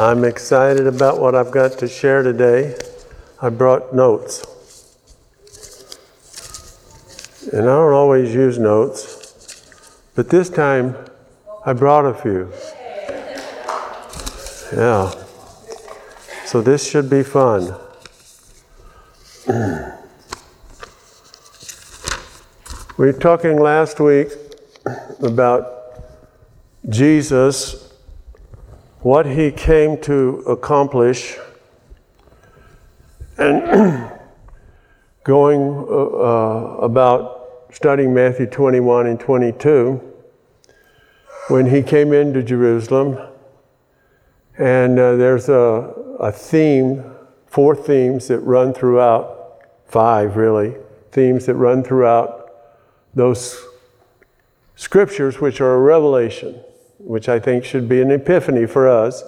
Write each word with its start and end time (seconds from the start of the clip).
I'm 0.00 0.24
excited 0.24 0.86
about 0.86 1.20
what 1.20 1.34
I've 1.34 1.50
got 1.50 1.72
to 1.80 1.88
share 1.88 2.22
today. 2.22 2.76
I 3.42 3.50
brought 3.50 3.94
notes. 3.94 4.42
And 7.52 7.62
I 7.62 7.66
don't 7.66 7.92
always 7.92 8.34
use 8.34 8.58
notes, 8.58 10.08
but 10.14 10.30
this 10.30 10.48
time 10.48 10.96
I 11.66 11.74
brought 11.74 12.06
a 12.06 12.14
few. 12.14 12.50
Yeah. 14.74 15.12
So 16.46 16.62
this 16.62 16.88
should 16.88 17.10
be 17.10 17.22
fun. 17.22 17.74
we 22.96 23.06
were 23.06 23.12
talking 23.12 23.58
last 23.58 24.00
week 24.00 24.28
about 25.20 26.06
Jesus, 26.88 27.81
what 29.02 29.26
he 29.26 29.50
came 29.50 30.00
to 30.00 30.44
accomplish, 30.46 31.36
and 33.36 34.10
going 35.24 35.60
uh, 35.60 35.92
uh, 35.92 36.76
about 36.80 37.66
studying 37.72 38.14
Matthew 38.14 38.46
21 38.46 39.08
and 39.08 39.18
22 39.18 40.00
when 41.48 41.66
he 41.66 41.82
came 41.82 42.12
into 42.12 42.42
Jerusalem. 42.42 43.18
And 44.56 44.98
uh, 44.98 45.16
there's 45.16 45.48
a, 45.48 45.94
a 46.20 46.30
theme, 46.30 47.02
four 47.46 47.74
themes 47.74 48.28
that 48.28 48.38
run 48.40 48.72
throughout, 48.72 49.62
five 49.86 50.36
really, 50.36 50.76
themes 51.10 51.46
that 51.46 51.54
run 51.54 51.82
throughout 51.82 52.50
those 53.14 53.60
scriptures, 54.76 55.40
which 55.40 55.60
are 55.60 55.74
a 55.74 55.80
revelation, 55.80 56.62
which 57.04 57.28
I 57.28 57.38
think 57.38 57.64
should 57.64 57.88
be 57.88 58.00
an 58.00 58.10
epiphany 58.10 58.66
for 58.66 58.88
us, 58.88 59.22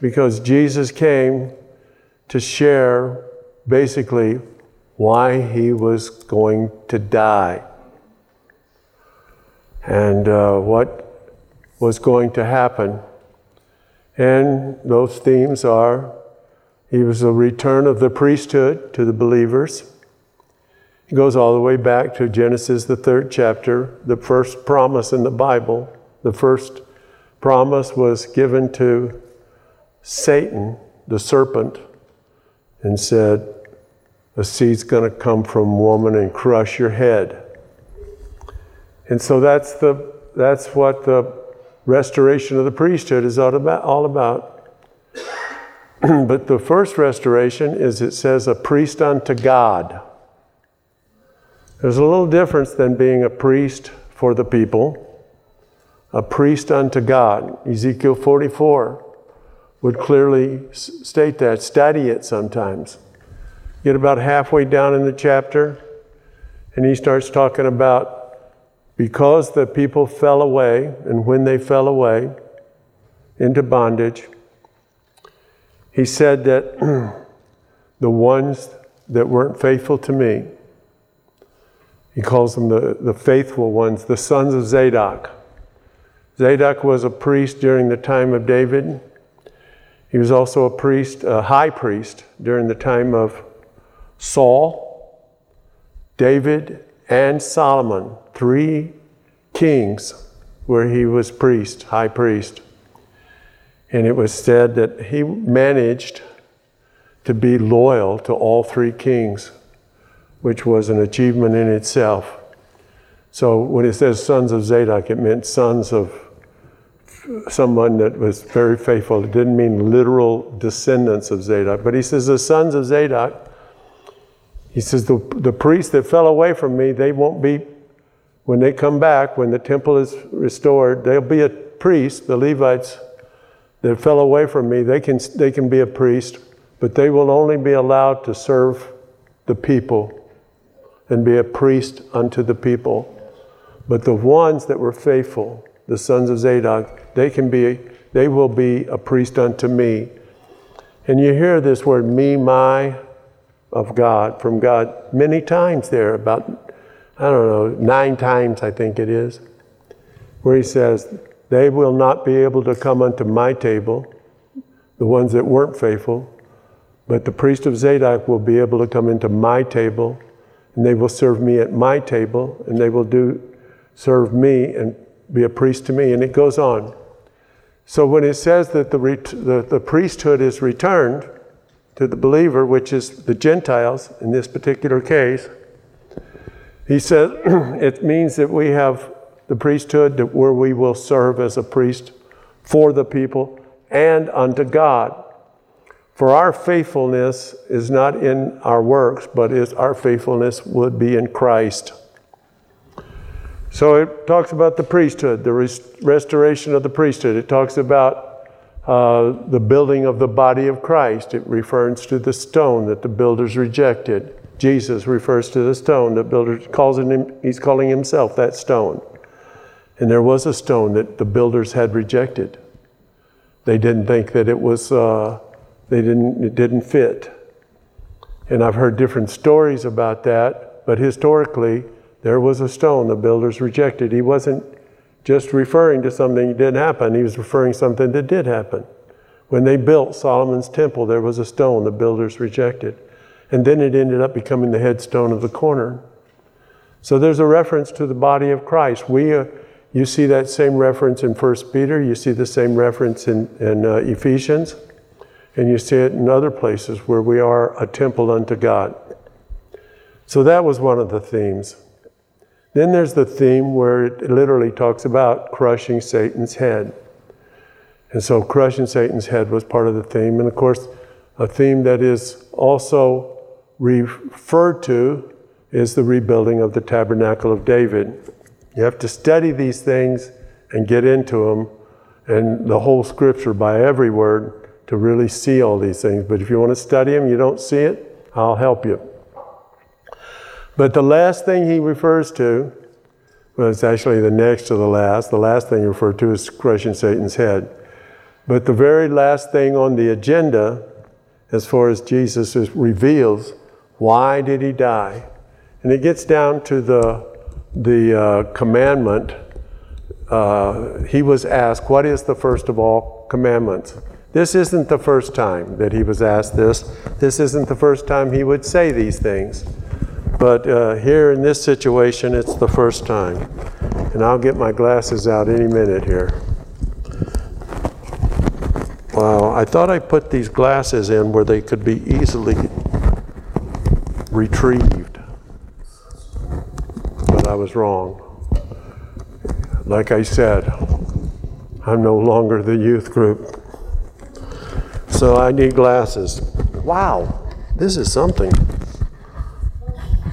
because 0.00 0.40
Jesus 0.40 0.90
came 0.90 1.52
to 2.28 2.40
share 2.40 3.24
basically 3.66 4.40
why 4.96 5.40
he 5.40 5.72
was 5.72 6.10
going 6.10 6.70
to 6.88 6.98
die 6.98 7.64
and 9.84 10.28
uh, 10.28 10.58
what 10.58 11.30
was 11.80 11.98
going 11.98 12.32
to 12.32 12.44
happen. 12.44 13.00
And 14.16 14.78
those 14.84 15.18
themes 15.18 15.64
are 15.64 16.14
he 16.90 16.98
was 16.98 17.20
the 17.20 17.32
return 17.32 17.86
of 17.86 18.00
the 18.00 18.10
priesthood 18.10 18.92
to 18.94 19.04
the 19.04 19.14
believers. 19.14 19.90
It 21.08 21.14
goes 21.14 21.36
all 21.36 21.54
the 21.54 21.60
way 21.60 21.76
back 21.76 22.14
to 22.16 22.28
Genesis, 22.28 22.84
the 22.84 22.96
third 22.96 23.30
chapter, 23.30 23.98
the 24.04 24.16
first 24.16 24.66
promise 24.66 25.12
in 25.12 25.22
the 25.22 25.30
Bible. 25.30 25.94
The 26.22 26.32
first 26.32 26.80
promise 27.40 27.96
was 27.96 28.26
given 28.26 28.72
to 28.74 29.22
Satan, 30.02 30.76
the 31.08 31.18
serpent, 31.18 31.78
and 32.82 32.98
said, 32.98 33.54
a 34.36 34.44
seed's 34.44 34.82
going 34.82 35.08
to 35.08 35.16
come 35.16 35.44
from 35.44 35.78
woman 35.78 36.14
and 36.14 36.32
crush 36.32 36.78
your 36.78 36.90
head. 36.90 37.44
And 39.08 39.20
so 39.20 39.40
that's, 39.40 39.74
the, 39.74 40.14
that's 40.34 40.68
what 40.68 41.04
the 41.04 41.42
restoration 41.84 42.56
of 42.56 42.64
the 42.64 42.70
priesthood 42.70 43.24
is 43.24 43.38
all 43.38 43.54
about. 43.54 43.82
All 43.82 44.06
about. 44.06 44.70
but 46.00 46.46
the 46.46 46.58
first 46.58 46.96
restoration 46.96 47.74
is 47.74 48.00
it 48.00 48.12
says, 48.12 48.48
a 48.48 48.54
priest 48.54 49.02
unto 49.02 49.34
God. 49.34 50.00
There's 51.80 51.98
a 51.98 52.04
little 52.04 52.26
difference 52.26 52.72
than 52.72 52.96
being 52.96 53.24
a 53.24 53.30
priest 53.30 53.90
for 54.10 54.34
the 54.34 54.44
people, 54.44 55.11
a 56.12 56.22
priest 56.22 56.70
unto 56.70 57.00
God. 57.00 57.56
Ezekiel 57.66 58.14
44 58.14 59.04
would 59.80 59.98
clearly 59.98 60.62
state 60.72 61.38
that. 61.38 61.62
Study 61.62 62.08
it 62.08 62.24
sometimes. 62.24 62.98
Get 63.82 63.96
about 63.96 64.18
halfway 64.18 64.64
down 64.64 64.94
in 64.94 65.04
the 65.04 65.12
chapter, 65.12 65.82
and 66.76 66.86
he 66.86 66.94
starts 66.94 67.30
talking 67.30 67.66
about 67.66 68.22
because 68.96 69.52
the 69.52 69.66
people 69.66 70.06
fell 70.06 70.42
away, 70.42 70.94
and 71.04 71.26
when 71.26 71.44
they 71.44 71.58
fell 71.58 71.88
away 71.88 72.30
into 73.38 73.62
bondage, 73.62 74.28
he 75.90 76.04
said 76.04 76.44
that 76.44 76.78
the 78.00 78.10
ones 78.10 78.70
that 79.08 79.28
weren't 79.28 79.60
faithful 79.60 79.98
to 79.98 80.12
me, 80.12 80.44
he 82.14 82.20
calls 82.20 82.54
them 82.54 82.68
the, 82.68 82.96
the 83.00 83.14
faithful 83.14 83.72
ones, 83.72 84.04
the 84.04 84.16
sons 84.16 84.54
of 84.54 84.64
Zadok. 84.66 85.30
Zadok 86.38 86.82
was 86.82 87.04
a 87.04 87.10
priest 87.10 87.60
during 87.60 87.88
the 87.88 87.96
time 87.96 88.32
of 88.32 88.46
David. 88.46 89.00
He 90.10 90.18
was 90.18 90.30
also 90.30 90.64
a 90.64 90.70
priest, 90.70 91.24
a 91.24 91.42
high 91.42 91.70
priest 91.70 92.24
during 92.40 92.68
the 92.68 92.74
time 92.74 93.14
of 93.14 93.42
Saul, 94.18 95.18
David, 96.16 96.84
and 97.08 97.42
Solomon, 97.42 98.16
three 98.34 98.92
kings 99.52 100.14
where 100.66 100.88
he 100.88 101.04
was 101.04 101.30
priest, 101.30 101.84
high 101.84 102.08
priest. 102.08 102.60
And 103.90 104.06
it 104.06 104.16
was 104.16 104.32
said 104.32 104.74
that 104.76 105.06
he 105.06 105.22
managed 105.22 106.22
to 107.24 107.34
be 107.34 107.58
loyal 107.58 108.18
to 108.20 108.32
all 108.32 108.62
three 108.62 108.92
kings, 108.92 109.50
which 110.40 110.64
was 110.64 110.88
an 110.88 111.00
achievement 111.00 111.54
in 111.54 111.68
itself. 111.68 112.41
So 113.32 113.60
when 113.60 113.84
it 113.84 113.94
says 113.94 114.24
sons 114.24 114.52
of 114.52 114.62
Zadok, 114.64 115.10
it 115.10 115.18
meant 115.18 115.44
sons 115.44 115.92
of 115.92 116.12
someone 117.48 117.98
that 117.98 118.16
was 118.16 118.42
very 118.42 118.76
faithful. 118.76 119.24
It 119.24 119.32
didn't 119.32 119.56
mean 119.56 119.90
literal 119.90 120.56
descendants 120.58 121.30
of 121.32 121.42
Zadok. 121.42 121.82
But 121.82 121.94
he 121.94 122.02
says 122.02 122.26
the 122.26 122.38
sons 122.38 122.76
of 122.76 122.84
Zadok 122.84 123.48
he 124.72 124.80
says, 124.80 125.04
the, 125.04 125.18
the 125.36 125.52
priests 125.52 125.92
that 125.92 126.06
fell 126.06 126.26
away 126.26 126.54
from 126.54 126.76
me, 126.76 126.92
they 126.92 127.12
won't 127.12 127.42
be, 127.42 127.60
when 128.44 128.58
they 128.58 128.72
come 128.72 128.98
back, 128.98 129.36
when 129.36 129.50
the 129.50 129.58
temple 129.58 129.98
is 129.98 130.16
restored, 130.32 131.04
they'll 131.04 131.20
be 131.20 131.42
a 131.42 131.50
priest, 131.50 132.26
the 132.26 132.36
Levites 132.36 132.98
that 133.82 134.00
fell 134.00 134.18
away 134.18 134.46
from 134.46 134.70
me, 134.70 134.82
they 134.82 135.00
can, 135.00 135.18
they 135.36 135.50
can 135.50 135.68
be 135.68 135.80
a 135.80 135.86
priest, 135.86 136.38
but 136.80 136.94
they 136.94 137.10
will 137.10 137.30
only 137.30 137.58
be 137.58 137.72
allowed 137.72 138.24
to 138.24 138.34
serve 138.34 138.92
the 139.44 139.54
people 139.54 140.18
and 141.10 141.24
be 141.24 141.36
a 141.36 141.44
priest 141.44 142.00
unto 142.14 142.42
the 142.42 142.54
people. 142.54 143.11
But 143.88 144.04
the 144.04 144.14
ones 144.14 144.66
that 144.66 144.78
were 144.78 144.92
faithful, 144.92 145.64
the 145.88 145.98
sons 145.98 146.30
of 146.30 146.38
Zadok, 146.38 147.14
they 147.14 147.30
can 147.30 147.50
be, 147.50 147.80
they 148.12 148.28
will 148.28 148.48
be 148.48 148.84
a 148.84 148.98
priest 148.98 149.38
unto 149.38 149.68
me. 149.68 150.08
And 151.06 151.18
you 151.18 151.32
hear 151.32 151.60
this 151.60 151.84
word, 151.84 152.06
me, 152.06 152.36
my, 152.36 152.96
of 153.72 153.94
God, 153.94 154.40
from 154.40 154.60
God, 154.60 154.94
many 155.12 155.40
times 155.40 155.88
there, 155.88 156.14
about, 156.14 156.74
I 157.18 157.30
don't 157.30 157.48
know, 157.48 157.68
nine 157.68 158.16
times 158.16 158.62
I 158.62 158.70
think 158.70 158.98
it 158.98 159.08
is, 159.08 159.40
where 160.42 160.56
he 160.56 160.62
says, 160.62 161.18
They 161.48 161.70
will 161.70 161.92
not 161.92 162.24
be 162.24 162.36
able 162.36 162.62
to 162.64 162.74
come 162.76 163.02
unto 163.02 163.24
my 163.24 163.52
table, 163.54 164.12
the 164.98 165.06
ones 165.06 165.32
that 165.32 165.44
weren't 165.44 165.76
faithful, 165.76 166.28
but 167.08 167.24
the 167.24 167.32
priest 167.32 167.66
of 167.66 167.76
Zadok 167.76 168.28
will 168.28 168.38
be 168.38 168.58
able 168.58 168.78
to 168.78 168.86
come 168.86 169.08
into 169.08 169.28
my 169.28 169.62
table, 169.62 170.18
and 170.76 170.86
they 170.86 170.94
will 170.94 171.08
serve 171.08 171.40
me 171.40 171.58
at 171.58 171.72
my 171.72 171.98
table, 171.98 172.62
and 172.68 172.78
they 172.78 172.90
will 172.90 173.04
do 173.04 173.51
serve 173.94 174.32
me 174.32 174.74
and 174.74 174.96
be 175.32 175.42
a 175.42 175.48
priest 175.48 175.86
to 175.86 175.92
me. 175.92 176.12
And 176.12 176.22
it 176.22 176.32
goes 176.32 176.58
on. 176.58 176.94
So 177.84 178.06
when 178.06 178.24
it 178.24 178.34
says 178.34 178.70
that 178.70 178.90
the, 178.90 178.98
the, 178.98 179.66
the 179.68 179.80
priesthood 179.80 180.40
is 180.40 180.62
returned, 180.62 181.28
to 181.96 182.06
the 182.06 182.16
believer, 182.16 182.64
which 182.64 182.92
is 182.92 183.24
the 183.24 183.34
Gentiles 183.34 184.12
in 184.20 184.32
this 184.32 184.48
particular 184.48 185.00
case, 185.00 185.48
he 186.88 186.98
says 186.98 187.30
it 187.44 188.02
means 188.02 188.36
that 188.36 188.50
we 188.50 188.68
have 188.68 189.12
the 189.48 189.56
priesthood 189.56 190.18
where 190.32 190.52
we 190.52 190.72
will 190.72 190.94
serve 190.94 191.38
as 191.38 191.56
a 191.56 191.62
priest 191.62 192.12
for 192.62 192.92
the 192.92 193.04
people 193.04 193.58
and 193.90 194.30
unto 194.30 194.64
God. 194.64 195.24
For 196.14 196.30
our 196.30 196.52
faithfulness 196.52 197.54
is 197.68 197.90
not 197.90 198.22
in 198.22 198.58
our 198.58 198.82
works, 198.82 199.28
but 199.34 199.52
is 199.52 199.72
our 199.72 199.94
faithfulness 199.94 200.64
would 200.64 200.98
be 200.98 201.16
in 201.16 201.28
Christ. 201.28 201.92
So 203.72 203.94
it 203.94 204.26
talks 204.26 204.52
about 204.52 204.76
the 204.76 204.82
priesthood, 204.82 205.44
the 205.44 205.52
restoration 206.02 206.74
of 206.74 206.82
the 206.82 206.90
priesthood. 206.90 207.36
It 207.36 207.48
talks 207.48 207.78
about 207.78 208.50
uh, 208.86 209.32
the 209.48 209.58
building 209.58 210.04
of 210.04 210.18
the 210.18 210.28
body 210.28 210.66
of 210.66 210.82
Christ. 210.82 211.32
It 211.32 211.42
refers 211.46 212.04
to 212.06 212.18
the 212.18 212.34
stone 212.34 212.86
that 212.86 213.00
the 213.00 213.08
builders 213.08 213.56
rejected. 213.56 214.38
Jesus 214.58 215.06
refers 215.06 215.48
to 215.50 215.60
the 215.60 215.74
stone. 215.74 216.14
The 216.14 216.22
builders 216.22 216.66
calls 216.70 216.98
him, 216.98 217.32
he's 217.40 217.58
calling 217.58 217.88
himself 217.88 218.36
that 218.36 218.54
stone. 218.54 219.00
And 219.98 220.10
there 220.10 220.22
was 220.22 220.44
a 220.44 220.52
stone 220.52 220.92
that 220.92 221.16
the 221.16 221.24
builders 221.24 221.72
had 221.72 221.94
rejected. 221.94 222.58
They 223.64 223.78
didn't 223.78 224.06
think 224.06 224.32
that 224.32 224.50
it 224.50 224.60
was, 224.60 224.92
uh, 224.92 225.38
they 225.88 226.02
didn't, 226.02 226.44
it 226.44 226.54
didn't 226.54 226.82
fit. 226.82 227.32
And 228.50 228.62
I've 228.62 228.74
heard 228.74 228.96
different 228.96 229.30
stories 229.30 229.86
about 229.86 230.24
that, 230.24 230.84
but 230.84 230.98
historically, 230.98 231.84
there 232.22 232.40
was 232.40 232.60
a 232.60 232.68
stone 232.68 233.08
the 233.08 233.16
builders 233.16 233.60
rejected. 233.60 234.12
He 234.12 234.22
wasn't 234.22 234.64
just 235.24 235.52
referring 235.52 236.02
to 236.02 236.10
something 236.10 236.48
that 236.48 236.58
didn't 236.58 236.76
happen. 236.76 237.14
He 237.14 237.22
was 237.22 237.38
referring 237.38 237.72
to 237.72 237.78
something 237.78 238.12
that 238.12 238.26
did 238.26 238.46
happen. 238.46 238.84
When 239.48 239.64
they 239.64 239.76
built 239.76 240.14
Solomon's 240.14 240.68
temple, 240.68 241.06
there 241.06 241.20
was 241.20 241.38
a 241.38 241.44
stone 241.44 241.84
the 241.84 241.90
builders 241.90 242.40
rejected. 242.40 242.98
And 243.50 243.64
then 243.64 243.80
it 243.80 243.94
ended 243.94 244.20
up 244.20 244.34
becoming 244.34 244.70
the 244.70 244.78
headstone 244.78 245.30
of 245.30 245.42
the 245.42 245.48
corner. 245.48 246.02
So 247.02 247.18
there's 247.18 247.38
a 247.38 247.46
reference 247.46 247.92
to 247.92 248.06
the 248.06 248.14
body 248.14 248.50
of 248.50 248.64
Christ. 248.64 249.10
We, 249.10 249.34
uh, 249.34 249.44
you 249.92 250.06
see 250.06 250.26
that 250.26 250.48
same 250.48 250.76
reference 250.76 251.22
in 251.22 251.34
1 251.34 251.56
Peter, 251.72 252.02
you 252.02 252.14
see 252.14 252.32
the 252.32 252.46
same 252.46 252.76
reference 252.76 253.28
in, 253.28 253.48
in 253.60 253.84
uh, 253.84 253.96
Ephesians, 253.96 254.76
and 255.56 255.68
you 255.68 255.76
see 255.76 255.96
it 255.96 256.12
in 256.12 256.28
other 256.28 256.50
places 256.50 257.00
where 257.00 257.20
we 257.20 257.40
are 257.40 257.80
a 257.82 257.86
temple 257.86 258.30
unto 258.30 258.56
God. 258.56 258.94
So 260.26 260.42
that 260.44 260.64
was 260.64 260.80
one 260.80 260.98
of 260.98 261.10
the 261.10 261.20
themes. 261.20 261.76
Then 262.74 262.92
there's 262.92 263.14
the 263.14 263.26
theme 263.26 263.74
where 263.74 264.04
it 264.06 264.30
literally 264.30 264.70
talks 264.70 265.04
about 265.04 265.52
crushing 265.52 266.00
Satan's 266.00 266.54
head. 266.54 266.94
And 268.12 268.22
so 268.22 268.42
crushing 268.42 268.86
Satan's 268.86 269.26
head 269.26 269.50
was 269.50 269.64
part 269.64 269.88
of 269.88 269.94
the 269.94 270.02
theme. 270.02 270.38
And 270.38 270.48
of 270.48 270.54
course, 270.54 270.88
a 271.38 271.46
theme 271.46 271.82
that 271.82 272.02
is 272.02 272.46
also 272.52 273.38
referred 273.78 274.82
to 274.84 275.34
is 275.70 275.94
the 275.94 276.04
rebuilding 276.04 276.60
of 276.60 276.72
the 276.72 276.80
tabernacle 276.80 277.52
of 277.52 277.64
David. 277.64 278.32
You 278.76 278.84
have 278.84 278.98
to 279.00 279.08
study 279.08 279.52
these 279.52 279.82
things 279.82 280.30
and 280.70 280.86
get 280.86 281.04
into 281.04 281.44
them 281.46 281.68
and 282.26 282.66
the 282.66 282.80
whole 282.80 283.04
scripture 283.04 283.52
by 283.52 283.80
every 283.82 284.10
word 284.10 284.70
to 284.86 284.96
really 284.96 285.28
see 285.28 285.62
all 285.62 285.78
these 285.78 286.00
things. 286.00 286.24
But 286.24 286.40
if 286.40 286.48
you 286.48 286.60
want 286.60 286.70
to 286.70 286.76
study 286.76 287.12
them, 287.12 287.28
you 287.28 287.36
don't 287.36 287.60
see 287.60 287.78
it, 287.78 288.28
I'll 288.34 288.56
help 288.56 288.84
you. 288.84 289.00
But 290.76 290.94
the 290.94 291.02
last 291.02 291.44
thing 291.44 291.70
he 291.70 291.78
refers 291.78 292.32
to, 292.32 292.72
well, 293.56 293.68
it's 293.68 293.84
actually 293.84 294.20
the 294.20 294.30
next 294.30 294.68
to 294.68 294.74
the 294.74 294.86
last. 294.86 295.30
The 295.30 295.38
last 295.38 295.68
thing 295.68 295.80
he 295.80 295.86
referred 295.86 296.18
to 296.20 296.30
is 296.32 296.48
crushing 296.48 296.94
Satan's 296.94 297.36
head. 297.36 297.68
But 298.46 298.64
the 298.64 298.72
very 298.72 299.08
last 299.08 299.52
thing 299.52 299.76
on 299.76 299.96
the 299.96 300.08
agenda, 300.10 300.88
as 301.52 301.66
far 301.66 301.90
as 301.90 302.00
Jesus 302.00 302.56
reveals, 302.74 303.52
why 303.98 304.40
did 304.40 304.62
he 304.62 304.72
die? 304.72 305.24
And 305.82 305.92
it 305.92 306.02
gets 306.02 306.24
down 306.24 306.64
to 306.64 306.80
the, 306.80 307.38
the 307.74 308.18
uh, 308.18 308.42
commandment. 308.52 309.34
Uh, 310.30 311.02
he 311.02 311.22
was 311.22 311.44
asked, 311.44 311.90
What 311.90 312.06
is 312.06 312.22
the 312.22 312.34
first 312.34 312.68
of 312.68 312.78
all 312.78 313.26
commandments? 313.28 313.98
This 314.32 314.54
isn't 314.54 314.88
the 314.88 314.98
first 314.98 315.34
time 315.34 315.76
that 315.76 315.92
he 315.92 316.02
was 316.02 316.22
asked 316.22 316.56
this. 316.56 316.82
This 317.18 317.38
isn't 317.38 317.68
the 317.68 317.76
first 317.76 318.06
time 318.06 318.32
he 318.32 318.44
would 318.44 318.64
say 318.64 318.90
these 318.90 319.18
things. 319.18 319.66
But 320.42 320.68
uh, 320.68 320.96
here 320.96 321.30
in 321.30 321.40
this 321.40 321.62
situation, 321.62 322.34
it's 322.34 322.54
the 322.54 322.66
first 322.66 323.06
time. 323.06 323.36
And 324.12 324.24
I'll 324.24 324.40
get 324.40 324.56
my 324.56 324.72
glasses 324.72 325.28
out 325.28 325.48
any 325.48 325.68
minute 325.68 326.02
here. 326.02 326.32
Wow, 329.14 329.52
I 329.52 329.64
thought 329.64 329.88
I 329.88 330.00
put 330.00 330.32
these 330.32 330.48
glasses 330.48 331.10
in 331.10 331.30
where 331.30 331.44
they 331.44 331.62
could 331.62 331.84
be 331.84 332.02
easily 332.12 332.56
retrieved. 334.32 335.20
But 337.28 337.46
I 337.46 337.54
was 337.54 337.76
wrong. 337.76 338.18
Like 339.86 340.10
I 340.10 340.22
said, 340.22 340.68
I'm 341.86 342.02
no 342.02 342.18
longer 342.18 342.64
the 342.64 342.74
youth 342.74 343.12
group. 343.12 343.62
So 345.06 345.36
I 345.36 345.52
need 345.52 345.76
glasses. 345.76 346.40
Wow, 346.82 347.48
this 347.76 347.96
is 347.96 348.12
something. 348.12 348.52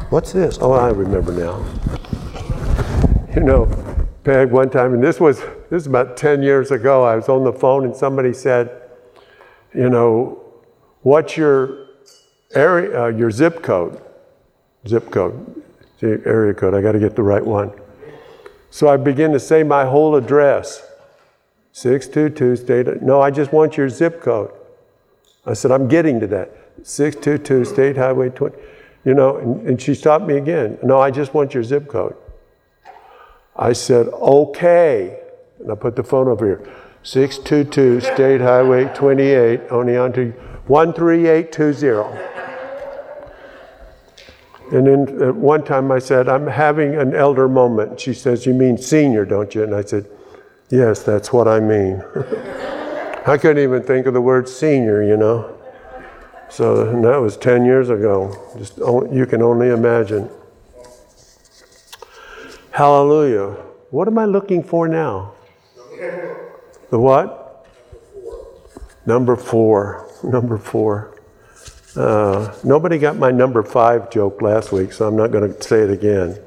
What's 0.10 0.32
this? 0.32 0.58
Oh, 0.60 0.72
I 0.72 0.90
remember 0.90 1.32
now. 1.32 1.64
You 3.36 3.42
know, 3.42 3.68
Peg, 4.24 4.50
one 4.52 4.72
time, 4.72 4.96
and 4.96 5.04
this 5.04 5.20
was 5.20 5.40
this 5.70 5.82
is 5.84 5.86
about 5.86 6.18
10 6.18 6.42
years 6.42 6.72
ago, 6.72 7.04
I 7.04 7.16
was 7.16 7.30
on 7.30 7.44
the 7.44 7.54
phone 7.54 7.86
and 7.86 7.96
somebody 7.96 8.34
said, 8.34 8.90
you 9.72 9.88
know, 9.88 10.44
what's 11.04 11.38
your 11.38 11.90
area, 12.56 13.04
uh, 13.04 13.08
your 13.10 13.30
zip 13.30 13.62
code? 13.62 14.02
Zip 14.88 15.12
code, 15.12 15.64
area 16.02 16.56
code. 16.56 16.74
I 16.74 16.82
got 16.82 16.94
to 16.94 17.00
get 17.00 17.16
the 17.16 17.22
right 17.22 17.46
one. 17.46 17.72
So 18.72 18.88
I 18.88 18.98
begin 18.98 19.32
to 19.34 19.40
say 19.40 19.62
my 19.62 19.86
whole 19.86 20.16
address. 20.16 20.82
622 21.74 22.56
State. 22.56 23.02
No, 23.04 23.22
I 23.22 23.30
just 23.30 23.54
want 23.54 23.78
your 23.78 23.90
zip 23.90 24.22
code. 24.22 24.52
I 25.46 25.54
said, 25.54 25.70
I'm 25.70 25.88
getting 25.88 26.20
to 26.20 26.28
that. 26.28 26.52
622 26.82 27.66
State 27.66 27.96
Highway 27.96 28.30
20. 28.30 28.58
You 29.06 29.14
know, 29.14 29.38
and, 29.38 29.68
and 29.68 29.82
she 29.82 29.96
stopped 29.96 30.26
me 30.26 30.38
again. 30.38 30.78
No, 30.84 31.00
I 31.00 31.12
just 31.12 31.34
want 31.34 31.54
your 31.54 31.64
zip 31.64 31.88
code. 31.88 32.16
I 33.56 33.74
said, 33.74 34.08
okay. 34.08 35.20
And 35.60 35.72
I 35.72 35.76
put 35.76 35.96
the 35.96 36.04
phone 36.04 36.28
over 36.28 36.46
here. 36.46 36.70
622 37.04 38.02
State 38.02 38.42
Highway 38.42 38.86
28, 38.94 39.70
Oneonta, 39.70 40.34
13820. 40.68 42.30
And 44.72 44.86
then 44.86 45.22
at 45.22 45.36
one 45.36 45.64
time 45.64 45.92
I 45.92 46.00
said, 46.00 46.30
I'm 46.30 46.46
having 46.46 46.96
an 46.96 47.16
elder 47.16 47.48
moment. 47.48 48.00
She 48.00 48.14
says, 48.14 48.46
You 48.46 48.54
mean 48.54 48.78
senior, 48.78 49.26
don't 49.26 49.56
you? 49.56 49.64
And 49.64 49.74
I 49.74 49.82
said, 49.82 50.08
Yes, 50.70 51.02
that's 51.02 51.34
what 51.34 51.48
I 51.48 51.60
mean. 51.60 52.04
I 53.26 53.38
couldn't 53.40 53.64
even 53.64 53.82
think 53.82 54.06
of 54.06 54.14
the 54.14 54.22
word 54.22 54.48
senior, 54.48 55.04
you 55.04 55.18
know. 55.18 55.59
So 56.50 57.00
that 57.02 57.18
was 57.18 57.38
10 57.38 57.66
years 57.66 57.90
ago. 57.90 58.36
Just 58.58 58.78
you 58.78 59.26
can 59.28 59.42
only 59.42 59.70
imagine. 59.70 60.30
Hallelujah. 62.72 63.52
What 63.92 64.08
am 64.08 64.18
I 64.18 64.26
looking 64.26 64.64
for 64.64 64.88
now? 64.88 65.34
The 66.90 67.00
what? 67.00 67.66
Number 69.06 69.36
four. 69.36 70.08
Number 70.24 70.58
four. 70.58 71.20
Uh, 71.96 72.54
nobody 72.64 72.98
got 72.98 73.18
my 73.18 73.32
number 73.32 73.64
five 73.64 74.10
joke 74.12 74.42
last 74.42 74.72
week, 74.72 74.94
so 74.94 75.08
I'm 75.08 75.16
not 75.16 75.32
going 75.32 75.54
to 75.54 75.64
say 75.64 75.82
it 75.82 75.90
again. 75.90 76.40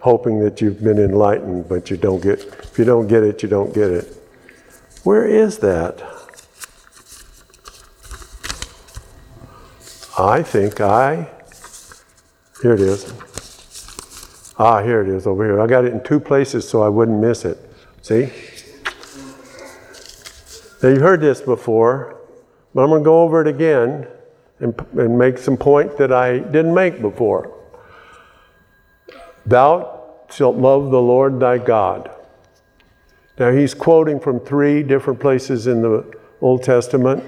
Hoping 0.00 0.40
that 0.40 0.60
you've 0.60 0.82
been 0.82 0.98
enlightened, 0.98 1.68
but 1.68 1.90
you 1.90 1.96
don't 1.96 2.22
get. 2.22 2.40
If 2.40 2.78
you 2.78 2.84
don't 2.84 3.06
get 3.06 3.22
it, 3.22 3.42
you 3.42 3.48
don't 3.48 3.74
get 3.74 3.90
it. 3.90 4.14
Where 5.04 5.26
is 5.26 5.58
that? 5.58 6.17
I 10.18 10.42
think 10.42 10.80
I. 10.80 11.28
Here 12.60 12.72
it 12.72 12.80
is. 12.80 13.14
Ah, 14.58 14.82
here 14.82 15.00
it 15.00 15.08
is 15.08 15.28
over 15.28 15.44
here. 15.44 15.60
I 15.60 15.68
got 15.68 15.84
it 15.84 15.92
in 15.92 16.02
two 16.02 16.18
places 16.18 16.68
so 16.68 16.82
I 16.82 16.88
wouldn't 16.88 17.20
miss 17.20 17.44
it. 17.44 17.56
See? 18.02 18.32
Now 20.82 20.88
you've 20.88 21.02
heard 21.02 21.20
this 21.20 21.40
before, 21.40 22.20
but 22.74 22.82
I'm 22.82 22.88
going 22.88 23.02
to 23.02 23.04
go 23.04 23.22
over 23.22 23.40
it 23.40 23.46
again 23.46 24.08
and, 24.58 24.74
and 24.98 25.16
make 25.16 25.38
some 25.38 25.56
point 25.56 25.96
that 25.98 26.12
I 26.12 26.38
didn't 26.38 26.74
make 26.74 27.00
before. 27.00 27.56
Thou 29.46 30.02
shalt 30.30 30.56
love 30.56 30.90
the 30.90 31.00
Lord 31.00 31.38
thy 31.38 31.58
God. 31.58 32.10
Now 33.38 33.52
he's 33.52 33.72
quoting 33.72 34.18
from 34.18 34.40
three 34.40 34.82
different 34.82 35.20
places 35.20 35.68
in 35.68 35.80
the 35.80 36.18
Old 36.40 36.64
Testament, 36.64 37.22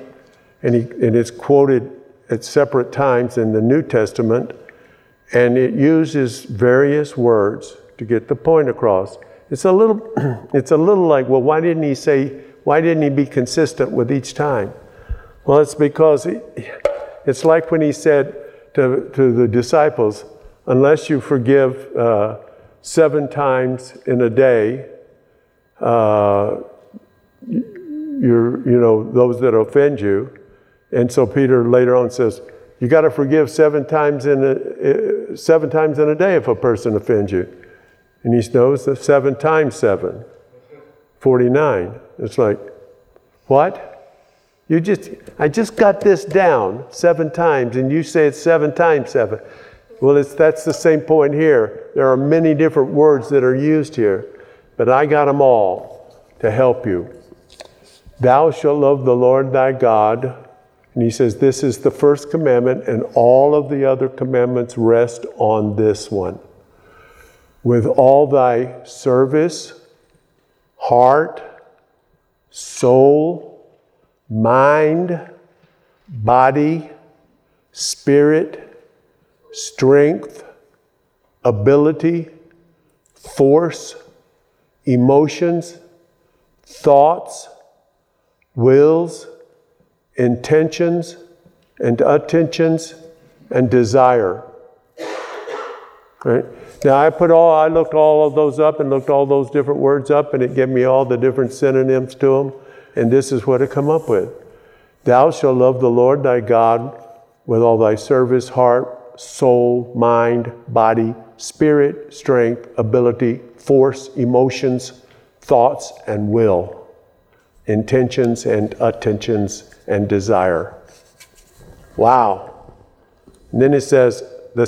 and, 0.64 0.74
he, 0.74 0.80
and 0.80 1.14
it's 1.14 1.30
quoted 1.30 1.99
at 2.30 2.44
separate 2.44 2.92
times 2.92 3.38
in 3.38 3.52
the 3.52 3.60
New 3.60 3.82
Testament 3.82 4.52
and 5.32 5.56
it 5.56 5.74
uses 5.74 6.44
various 6.44 7.16
words 7.16 7.76
to 7.98 8.04
get 8.04 8.28
the 8.28 8.34
point 8.34 8.68
across. 8.68 9.18
It's 9.50 9.64
a 9.64 9.72
little, 9.72 10.12
it's 10.54 10.70
a 10.70 10.76
little 10.76 11.06
like, 11.06 11.28
well, 11.28 11.42
why 11.42 11.60
didn't 11.60 11.82
he 11.82 11.94
say, 11.94 12.40
why 12.64 12.80
didn't 12.80 13.02
he 13.02 13.10
be 13.10 13.26
consistent 13.26 13.90
with 13.90 14.10
each 14.10 14.34
time? 14.34 14.72
Well, 15.44 15.58
it's 15.58 15.74
because 15.74 16.24
he, 16.24 16.40
it's 17.26 17.44
like 17.44 17.70
when 17.70 17.80
he 17.80 17.92
said 17.92 18.36
to, 18.74 19.10
to 19.14 19.32
the 19.32 19.48
disciples, 19.48 20.24
unless 20.66 21.08
you 21.08 21.20
forgive 21.20 21.94
uh, 21.96 22.38
seven 22.82 23.28
times 23.28 23.96
in 24.06 24.20
a 24.22 24.30
day, 24.30 24.88
uh, 25.80 26.58
you're, 27.48 28.68
you 28.68 28.78
know, 28.78 29.10
those 29.12 29.40
that 29.40 29.54
offend 29.54 30.00
you. 30.00 30.39
And 30.92 31.10
so 31.10 31.26
Peter 31.26 31.68
later 31.68 31.94
on 31.94 32.10
says, 32.10 32.40
you 32.80 32.88
got 32.88 33.02
to 33.02 33.10
forgive 33.10 33.50
seven 33.50 33.86
times 33.86 34.26
in 34.26 34.42
a, 34.42 35.36
seven 35.36 35.68
times 35.68 35.98
in 35.98 36.08
a 36.08 36.14
day 36.14 36.34
if 36.36 36.48
a 36.48 36.54
person 36.54 36.96
offends 36.96 37.30
you. 37.30 37.46
And 38.22 38.34
he 38.34 38.50
knows 38.50 38.86
that 38.86 38.96
seven 38.96 39.38
times 39.38 39.76
seven, 39.76 40.24
49. 41.20 41.94
It's 42.18 42.38
like, 42.38 42.58
what? 43.46 43.86
You 44.68 44.80
just, 44.80 45.10
I 45.38 45.48
just 45.48 45.76
got 45.76 46.00
this 46.00 46.24
down 46.24 46.84
seven 46.90 47.30
times, 47.30 47.76
and 47.76 47.90
you 47.90 48.02
say 48.02 48.26
it's 48.26 48.40
seven 48.40 48.74
times 48.74 49.10
seven. 49.10 49.40
Well, 50.00 50.16
it's, 50.16 50.34
that's 50.34 50.64
the 50.64 50.72
same 50.72 51.00
point 51.00 51.34
here. 51.34 51.90
There 51.94 52.10
are 52.10 52.16
many 52.16 52.54
different 52.54 52.90
words 52.90 53.28
that 53.30 53.44
are 53.44 53.56
used 53.56 53.96
here, 53.96 54.26
but 54.76 54.88
I 54.88 55.04
got 55.04 55.26
them 55.26 55.42
all 55.42 56.16
to 56.40 56.50
help 56.50 56.86
you. 56.86 57.12
Thou 58.20 58.50
shalt 58.50 58.78
love 58.78 59.04
the 59.04 59.16
Lord 59.16 59.52
thy 59.52 59.72
God 59.72 60.48
and 60.94 61.02
he 61.02 61.10
says, 61.10 61.38
This 61.38 61.62
is 61.62 61.78
the 61.78 61.90
first 61.90 62.30
commandment, 62.30 62.84
and 62.88 63.04
all 63.14 63.54
of 63.54 63.68
the 63.68 63.84
other 63.84 64.08
commandments 64.08 64.76
rest 64.76 65.26
on 65.36 65.76
this 65.76 66.10
one. 66.10 66.38
With 67.62 67.86
all 67.86 68.26
thy 68.26 68.82
service, 68.84 69.80
heart, 70.76 71.42
soul, 72.50 73.68
mind, 74.28 75.20
body, 76.08 76.90
spirit, 77.72 78.82
strength, 79.52 80.44
ability, 81.44 82.28
force, 83.14 83.94
emotions, 84.84 85.78
thoughts, 86.64 87.48
wills, 88.54 89.26
intentions, 90.20 91.16
and 91.78 92.00
attentions, 92.02 92.94
and 93.50 93.70
desire. 93.70 94.44
Right? 96.24 96.44
Now 96.84 96.96
I 96.96 97.08
put 97.08 97.30
all 97.30 97.54
I 97.54 97.68
looked 97.68 97.94
all 97.94 98.26
of 98.26 98.34
those 98.34 98.60
up 98.60 98.80
and 98.80 98.90
looked 98.90 99.08
all 99.08 99.24
those 99.24 99.50
different 99.50 99.80
words 99.80 100.10
up, 100.10 100.34
and 100.34 100.42
it 100.42 100.54
gave 100.54 100.68
me 100.68 100.84
all 100.84 101.06
the 101.06 101.16
different 101.16 101.52
synonyms 101.52 102.14
to 102.16 102.26
them, 102.26 102.52
and 102.94 103.10
this 103.10 103.32
is 103.32 103.46
what 103.46 103.62
it 103.62 103.70
come 103.70 103.88
up 103.88 104.08
with. 104.08 104.28
Thou 105.04 105.30
shalt 105.30 105.56
love 105.56 105.80
the 105.80 105.90
Lord 105.90 106.22
thy 106.22 106.40
God 106.40 107.02
with 107.46 107.62
all 107.62 107.78
thy 107.78 107.94
service, 107.94 108.50
heart, 108.50 109.18
soul, 109.18 109.92
mind, 109.96 110.52
body, 110.68 111.14
spirit, 111.38 112.12
strength, 112.12 112.68
ability, 112.76 113.40
force, 113.56 114.08
emotions, 114.16 115.02
thoughts, 115.40 115.92
and 116.06 116.28
will, 116.28 116.79
intentions 117.66 118.46
and 118.46 118.74
attentions 118.80 119.74
and 119.86 120.08
desire. 120.08 120.74
Wow. 121.96 122.72
And 123.52 123.60
then 123.60 123.74
it 123.74 123.82
says, 123.82 124.22
the, 124.54 124.62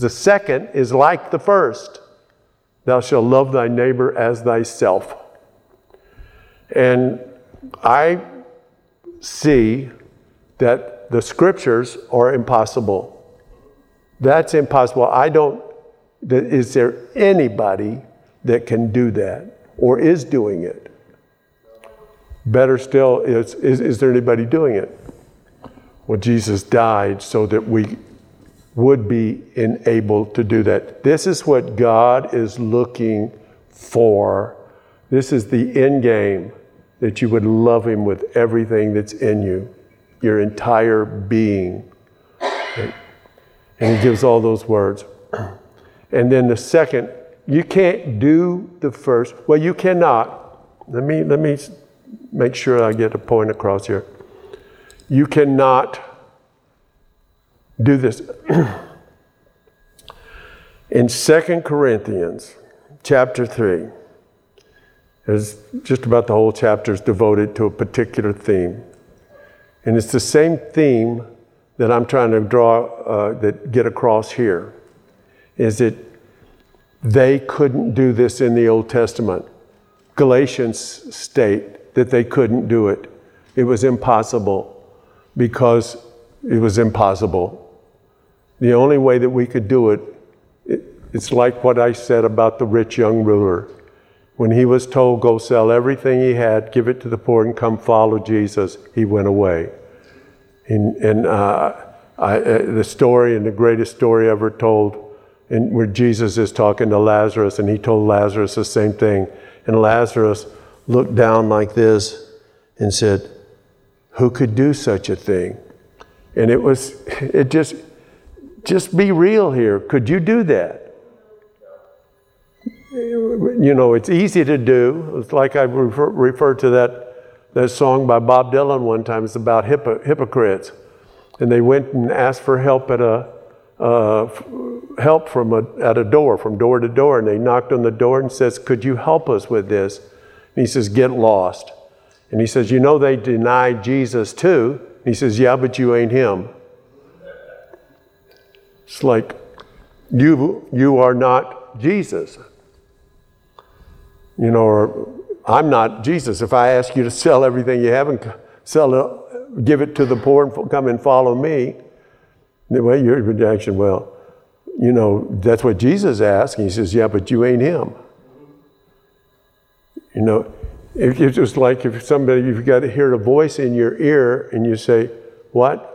the 0.00 0.10
second 0.10 0.70
is 0.74 0.92
like 0.92 1.30
the 1.30 1.38
first 1.38 2.00
Thou 2.86 3.00
shalt 3.00 3.24
love 3.24 3.52
thy 3.52 3.66
neighbor 3.68 4.16
as 4.16 4.42
thyself. 4.42 5.14
And 6.74 7.20
I 7.82 8.20
see 9.20 9.90
that 10.58 11.10
the 11.10 11.20
scriptures 11.20 11.98
are 12.12 12.32
impossible. 12.32 13.12
That's 14.20 14.54
impossible. 14.54 15.06
I 15.06 15.28
don't, 15.28 15.62
is 16.30 16.72
there 16.74 16.96
anybody 17.16 18.00
that 18.44 18.66
can 18.66 18.92
do 18.92 19.10
that 19.10 19.58
or 19.78 19.98
is 19.98 20.24
doing 20.24 20.62
it? 20.62 20.85
Better 22.46 22.78
still, 22.78 23.20
is, 23.20 23.54
is, 23.54 23.80
is 23.80 23.98
there 23.98 24.10
anybody 24.10 24.44
doing 24.44 24.76
it? 24.76 24.98
Well, 26.06 26.18
Jesus 26.18 26.62
died 26.62 27.20
so 27.20 27.46
that 27.46 27.66
we 27.66 27.96
would 28.76 29.08
be 29.08 29.42
enabled 29.56 30.34
to 30.36 30.44
do 30.44 30.62
that. 30.62 31.02
This 31.02 31.26
is 31.26 31.46
what 31.46 31.74
God 31.74 32.32
is 32.32 32.58
looking 32.60 33.32
for. 33.70 34.56
This 35.10 35.32
is 35.32 35.48
the 35.48 35.82
end 35.82 36.02
game 36.02 36.52
that 37.00 37.20
you 37.20 37.28
would 37.28 37.44
love 37.44 37.86
Him 37.86 38.04
with 38.04 38.36
everything 38.36 38.94
that's 38.94 39.14
in 39.14 39.42
you, 39.42 39.74
your 40.22 40.40
entire 40.40 41.04
being. 41.04 41.90
And 43.80 43.96
He 43.96 44.02
gives 44.02 44.22
all 44.22 44.40
those 44.40 44.64
words. 44.66 45.04
And 46.12 46.30
then 46.30 46.46
the 46.46 46.56
second, 46.56 47.10
you 47.48 47.64
can't 47.64 48.20
do 48.20 48.70
the 48.78 48.92
first. 48.92 49.34
Well, 49.48 49.58
you 49.58 49.74
cannot. 49.74 50.64
Let 50.86 51.02
me, 51.02 51.24
let 51.24 51.40
me 51.40 51.58
make 52.32 52.54
sure 52.54 52.82
I 52.82 52.92
get 52.92 53.14
a 53.14 53.18
point 53.18 53.50
across 53.50 53.86
here. 53.86 54.04
You 55.08 55.26
cannot 55.26 56.00
do 57.82 57.96
this. 57.96 58.22
In 60.90 61.08
2 61.08 61.62
Corinthians 61.64 62.54
chapter 63.02 63.46
3, 63.46 63.88
there's 65.26 65.56
just 65.82 66.06
about 66.06 66.28
the 66.28 66.32
whole 66.32 66.52
chapter 66.52 66.92
is 66.92 67.00
devoted 67.00 67.56
to 67.56 67.64
a 67.64 67.70
particular 67.70 68.32
theme. 68.32 68.84
And 69.84 69.96
it's 69.96 70.12
the 70.12 70.20
same 70.20 70.58
theme 70.58 71.26
that 71.76 71.90
I'm 71.90 72.06
trying 72.06 72.30
to 72.30 72.40
draw, 72.40 72.86
uh, 73.02 73.38
that 73.40 73.72
get 73.72 73.86
across 73.86 74.32
here, 74.32 74.72
is 75.56 75.78
that 75.78 75.94
they 77.02 77.40
couldn't 77.40 77.94
do 77.94 78.12
this 78.12 78.40
in 78.40 78.54
the 78.54 78.68
Old 78.68 78.88
Testament. 78.88 79.44
Galatians 80.14 80.78
state 81.14 81.75
that 81.96 82.10
they 82.10 82.22
couldn't 82.22 82.68
do 82.68 82.88
it. 82.88 83.10
It 83.56 83.64
was 83.64 83.82
impossible 83.82 84.84
because 85.34 85.96
it 86.46 86.58
was 86.58 86.76
impossible. 86.76 87.62
The 88.60 88.74
only 88.74 88.98
way 88.98 89.16
that 89.16 89.30
we 89.30 89.46
could 89.46 89.66
do 89.66 89.90
it, 89.90 90.00
it, 90.66 90.82
it's 91.14 91.32
like 91.32 91.64
what 91.64 91.78
I 91.78 91.92
said 91.92 92.26
about 92.26 92.58
the 92.58 92.66
rich 92.66 92.98
young 92.98 93.24
ruler. 93.24 93.70
When 94.36 94.50
he 94.50 94.66
was 94.66 94.86
told, 94.86 95.22
go 95.22 95.38
sell 95.38 95.72
everything 95.72 96.20
he 96.20 96.34
had, 96.34 96.70
give 96.70 96.86
it 96.86 97.00
to 97.00 97.08
the 97.08 97.16
poor, 97.16 97.46
and 97.46 97.56
come 97.56 97.78
follow 97.78 98.18
Jesus, 98.18 98.76
he 98.94 99.06
went 99.06 99.26
away. 99.26 99.70
And, 100.66 100.96
and 100.96 101.26
uh, 101.26 101.76
I, 102.18 102.36
uh, 102.38 102.72
the 102.72 102.84
story, 102.84 103.36
and 103.36 103.46
the 103.46 103.50
greatest 103.50 103.96
story 103.96 104.28
ever 104.28 104.50
told, 104.50 105.16
and 105.48 105.72
where 105.72 105.86
Jesus 105.86 106.36
is 106.36 106.52
talking 106.52 106.90
to 106.90 106.98
Lazarus, 106.98 107.58
and 107.58 107.70
he 107.70 107.78
told 107.78 108.06
Lazarus 108.06 108.54
the 108.54 108.66
same 108.66 108.92
thing. 108.92 109.26
And 109.66 109.80
Lazarus 109.80 110.44
looked 110.86 111.14
down 111.14 111.48
like 111.48 111.74
this 111.74 112.30
and 112.78 112.92
said, 112.92 113.30
Who 114.12 114.30
could 114.30 114.54
do 114.54 114.72
such 114.72 115.08
a 115.08 115.16
thing? 115.16 115.58
And 116.34 116.50
it 116.50 116.62
was, 116.62 117.00
it 117.20 117.50
just, 117.50 117.74
just 118.64 118.96
be 118.96 119.12
real 119.12 119.52
here. 119.52 119.80
Could 119.80 120.08
you 120.08 120.20
do 120.20 120.42
that? 120.44 120.82
You 122.92 123.74
know, 123.74 123.94
it's 123.94 124.08
easy 124.08 124.44
to 124.44 124.56
do. 124.56 125.18
It's 125.18 125.32
like 125.32 125.54
I 125.54 125.62
refer, 125.62 126.08
referred 126.08 126.58
to 126.60 126.70
that, 126.70 127.52
that 127.52 127.68
song 127.70 128.06
by 128.06 128.18
Bob 128.18 128.52
Dylan 128.52 128.80
one 128.80 129.04
time. 129.04 129.24
It's 129.24 129.36
about 129.36 129.66
hypo, 129.66 130.02
hypocrites. 130.02 130.72
And 131.38 131.52
they 131.52 131.60
went 131.60 131.92
and 131.92 132.10
asked 132.10 132.40
for 132.40 132.58
help 132.58 132.90
at 132.90 133.00
a, 133.02 133.28
uh, 133.78 134.28
help 134.98 135.28
from 135.28 135.52
a, 135.52 135.84
at 135.84 135.98
a 135.98 136.04
door, 136.04 136.38
from 136.38 136.56
door 136.56 136.80
to 136.80 136.88
door. 136.88 137.18
And 137.18 137.28
they 137.28 137.38
knocked 137.38 137.72
on 137.72 137.82
the 137.82 137.90
door 137.90 138.20
and 138.20 138.32
says, 138.32 138.58
could 138.58 138.82
you 138.82 138.96
help 138.96 139.28
us 139.28 139.50
with 139.50 139.68
this? 139.68 140.00
And 140.56 140.62
he 140.62 140.66
says, 140.66 140.88
get 140.88 141.10
lost. 141.10 141.70
And 142.30 142.40
he 142.40 142.46
says, 142.46 142.70
you 142.70 142.80
know, 142.80 142.98
they 142.98 143.14
denied 143.14 143.84
Jesus 143.84 144.32
too. 144.32 144.80
And 145.04 145.06
he 145.06 145.14
says, 145.14 145.38
yeah, 145.38 145.54
but 145.54 145.78
you 145.78 145.94
ain't 145.94 146.10
him. 146.10 146.48
It's 148.84 149.04
like 149.04 149.36
you 150.10 150.66
you 150.72 150.98
are 150.98 151.14
not 151.14 151.78
Jesus. 151.78 152.38
You 154.38 154.50
know, 154.50 154.62
or 154.62 155.08
I'm 155.46 155.70
not 155.70 156.04
Jesus. 156.04 156.42
If 156.42 156.52
I 156.52 156.70
ask 156.70 156.96
you 156.96 157.02
to 157.02 157.10
sell 157.10 157.44
everything 157.44 157.82
you 157.82 157.90
have 157.90 158.08
and 158.08 158.34
sell 158.64 158.94
it, 158.94 159.64
give 159.64 159.80
it 159.80 159.94
to 159.96 160.06
the 160.06 160.16
poor 160.16 160.46
and 160.46 160.70
come 160.70 160.88
and 160.88 161.00
follow 161.00 161.34
me, 161.34 161.76
the 162.70 162.82
way 162.82 163.02
your 163.02 163.22
reaction, 163.22 163.76
well, 163.76 164.16
you 164.78 164.92
know, 164.92 165.28
that's 165.42 165.62
what 165.62 165.78
Jesus 165.78 166.20
asked. 166.20 166.58
And 166.58 166.66
he 166.66 166.70
says, 166.70 166.94
yeah, 166.94 167.08
but 167.08 167.30
you 167.30 167.44
ain't 167.44 167.62
him. 167.62 167.94
You 170.16 170.22
know, 170.22 170.52
it's 170.94 171.36
just 171.36 171.58
like 171.58 171.84
if 171.84 172.02
somebody, 172.02 172.40
you've 172.40 172.64
got 172.64 172.80
to 172.80 172.90
hear 172.90 173.12
a 173.12 173.18
voice 173.18 173.58
in 173.58 173.74
your 173.74 173.98
ear 173.98 174.48
and 174.48 174.64
you 174.64 174.74
say, 174.74 175.10
what? 175.52 175.92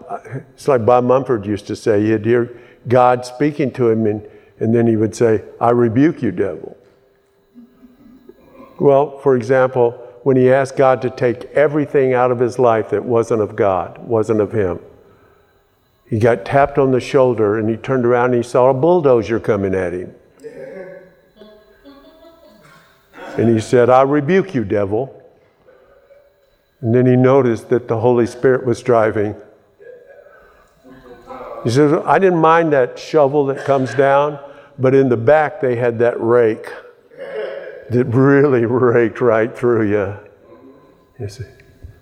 It's 0.54 0.68
like 0.68 0.86
Bob 0.86 1.06
Mumford 1.06 1.46
used 1.46 1.66
to 1.68 1.76
say, 1.76 2.06
he'd 2.06 2.24
hear 2.24 2.56
God 2.88 3.26
speaking 3.26 3.72
to 3.72 3.90
him, 3.90 4.06
and, 4.06 4.28
and 4.60 4.74
then 4.74 4.86
he 4.86 4.96
would 4.96 5.16
say, 5.16 5.44
I 5.60 5.72
rebuke 5.72 6.22
you, 6.22 6.32
devil. 6.32 6.78
Well, 8.80 9.18
for 9.20 9.36
example, 9.36 9.92
when 10.24 10.38
he 10.38 10.52
asked 10.52 10.78
God 10.78 11.02
to 11.02 11.10
take 11.10 11.46
everything 11.46 12.14
out 12.14 12.32
of 12.32 12.40
his 12.40 12.60
life 12.60 12.92
that 12.92 13.04
wasn't 13.04 13.42
of 13.42 13.56
God, 13.56 13.98
wasn't 14.00 14.40
of 14.40 14.52
him, 14.52 14.80
he 16.08 16.20
got 16.20 16.46
tapped 16.46 16.78
on 16.78 16.92
the 16.92 17.00
shoulder 17.00 17.58
and 17.58 17.70
he 17.70 17.78
turned 17.78 18.06
around 18.06 18.34
and 18.34 18.44
he 18.44 18.48
saw 18.48 18.70
a 18.70 18.74
bulldozer 18.74 19.40
coming 19.40 19.74
at 19.74 19.94
him. 19.94 20.14
And 23.38 23.50
he 23.50 23.60
said, 23.60 23.90
I 23.90 24.02
rebuke 24.02 24.54
you, 24.54 24.64
devil. 24.64 25.18
And 26.82 26.94
then 26.94 27.06
he 27.06 27.16
noticed 27.16 27.70
that 27.70 27.88
the 27.88 28.00
Holy 28.00 28.26
Spirit 28.26 28.66
was 28.66 28.82
driving. 28.82 29.36
He 31.64 31.70
says, 31.70 31.94
I 32.06 32.18
didn't 32.18 32.40
mind 32.40 32.74
that 32.74 32.98
shovel 32.98 33.46
that 33.48 33.66
comes 33.66 33.94
down, 33.94 34.40
but 34.80 34.96
in 34.96 35.10
the 35.10 35.18
back 35.18 35.62
they 35.62 35.76
had 35.76 36.00
that 36.00 36.20
rake 36.20 36.72
that 37.92 38.06
really 38.06 38.66
raked 38.66 39.22
right 39.22 39.56
through 39.56 39.90
you. 39.90 40.18
You 41.20 41.30
see, 41.30 41.44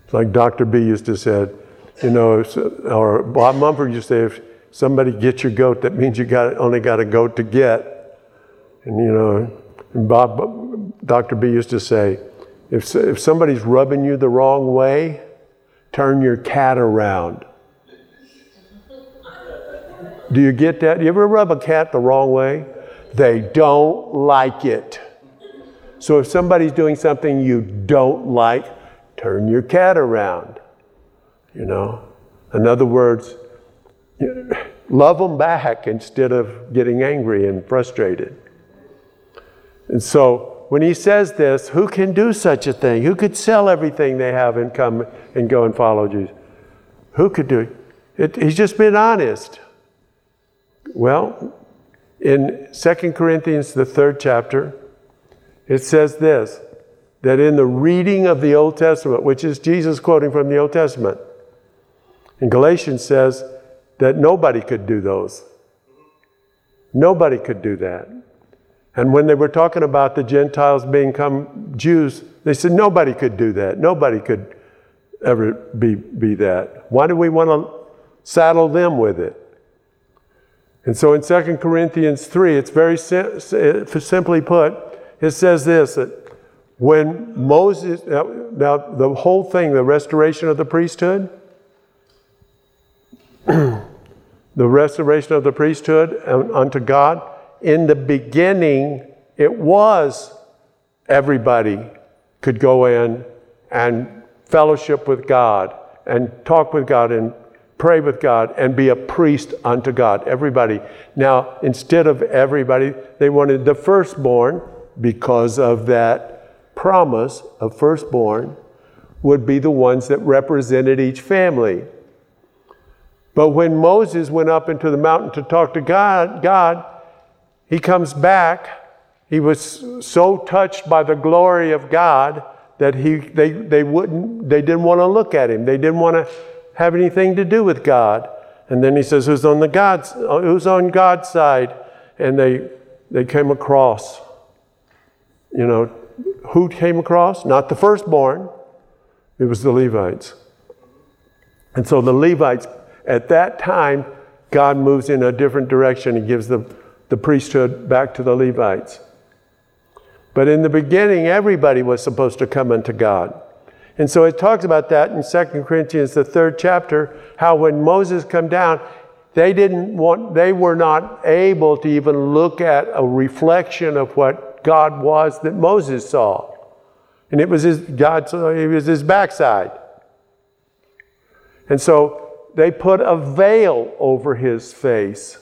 it's 0.04 0.14
like 0.14 0.32
Dr. 0.32 0.64
B 0.64 0.78
used 0.78 1.04
to 1.06 1.16
say, 1.16 1.48
you 2.02 2.10
know, 2.10 2.42
or 2.84 3.22
Bob 3.22 3.56
Mumford 3.56 3.92
used 3.92 4.08
to 4.08 4.30
say, 4.30 4.36
if 4.36 4.40
somebody 4.70 5.12
gets 5.12 5.42
your 5.42 5.52
goat, 5.52 5.82
that 5.82 5.92
means 5.92 6.16
you 6.16 6.24
got 6.24 6.56
only 6.56 6.80
got 6.80 7.00
a 7.00 7.04
goat 7.04 7.36
to 7.36 7.42
get. 7.42 8.18
And 8.84 8.96
you 8.96 9.12
know, 9.12 9.62
and 9.92 10.08
Bob, 10.08 10.38
Dr. 11.04 11.34
B 11.36 11.48
used 11.48 11.70
to 11.70 11.80
say, 11.80 12.18
if, 12.70 12.94
if 12.94 13.18
somebody's 13.18 13.62
rubbing 13.62 14.04
you 14.04 14.16
the 14.16 14.28
wrong 14.28 14.72
way, 14.72 15.22
turn 15.92 16.22
your 16.22 16.36
cat 16.36 16.78
around. 16.78 17.44
Do 20.32 20.40
you 20.40 20.52
get 20.52 20.78
that? 20.80 21.00
You 21.00 21.08
ever 21.08 21.26
rub 21.26 21.50
a 21.50 21.58
cat 21.58 21.90
the 21.90 21.98
wrong 21.98 22.30
way? 22.30 22.64
They 23.14 23.40
don't 23.40 24.14
like 24.14 24.64
it. 24.64 25.00
So 25.98 26.20
if 26.20 26.28
somebody's 26.28 26.72
doing 26.72 26.94
something 26.94 27.40
you 27.40 27.60
don't 27.60 28.28
like, 28.28 28.66
turn 29.16 29.48
your 29.48 29.62
cat 29.62 29.98
around. 29.98 30.60
You 31.54 31.66
know? 31.66 32.04
In 32.54 32.66
other 32.66 32.86
words, 32.86 33.34
love 34.88 35.18
them 35.18 35.36
back 35.36 35.88
instead 35.88 36.30
of 36.30 36.72
getting 36.72 37.02
angry 37.02 37.48
and 37.48 37.66
frustrated. 37.66 38.40
And 39.88 40.00
so 40.00 40.59
when 40.70 40.82
he 40.82 40.94
says 40.94 41.32
this, 41.32 41.70
who 41.70 41.88
can 41.88 42.14
do 42.14 42.32
such 42.32 42.68
a 42.68 42.72
thing? 42.72 43.02
Who 43.02 43.16
could 43.16 43.36
sell 43.36 43.68
everything 43.68 44.18
they 44.18 44.30
have 44.30 44.56
and 44.56 44.72
come 44.72 45.04
and 45.34 45.50
go 45.50 45.64
and 45.64 45.74
follow 45.74 46.06
Jesus? 46.06 46.32
Who 47.14 47.28
could 47.28 47.48
do 47.48 47.58
it? 47.58 47.76
it 48.16 48.36
he's 48.36 48.56
just 48.56 48.78
been 48.78 48.94
honest. 48.94 49.58
Well, 50.94 51.52
in 52.20 52.68
2 52.72 52.94
Corinthians, 53.14 53.72
the 53.72 53.84
third 53.84 54.20
chapter, 54.20 54.76
it 55.66 55.82
says 55.82 56.18
this 56.18 56.60
that 57.22 57.40
in 57.40 57.56
the 57.56 57.66
reading 57.66 58.28
of 58.28 58.40
the 58.40 58.54
Old 58.54 58.76
Testament, 58.76 59.24
which 59.24 59.42
is 59.42 59.58
Jesus 59.58 59.98
quoting 59.98 60.30
from 60.30 60.48
the 60.48 60.56
Old 60.56 60.72
Testament, 60.72 61.18
and 62.38 62.48
Galatians 62.48 63.04
says 63.04 63.42
that 63.98 64.16
nobody 64.16 64.60
could 64.60 64.86
do 64.86 65.00
those. 65.00 65.42
Nobody 66.94 67.38
could 67.38 67.60
do 67.60 67.74
that. 67.78 68.08
And 68.96 69.12
when 69.12 69.26
they 69.26 69.34
were 69.34 69.48
talking 69.48 69.82
about 69.82 70.14
the 70.14 70.22
Gentiles 70.22 70.84
become 70.84 71.74
Jews, 71.76 72.24
they 72.44 72.54
said 72.54 72.72
nobody 72.72 73.14
could 73.14 73.36
do 73.36 73.52
that. 73.52 73.78
Nobody 73.78 74.20
could 74.20 74.56
ever 75.24 75.52
be, 75.52 75.94
be 75.94 76.34
that. 76.36 76.90
Why 76.90 77.06
do 77.06 77.14
we 77.14 77.28
want 77.28 77.50
to 77.50 77.70
saddle 78.24 78.68
them 78.68 78.98
with 78.98 79.20
it? 79.20 79.36
And 80.84 80.96
so 80.96 81.12
in 81.12 81.22
2 81.22 81.58
Corinthians 81.58 82.26
3, 82.26 82.56
it's 82.56 82.70
very 82.70 82.96
sim- 82.96 83.38
simply 83.40 84.40
put, 84.40 84.74
it 85.20 85.32
says 85.32 85.64
this 85.64 85.94
that 85.96 86.20
when 86.78 87.38
Moses, 87.38 88.02
now, 88.06 88.22
now 88.52 88.78
the 88.78 89.14
whole 89.14 89.44
thing, 89.44 89.74
the 89.74 89.84
restoration 89.84 90.48
of 90.48 90.56
the 90.56 90.64
priesthood, 90.64 91.28
the 93.46 93.84
restoration 94.56 95.34
of 95.34 95.44
the 95.44 95.52
priesthood 95.52 96.22
uh, 96.26 96.48
unto 96.54 96.80
God, 96.80 97.22
in 97.62 97.86
the 97.86 97.94
beginning, 97.94 99.06
it 99.36 99.52
was 99.52 100.34
everybody 101.08 101.78
could 102.40 102.58
go 102.58 102.86
in 102.86 103.24
and 103.70 104.22
fellowship 104.46 105.06
with 105.06 105.26
God 105.26 105.74
and 106.06 106.30
talk 106.44 106.72
with 106.72 106.86
God 106.86 107.12
and 107.12 107.32
pray 107.78 108.00
with 108.00 108.20
God 108.20 108.54
and 108.58 108.76
be 108.76 108.88
a 108.88 108.96
priest 108.96 109.54
unto 109.64 109.92
God. 109.92 110.26
Everybody. 110.28 110.80
Now, 111.16 111.58
instead 111.62 112.06
of 112.06 112.22
everybody, 112.22 112.94
they 113.18 113.30
wanted 113.30 113.64
the 113.64 113.74
firstborn 113.74 114.62
because 115.00 115.58
of 115.58 115.86
that 115.86 116.74
promise 116.74 117.42
of 117.58 117.76
firstborn 117.76 118.56
would 119.22 119.46
be 119.46 119.58
the 119.58 119.70
ones 119.70 120.08
that 120.08 120.18
represented 120.18 121.00
each 121.00 121.20
family. 121.20 121.84
But 123.34 123.50
when 123.50 123.76
Moses 123.76 124.30
went 124.30 124.48
up 124.48 124.68
into 124.68 124.90
the 124.90 124.96
mountain 124.96 125.30
to 125.32 125.42
talk 125.48 125.74
to 125.74 125.80
God, 125.80 126.42
God, 126.42 126.84
he 127.70 127.78
comes 127.78 128.12
back. 128.12 128.68
He 129.30 129.40
was 129.40 129.82
so 130.00 130.38
touched 130.38 130.88
by 130.88 131.02
the 131.02 131.14
glory 131.14 131.72
of 131.72 131.88
God 131.88 132.42
that 132.78 132.96
he, 132.96 133.16
they, 133.16 133.52
they, 133.52 133.82
wouldn't, 133.82 134.48
they 134.48 134.60
didn't 134.60 134.82
want 134.82 134.98
to 134.98 135.06
look 135.06 135.32
at 135.32 135.50
him. 135.50 135.64
They 135.64 135.78
didn't 135.78 136.00
want 136.00 136.16
to 136.16 136.28
have 136.74 136.94
anything 136.94 137.36
to 137.36 137.44
do 137.44 137.64
with 137.64 137.84
God. 137.84 138.28
And 138.68 138.84
then 138.84 138.96
he 138.96 139.02
says, 139.02 139.26
Who's 139.26 139.44
on, 139.44 139.60
the 139.60 139.68
God's, 139.68 140.12
who's 140.12 140.66
on 140.66 140.88
God's 140.88 141.28
side? 141.28 141.74
And 142.18 142.38
they, 142.38 142.68
they 143.10 143.24
came 143.24 143.50
across 143.50 144.20
you 145.52 145.66
know, 145.66 145.90
who 146.50 146.68
came 146.68 146.98
across? 146.98 147.44
Not 147.44 147.68
the 147.68 147.74
firstborn, 147.74 148.48
it 149.38 149.44
was 149.44 149.62
the 149.62 149.72
Levites. 149.72 150.34
And 151.74 151.86
so 151.86 152.00
the 152.00 152.12
Levites, 152.12 152.66
at 153.06 153.28
that 153.28 153.58
time, 153.58 154.04
God 154.50 154.76
moves 154.76 155.08
in 155.08 155.22
a 155.22 155.32
different 155.32 155.68
direction. 155.68 156.16
He 156.16 156.22
gives 156.22 156.48
the, 156.48 156.58
the 157.10 157.16
priesthood 157.16 157.88
back 157.88 158.14
to 158.14 158.22
the 158.22 158.34
Levites. 158.34 159.00
But 160.32 160.48
in 160.48 160.62
the 160.62 160.68
beginning, 160.68 161.26
everybody 161.26 161.82
was 161.82 162.02
supposed 162.02 162.38
to 162.38 162.46
come 162.46 162.72
unto 162.72 162.92
God. 162.92 163.40
And 163.98 164.10
so 164.10 164.24
it 164.24 164.38
talks 164.38 164.64
about 164.64 164.88
that 164.88 165.10
in 165.10 165.22
2 165.22 165.62
Corinthians, 165.64 166.14
the 166.14 166.24
third 166.24 166.58
chapter, 166.58 167.14
how 167.36 167.56
when 167.56 167.82
Moses 167.82 168.24
come 168.24 168.48
down, 168.48 168.80
they 169.34 169.52
didn't 169.52 169.96
want, 169.96 170.34
they 170.34 170.52
were 170.52 170.74
not 170.74 171.20
able 171.26 171.76
to 171.76 171.88
even 171.88 172.32
look 172.32 172.60
at 172.60 172.88
a 172.94 173.04
reflection 173.04 173.96
of 173.96 174.16
what 174.16 174.64
God 174.64 175.02
was 175.02 175.40
that 175.42 175.54
Moses 175.54 176.08
saw. 176.08 176.54
And 177.30 177.40
it 177.40 177.48
was 177.48 177.62
his, 177.62 177.78
God 177.80 178.28
saw, 178.28 178.48
it 178.48 178.66
was 178.66 178.86
his 178.86 179.02
backside. 179.02 179.72
And 181.68 181.80
so 181.80 182.48
they 182.54 182.70
put 182.70 183.00
a 183.00 183.16
veil 183.16 183.94
over 183.98 184.34
his 184.34 184.72
face, 184.72 185.38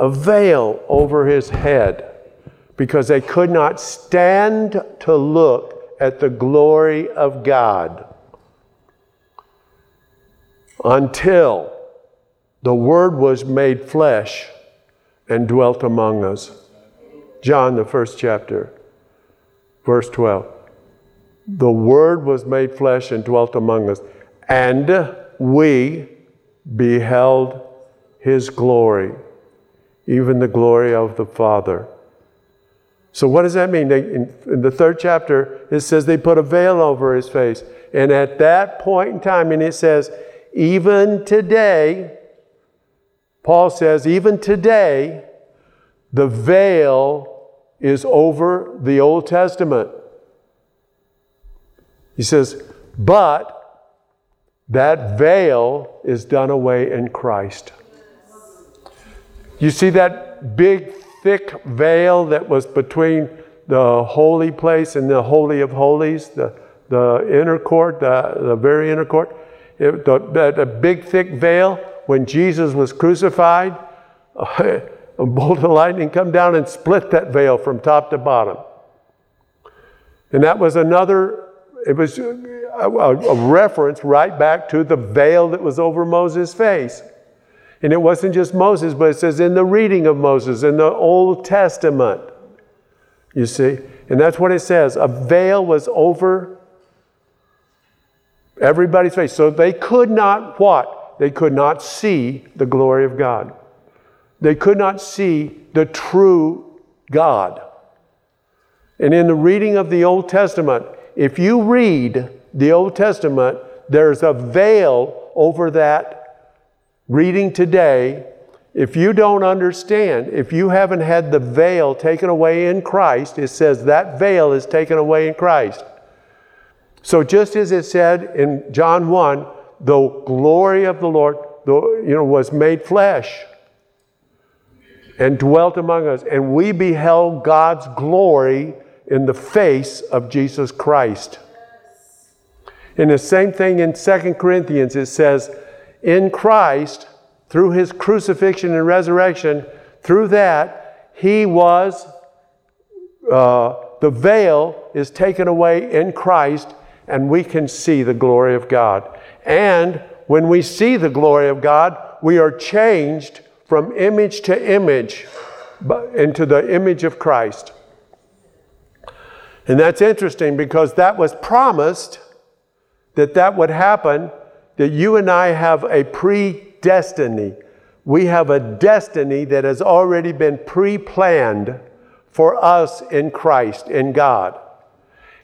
a 0.00 0.08
veil 0.08 0.82
over 0.88 1.26
his 1.26 1.50
head, 1.50 2.10
because 2.78 3.08
they 3.08 3.20
could 3.20 3.50
not 3.50 3.78
stand 3.78 4.82
to 4.98 5.14
look 5.14 5.94
at 6.00 6.18
the 6.18 6.30
glory 6.30 7.10
of 7.10 7.44
God 7.44 8.06
until 10.82 11.70
the 12.62 12.74
Word 12.74 13.16
was 13.16 13.44
made 13.44 13.84
flesh 13.84 14.46
and 15.28 15.46
dwelt 15.46 15.82
among 15.82 16.24
us. 16.24 16.68
John, 17.42 17.76
the 17.76 17.84
first 17.84 18.18
chapter, 18.18 18.72
verse 19.84 20.08
12. 20.08 20.46
The 21.46 21.70
Word 21.70 22.24
was 22.24 22.46
made 22.46 22.74
flesh 22.74 23.10
and 23.10 23.22
dwelt 23.22 23.54
among 23.54 23.90
us, 23.90 24.00
and 24.48 25.14
we 25.38 26.08
beheld 26.76 27.60
his 28.18 28.48
glory, 28.48 29.12
even 30.10 30.40
the 30.40 30.48
glory 30.48 30.92
of 30.92 31.16
the 31.16 31.24
Father. 31.24 31.86
So, 33.12 33.28
what 33.28 33.42
does 33.42 33.54
that 33.54 33.70
mean? 33.70 33.90
In, 33.92 34.34
in, 34.46 34.62
the 34.62 34.70
third 34.70 34.98
chapter, 34.98 35.66
it 35.70 35.80
says 35.80 36.06
they 36.06 36.16
put 36.16 36.36
a 36.36 36.42
veil 36.42 36.80
over 36.80 37.14
his 37.14 37.28
face. 37.28 37.62
And 37.94 38.10
at 38.10 38.38
that 38.38 38.80
point 38.80 39.10
in 39.10 39.20
time, 39.20 39.52
and 39.52 39.62
it 39.62 39.74
says, 39.74 40.10
even 40.52 41.24
today, 41.24 42.18
Paul 43.42 43.70
says, 43.70 44.06
even 44.06 44.40
today, 44.40 45.24
the 46.12 46.26
veil 46.26 47.48
is 47.78 48.04
over 48.04 48.78
the 48.80 49.00
Old 49.00 49.26
Testament. 49.26 49.90
He 52.16 52.22
says, 52.22 52.62
but 52.98 53.56
that 54.68 55.18
veil 55.18 56.00
is 56.04 56.24
done 56.24 56.50
away 56.50 56.92
in 56.92 57.08
Christ. 57.08 57.72
You 59.60 59.70
see 59.70 59.90
that 59.90 60.56
big, 60.56 60.92
thick 61.22 61.62
veil 61.64 62.24
that 62.26 62.48
was 62.48 62.66
between 62.66 63.28
the 63.68 64.02
holy 64.04 64.50
place 64.50 64.96
and 64.96 65.08
the 65.08 65.22
Holy 65.22 65.60
of 65.60 65.70
Holies, 65.70 66.30
the, 66.30 66.58
the 66.88 67.26
inner 67.30 67.58
court, 67.58 68.00
the, 68.00 68.34
the 68.40 68.56
very 68.56 68.90
inner 68.90 69.04
court? 69.04 69.36
It, 69.78 70.04
the, 70.04 70.78
big, 70.80 71.04
thick 71.04 71.32
veil, 71.32 71.76
when 72.06 72.26
Jesus 72.26 72.74
was 72.74 72.92
crucified, 72.92 73.76
a 74.34 75.26
bolt 75.26 75.58
of 75.58 75.70
lightning 75.70 76.08
come 76.08 76.32
down 76.32 76.54
and 76.54 76.66
split 76.66 77.10
that 77.10 77.30
veil 77.30 77.58
from 77.58 77.80
top 77.80 78.10
to 78.10 78.18
bottom. 78.18 78.56
And 80.32 80.42
that 80.42 80.58
was 80.58 80.76
another, 80.76 81.48
it 81.86 81.96
was 81.96 82.18
a, 82.18 82.32
a, 82.80 83.34
reference 83.34 84.02
right 84.04 84.38
back 84.38 84.68
to 84.70 84.84
the 84.84 84.96
veil 84.96 85.48
that 85.50 85.62
was 85.62 85.78
over 85.78 86.06
Moses' 86.06 86.54
face. 86.54 87.02
And 87.82 87.92
it 87.92 88.00
wasn't 88.00 88.34
just 88.34 88.52
Moses, 88.52 88.92
but 88.92 89.10
it 89.10 89.18
says 89.18 89.40
in 89.40 89.54
the 89.54 89.64
reading 89.64 90.06
of 90.06 90.16
Moses 90.16 90.62
in 90.62 90.76
the 90.76 90.92
Old 90.92 91.44
Testament. 91.44 92.20
You 93.34 93.46
see? 93.46 93.78
And 94.08 94.20
that's 94.20 94.38
what 94.38 94.52
it 94.52 94.60
says. 94.60 94.96
A 94.96 95.08
veil 95.08 95.64
was 95.64 95.88
over 95.92 96.58
everybody's 98.60 99.14
face. 99.14 99.32
So 99.32 99.50
they 99.50 99.72
could 99.72 100.10
not 100.10 100.60
what? 100.60 101.16
They 101.18 101.30
could 101.30 101.52
not 101.52 101.82
see 101.82 102.44
the 102.56 102.66
glory 102.66 103.04
of 103.04 103.16
God. 103.16 103.54
They 104.40 104.54
could 104.54 104.78
not 104.78 105.00
see 105.00 105.56
the 105.72 105.86
true 105.86 106.80
God. 107.10 107.62
And 108.98 109.14
in 109.14 109.26
the 109.26 109.34
reading 109.34 109.76
of 109.76 109.90
the 109.90 110.04
Old 110.04 110.28
Testament, 110.28 110.86
if 111.16 111.38
you 111.38 111.62
read 111.62 112.28
the 112.52 112.72
Old 112.72 112.96
Testament, 112.96 113.58
there's 113.88 114.22
a 114.22 114.32
veil 114.32 115.30
over 115.34 115.70
that 115.70 116.19
reading 117.10 117.52
today. 117.52 118.24
If 118.72 118.94
you 118.94 119.12
don't 119.12 119.42
understand, 119.42 120.28
if 120.28 120.52
you 120.52 120.68
haven't 120.68 121.00
had 121.00 121.32
the 121.32 121.40
veil 121.40 121.92
taken 121.92 122.28
away 122.28 122.68
in 122.68 122.82
Christ, 122.82 123.36
it 123.36 123.48
says 123.48 123.84
that 123.84 124.16
veil 124.16 124.52
is 124.52 124.64
taken 124.64 124.96
away 124.96 125.26
in 125.26 125.34
Christ. 125.34 125.84
So 127.02 127.24
just 127.24 127.56
as 127.56 127.72
it 127.72 127.82
said 127.82 128.36
in 128.36 128.72
John 128.72 129.08
1, 129.08 129.44
the 129.80 130.08
glory 130.24 130.84
of 130.84 131.00
the 131.00 131.08
Lord 131.08 131.36
the, 131.66 132.04
you 132.06 132.14
know, 132.14 132.24
was 132.24 132.52
made 132.52 132.84
flesh 132.84 133.40
and 135.18 135.36
dwelt 135.36 135.76
among 135.76 136.06
us, 136.06 136.22
and 136.22 136.54
we 136.54 136.70
beheld 136.70 137.42
God's 137.42 137.88
glory 137.96 138.74
in 139.08 139.26
the 139.26 139.34
face 139.34 140.00
of 140.00 140.30
Jesus 140.30 140.70
Christ. 140.70 141.40
And 142.96 143.10
the 143.10 143.18
same 143.18 143.52
thing 143.52 143.80
in 143.80 143.94
2 143.94 144.34
Corinthians, 144.34 144.94
it 144.94 145.06
says, 145.06 145.50
in 146.02 146.30
Christ, 146.30 147.08
through 147.48 147.72
his 147.72 147.92
crucifixion 147.92 148.74
and 148.74 148.86
resurrection, 148.86 149.66
through 150.02 150.28
that, 150.28 151.10
he 151.14 151.44
was, 151.46 152.06
uh, 153.30 153.74
the 154.00 154.10
veil 154.10 154.90
is 154.94 155.10
taken 155.10 155.48
away 155.48 155.92
in 155.92 156.12
Christ, 156.12 156.74
and 157.06 157.28
we 157.28 157.44
can 157.44 157.68
see 157.68 158.02
the 158.02 158.14
glory 158.14 158.54
of 158.54 158.68
God. 158.68 159.18
And 159.44 160.02
when 160.26 160.48
we 160.48 160.62
see 160.62 160.96
the 160.96 161.10
glory 161.10 161.48
of 161.48 161.60
God, 161.60 161.96
we 162.22 162.38
are 162.38 162.50
changed 162.50 163.40
from 163.66 163.96
image 163.96 164.42
to 164.42 164.72
image 164.72 165.26
into 166.14 166.46
the 166.46 166.72
image 166.72 167.04
of 167.04 167.18
Christ. 167.18 167.72
And 169.66 169.78
that's 169.78 170.00
interesting 170.00 170.56
because 170.56 170.94
that 170.94 171.16
was 171.16 171.34
promised 171.36 172.18
that 173.14 173.34
that 173.34 173.56
would 173.56 173.70
happen, 173.70 174.30
that 174.80 174.92
you 174.92 175.16
and 175.16 175.30
I 175.30 175.48
have 175.48 175.84
a 175.84 176.04
predestiny. 176.04 177.54
We 178.06 178.24
have 178.24 178.48
a 178.48 178.58
destiny 178.58 179.44
that 179.44 179.64
has 179.64 179.82
already 179.82 180.32
been 180.32 180.56
pre 180.56 180.96
planned 180.96 181.78
for 182.30 182.64
us 182.64 183.02
in 183.10 183.30
Christ, 183.30 183.88
in 183.88 184.14
God. 184.14 184.58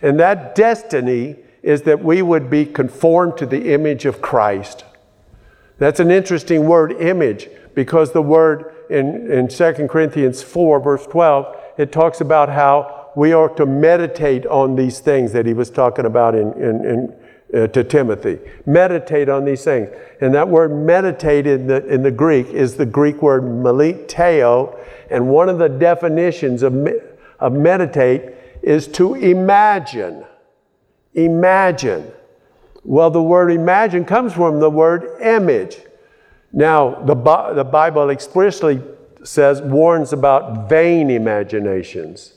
And 0.01 0.19
that 0.21 0.55
destiny 0.55 1.37
is 1.63 1.83
that 1.83 2.03
we 2.03 2.23
would 2.23 2.49
be 2.49 2.65
conformed 2.65 3.37
to 3.37 3.45
the 3.45 3.75
image 3.75 4.07
of 4.07 4.23
Christ. 4.23 4.87
That's 5.77 6.01
an 6.01 6.11
interesting 6.11 6.67
word, 6.67 6.93
image, 6.93 7.51
because 7.75 8.13
the 8.13 8.23
word 8.23 8.75
in, 8.89 9.31
in 9.31 9.49
2 9.49 9.87
Corinthians 9.87 10.43
4, 10.43 10.81
verse 10.81 11.07
12, 11.09 11.57
it 11.77 11.93
talks 11.93 12.23
about 12.23 12.49
how 12.49 13.11
we 13.15 13.35
are 13.35 13.51
to 13.51 13.67
meditate 13.67 14.47
on 14.47 14.77
these 14.77 15.01
things 15.01 15.33
that 15.33 15.45
he 15.45 15.53
was 15.53 15.69
talking 15.69 16.07
about 16.07 16.35
in, 16.35 16.55
in, 16.55 16.87
in 16.87 17.17
uh, 17.55 17.67
to 17.69 17.85
Timothy. 17.85 18.39
Meditate 18.65 19.29
on 19.29 19.45
these 19.45 19.65
things. 19.65 19.89
And 20.21 20.35
that 20.35 20.49
word 20.49 20.75
meditate 20.75 21.47
in 21.47 21.67
the, 21.67 21.87
in 21.87 22.03
the 22.03 22.11
Greek 22.11 22.49
is 22.49 22.77
the 22.77 22.87
Greek 22.87 23.23
word 23.23 23.43
meleteo. 23.43 24.79
And 25.11 25.29
one 25.29 25.49
of 25.49 25.59
the 25.59 25.69
definitions 25.69 26.63
of, 26.63 26.89
of 27.39 27.53
meditate 27.53 28.35
is 28.63 28.89
to 28.89 29.15
imagine. 29.15 30.25
Imagine. 31.15 32.11
Well, 32.85 33.11
the 33.11 33.23
word 33.23 33.51
imagine 33.51 34.05
comes 34.05 34.33
from 34.33 34.61
the 34.61 34.71
word 34.71 35.21
image. 35.21 35.79
Now, 36.53 37.03
the, 37.05 37.15
the 37.55 37.65
Bible 37.65 38.11
explicitly 38.11 38.83
says, 39.25 39.61
warns 39.61 40.13
about 40.13 40.69
vain 40.69 41.11
imaginations. 41.11 42.35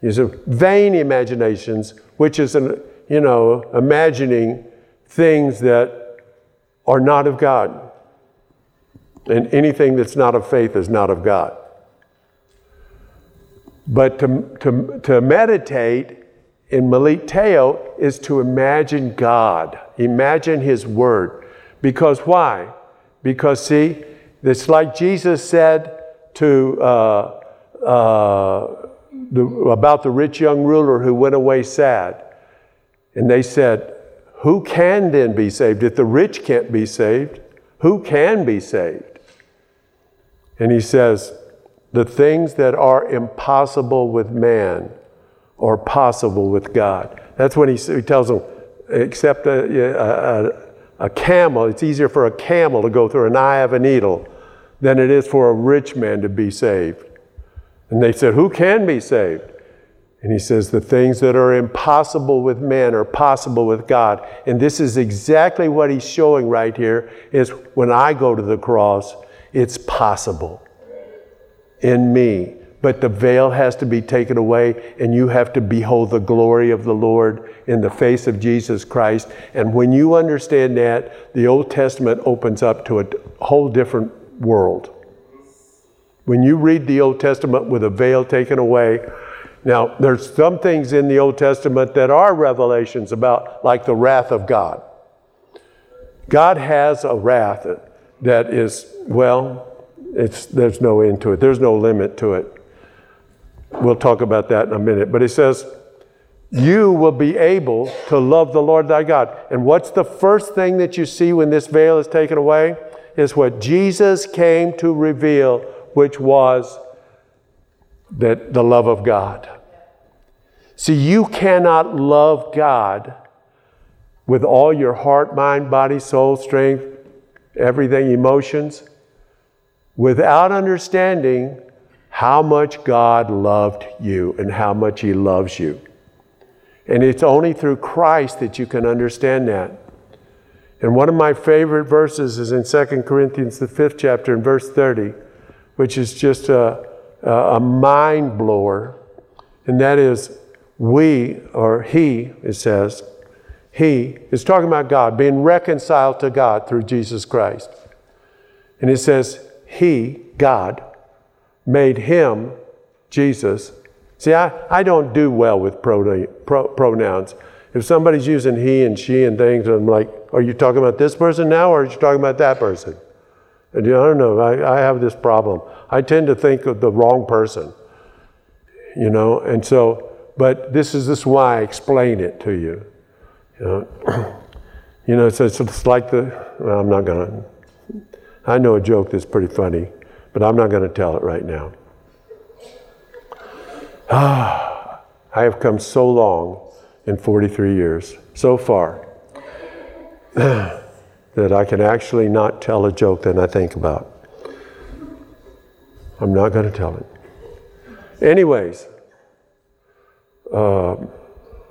These 0.00 0.18
are 0.18 0.26
vain 0.46 0.94
imaginations, 0.94 1.94
which 2.16 2.38
is 2.38 2.54
an 2.54 2.80
you 3.08 3.20
know, 3.20 3.62
imagining 3.74 4.64
things 5.06 5.60
that 5.60 6.18
are 6.86 7.00
not 7.00 7.26
of 7.26 7.38
God. 7.38 7.92
And 9.26 9.52
anything 9.52 9.96
that's 9.96 10.16
not 10.16 10.34
of 10.34 10.48
faith 10.48 10.76
is 10.76 10.88
not 10.88 11.10
of 11.10 11.24
God. 11.24 11.56
But 13.86 14.18
to, 14.20 14.56
to, 14.60 15.00
to 15.04 15.20
meditate 15.20 16.18
in 16.70 16.90
Meleteo 16.90 17.98
is 17.98 18.18
to 18.20 18.40
imagine 18.40 19.14
God, 19.14 19.78
imagine 19.96 20.60
His 20.60 20.86
Word. 20.86 21.46
Because 21.80 22.20
why? 22.20 22.72
Because, 23.22 23.64
see, 23.64 24.02
it's 24.42 24.68
like 24.68 24.94
Jesus 24.94 25.48
said 25.48 26.00
to, 26.34 26.80
uh, 26.80 27.40
uh, 27.84 28.88
the, 29.30 29.42
about 29.42 30.02
the 30.02 30.10
rich 30.10 30.40
young 30.40 30.64
ruler 30.64 31.02
who 31.02 31.14
went 31.14 31.34
away 31.34 31.62
sad. 31.62 32.25
And 33.16 33.28
they 33.28 33.42
said, 33.42 33.96
Who 34.42 34.62
can 34.62 35.10
then 35.10 35.34
be 35.34 35.50
saved? 35.50 35.82
If 35.82 35.96
the 35.96 36.04
rich 36.04 36.44
can't 36.44 36.70
be 36.70 36.86
saved, 36.86 37.40
who 37.78 38.02
can 38.02 38.44
be 38.44 38.60
saved? 38.60 39.18
And 40.58 40.70
he 40.70 40.80
says, 40.80 41.32
The 41.92 42.04
things 42.04 42.54
that 42.54 42.74
are 42.74 43.04
impossible 43.08 44.10
with 44.10 44.30
man 44.30 44.90
are 45.58 45.78
possible 45.78 46.50
with 46.50 46.72
God. 46.74 47.20
That's 47.36 47.56
when 47.56 47.74
he, 47.74 47.76
he 47.76 48.02
tells 48.02 48.28
them, 48.28 48.42
except 48.90 49.46
a, 49.46 50.50
a, 51.00 51.06
a 51.06 51.10
camel, 51.10 51.64
it's 51.64 51.82
easier 51.82 52.10
for 52.10 52.26
a 52.26 52.30
camel 52.30 52.82
to 52.82 52.90
go 52.90 53.08
through 53.08 53.26
an 53.26 53.36
eye 53.36 53.58
of 53.58 53.72
a 53.72 53.78
needle 53.78 54.28
than 54.80 54.98
it 54.98 55.10
is 55.10 55.26
for 55.26 55.48
a 55.48 55.54
rich 55.54 55.96
man 55.96 56.20
to 56.20 56.28
be 56.28 56.50
saved. 56.50 57.02
And 57.88 58.02
they 58.02 58.12
said, 58.12 58.34
Who 58.34 58.50
can 58.50 58.84
be 58.84 59.00
saved? 59.00 59.52
And 60.26 60.32
he 60.32 60.40
says, 60.40 60.72
The 60.72 60.80
things 60.80 61.20
that 61.20 61.36
are 61.36 61.54
impossible 61.54 62.42
with 62.42 62.58
man 62.58 62.96
are 62.96 63.04
possible 63.04 63.64
with 63.64 63.86
God. 63.86 64.26
And 64.44 64.58
this 64.58 64.80
is 64.80 64.96
exactly 64.96 65.68
what 65.68 65.88
he's 65.88 66.04
showing 66.04 66.48
right 66.48 66.76
here 66.76 67.12
is 67.30 67.50
when 67.74 67.92
I 67.92 68.12
go 68.12 68.34
to 68.34 68.42
the 68.42 68.58
cross, 68.58 69.14
it's 69.52 69.78
possible 69.78 70.66
in 71.80 72.12
me. 72.12 72.56
But 72.82 73.00
the 73.00 73.08
veil 73.08 73.50
has 73.50 73.76
to 73.76 73.86
be 73.86 74.02
taken 74.02 74.36
away, 74.36 74.96
and 74.98 75.14
you 75.14 75.28
have 75.28 75.52
to 75.52 75.60
behold 75.60 76.10
the 76.10 76.18
glory 76.18 76.72
of 76.72 76.82
the 76.82 76.92
Lord 76.92 77.54
in 77.68 77.80
the 77.80 77.88
face 77.88 78.26
of 78.26 78.40
Jesus 78.40 78.84
Christ. 78.84 79.28
And 79.54 79.72
when 79.72 79.92
you 79.92 80.14
understand 80.14 80.76
that, 80.76 81.32
the 81.34 81.46
Old 81.46 81.70
Testament 81.70 82.20
opens 82.26 82.64
up 82.64 82.84
to 82.86 82.98
a 82.98 83.06
whole 83.40 83.68
different 83.68 84.40
world. 84.40 84.92
When 86.24 86.42
you 86.42 86.56
read 86.56 86.88
the 86.88 87.00
Old 87.00 87.20
Testament 87.20 87.66
with 87.66 87.84
a 87.84 87.90
veil 87.90 88.24
taken 88.24 88.58
away, 88.58 89.08
now, 89.66 89.96
there's 89.98 90.32
some 90.32 90.60
things 90.60 90.92
in 90.92 91.08
the 91.08 91.18
Old 91.18 91.38
Testament 91.38 91.92
that 91.94 92.08
are 92.08 92.32
revelations 92.32 93.10
about, 93.10 93.64
like 93.64 93.84
the 93.84 93.96
wrath 93.96 94.30
of 94.30 94.46
God. 94.46 94.80
God 96.28 96.56
has 96.56 97.02
a 97.02 97.16
wrath 97.16 97.66
that 98.22 98.54
is, 98.54 98.86
well, 99.08 99.66
it's, 100.14 100.46
there's 100.46 100.80
no 100.80 101.00
end 101.00 101.20
to 101.22 101.32
it, 101.32 101.40
there's 101.40 101.58
no 101.58 101.76
limit 101.76 102.16
to 102.18 102.34
it. 102.34 102.64
We'll 103.72 103.96
talk 103.96 104.20
about 104.20 104.48
that 104.50 104.68
in 104.68 104.72
a 104.72 104.78
minute. 104.78 105.10
But 105.10 105.20
he 105.20 105.26
says, 105.26 105.66
You 106.52 106.92
will 106.92 107.10
be 107.10 107.36
able 107.36 107.92
to 108.06 108.18
love 108.18 108.52
the 108.52 108.62
Lord 108.62 108.86
thy 108.86 109.02
God. 109.02 109.36
And 109.50 109.64
what's 109.64 109.90
the 109.90 110.04
first 110.04 110.54
thing 110.54 110.76
that 110.76 110.96
you 110.96 111.04
see 111.04 111.32
when 111.32 111.50
this 111.50 111.66
veil 111.66 111.98
is 111.98 112.06
taken 112.06 112.38
away? 112.38 112.76
Is 113.16 113.34
what 113.34 113.60
Jesus 113.60 114.26
came 114.26 114.76
to 114.78 114.94
reveal, 114.94 115.58
which 115.94 116.20
was 116.20 116.78
that 118.12 118.52
the 118.54 118.62
love 118.62 118.86
of 118.86 119.02
God. 119.02 119.55
See, 120.76 120.94
you 120.94 121.26
cannot 121.26 121.96
love 121.96 122.54
God 122.54 123.14
with 124.26 124.44
all 124.44 124.72
your 124.72 124.92
heart, 124.92 125.34
mind, 125.34 125.70
body, 125.70 125.98
soul, 125.98 126.36
strength, 126.36 126.84
everything, 127.56 128.10
emotions, 128.10 128.82
without 129.96 130.52
understanding 130.52 131.60
how 132.10 132.42
much 132.42 132.82
God 132.84 133.30
loved 133.30 133.86
you 134.00 134.34
and 134.38 134.52
how 134.52 134.74
much 134.74 135.00
He 135.00 135.14
loves 135.14 135.58
you. 135.58 135.80
And 136.86 137.02
it's 137.02 137.22
only 137.22 137.52
through 137.52 137.76
Christ 137.76 138.40
that 138.40 138.58
you 138.58 138.66
can 138.66 138.84
understand 138.86 139.48
that. 139.48 139.80
And 140.82 140.94
one 140.94 141.08
of 141.08 141.14
my 141.14 141.32
favorite 141.32 141.84
verses 141.84 142.38
is 142.38 142.52
in 142.52 142.64
2 142.64 143.02
Corinthians, 143.02 143.58
the 143.58 143.66
fifth 143.66 143.96
chapter, 143.96 144.34
in 144.34 144.42
verse 144.42 144.70
30, 144.70 145.14
which 145.76 145.96
is 145.96 146.12
just 146.14 146.48
a, 146.48 146.86
a 147.22 147.58
mind 147.58 148.36
blower. 148.36 148.98
And 149.66 149.80
that 149.80 149.98
is, 149.98 150.38
we, 150.78 151.40
or 151.52 151.82
he, 151.82 152.32
it 152.42 152.54
says, 152.54 153.02
he 153.70 154.18
is 154.30 154.44
talking 154.44 154.68
about 154.68 154.88
God, 154.88 155.16
being 155.16 155.42
reconciled 155.42 156.20
to 156.20 156.30
God 156.30 156.68
through 156.68 156.84
Jesus 156.84 157.24
Christ. 157.24 157.70
And 158.80 158.90
it 158.90 158.98
says, 158.98 159.40
he, 159.66 160.20
God, 160.38 160.82
made 161.66 161.98
him, 161.98 162.52
Jesus. 163.10 163.72
See, 164.18 164.32
I, 164.32 164.52
I 164.70 164.82
don't 164.82 165.12
do 165.12 165.30
well 165.30 165.58
with 165.58 165.82
pro, 165.82 166.26
pro, 166.26 166.68
pronouns. 166.68 167.34
If 167.74 167.84
somebody's 167.84 168.26
using 168.26 168.56
he 168.56 168.84
and 168.84 168.98
she 168.98 169.24
and 169.24 169.36
things, 169.36 169.68
I'm 169.68 169.86
like, 169.86 170.10
are 170.32 170.40
you 170.40 170.54
talking 170.54 170.78
about 170.78 170.96
this 170.96 171.14
person 171.14 171.48
now 171.48 171.70
or 171.70 171.82
are 171.82 171.84
you 171.84 171.96
talking 171.96 172.20
about 172.20 172.38
that 172.38 172.58
person? 172.58 172.96
And 173.74 173.86
I 173.86 173.90
don't 173.90 174.16
know, 174.16 174.38
I, 174.38 174.78
I 174.78 174.80
have 174.80 175.02
this 175.02 175.14
problem. 175.14 175.60
I 175.90 176.00
tend 176.00 176.28
to 176.28 176.34
think 176.34 176.64
of 176.64 176.80
the 176.80 176.90
wrong 176.90 177.26
person, 177.26 177.74
you 178.96 179.10
know, 179.10 179.40
and 179.40 179.62
so 179.64 180.15
but 180.36 180.72
this 180.72 180.94
is 180.94 181.06
this 181.06 181.24
why 181.24 181.58
I 181.58 181.62
explain 181.62 182.20
it 182.20 182.40
to 182.40 182.52
you. 182.52 182.84
You 183.58 183.66
know, 183.66 184.42
you 185.06 185.16
know 185.16 185.28
so 185.28 185.46
it's, 185.46 185.60
it's 185.60 185.86
like 185.86 186.10
the, 186.10 186.54
well, 186.60 186.80
I'm 186.80 186.88
not 186.88 187.04
going 187.04 187.30
to, 187.30 188.02
I 188.46 188.58
know 188.58 188.74
a 188.76 188.80
joke 188.80 189.10
that's 189.10 189.24
pretty 189.24 189.52
funny, 189.52 189.88
but 190.32 190.42
I'm 190.42 190.56
not 190.56 190.70
going 190.70 190.82
to 190.82 190.94
tell 190.94 191.16
it 191.16 191.22
right 191.22 191.44
now. 191.44 191.72
Ah, 194.10 195.00
I 195.34 195.42
have 195.42 195.60
come 195.60 195.78
so 195.78 196.08
long 196.08 196.72
in 197.06 197.16
43 197.16 197.74
years, 197.74 198.14
so 198.34 198.56
far, 198.56 199.06
that 200.34 201.52
I 201.52 201.64
can 201.64 201.80
actually 201.80 202.28
not 202.28 202.60
tell 202.62 202.86
a 202.86 202.92
joke 202.92 203.22
that 203.22 203.38
I 203.38 203.46
think 203.46 203.76
about. 203.76 204.12
I'm 206.20 206.32
not 206.32 206.50
going 206.50 206.70
to 206.70 206.76
tell 206.76 206.96
it. 206.96 207.06
Anyways, 208.22 208.86
uh, 210.52 210.96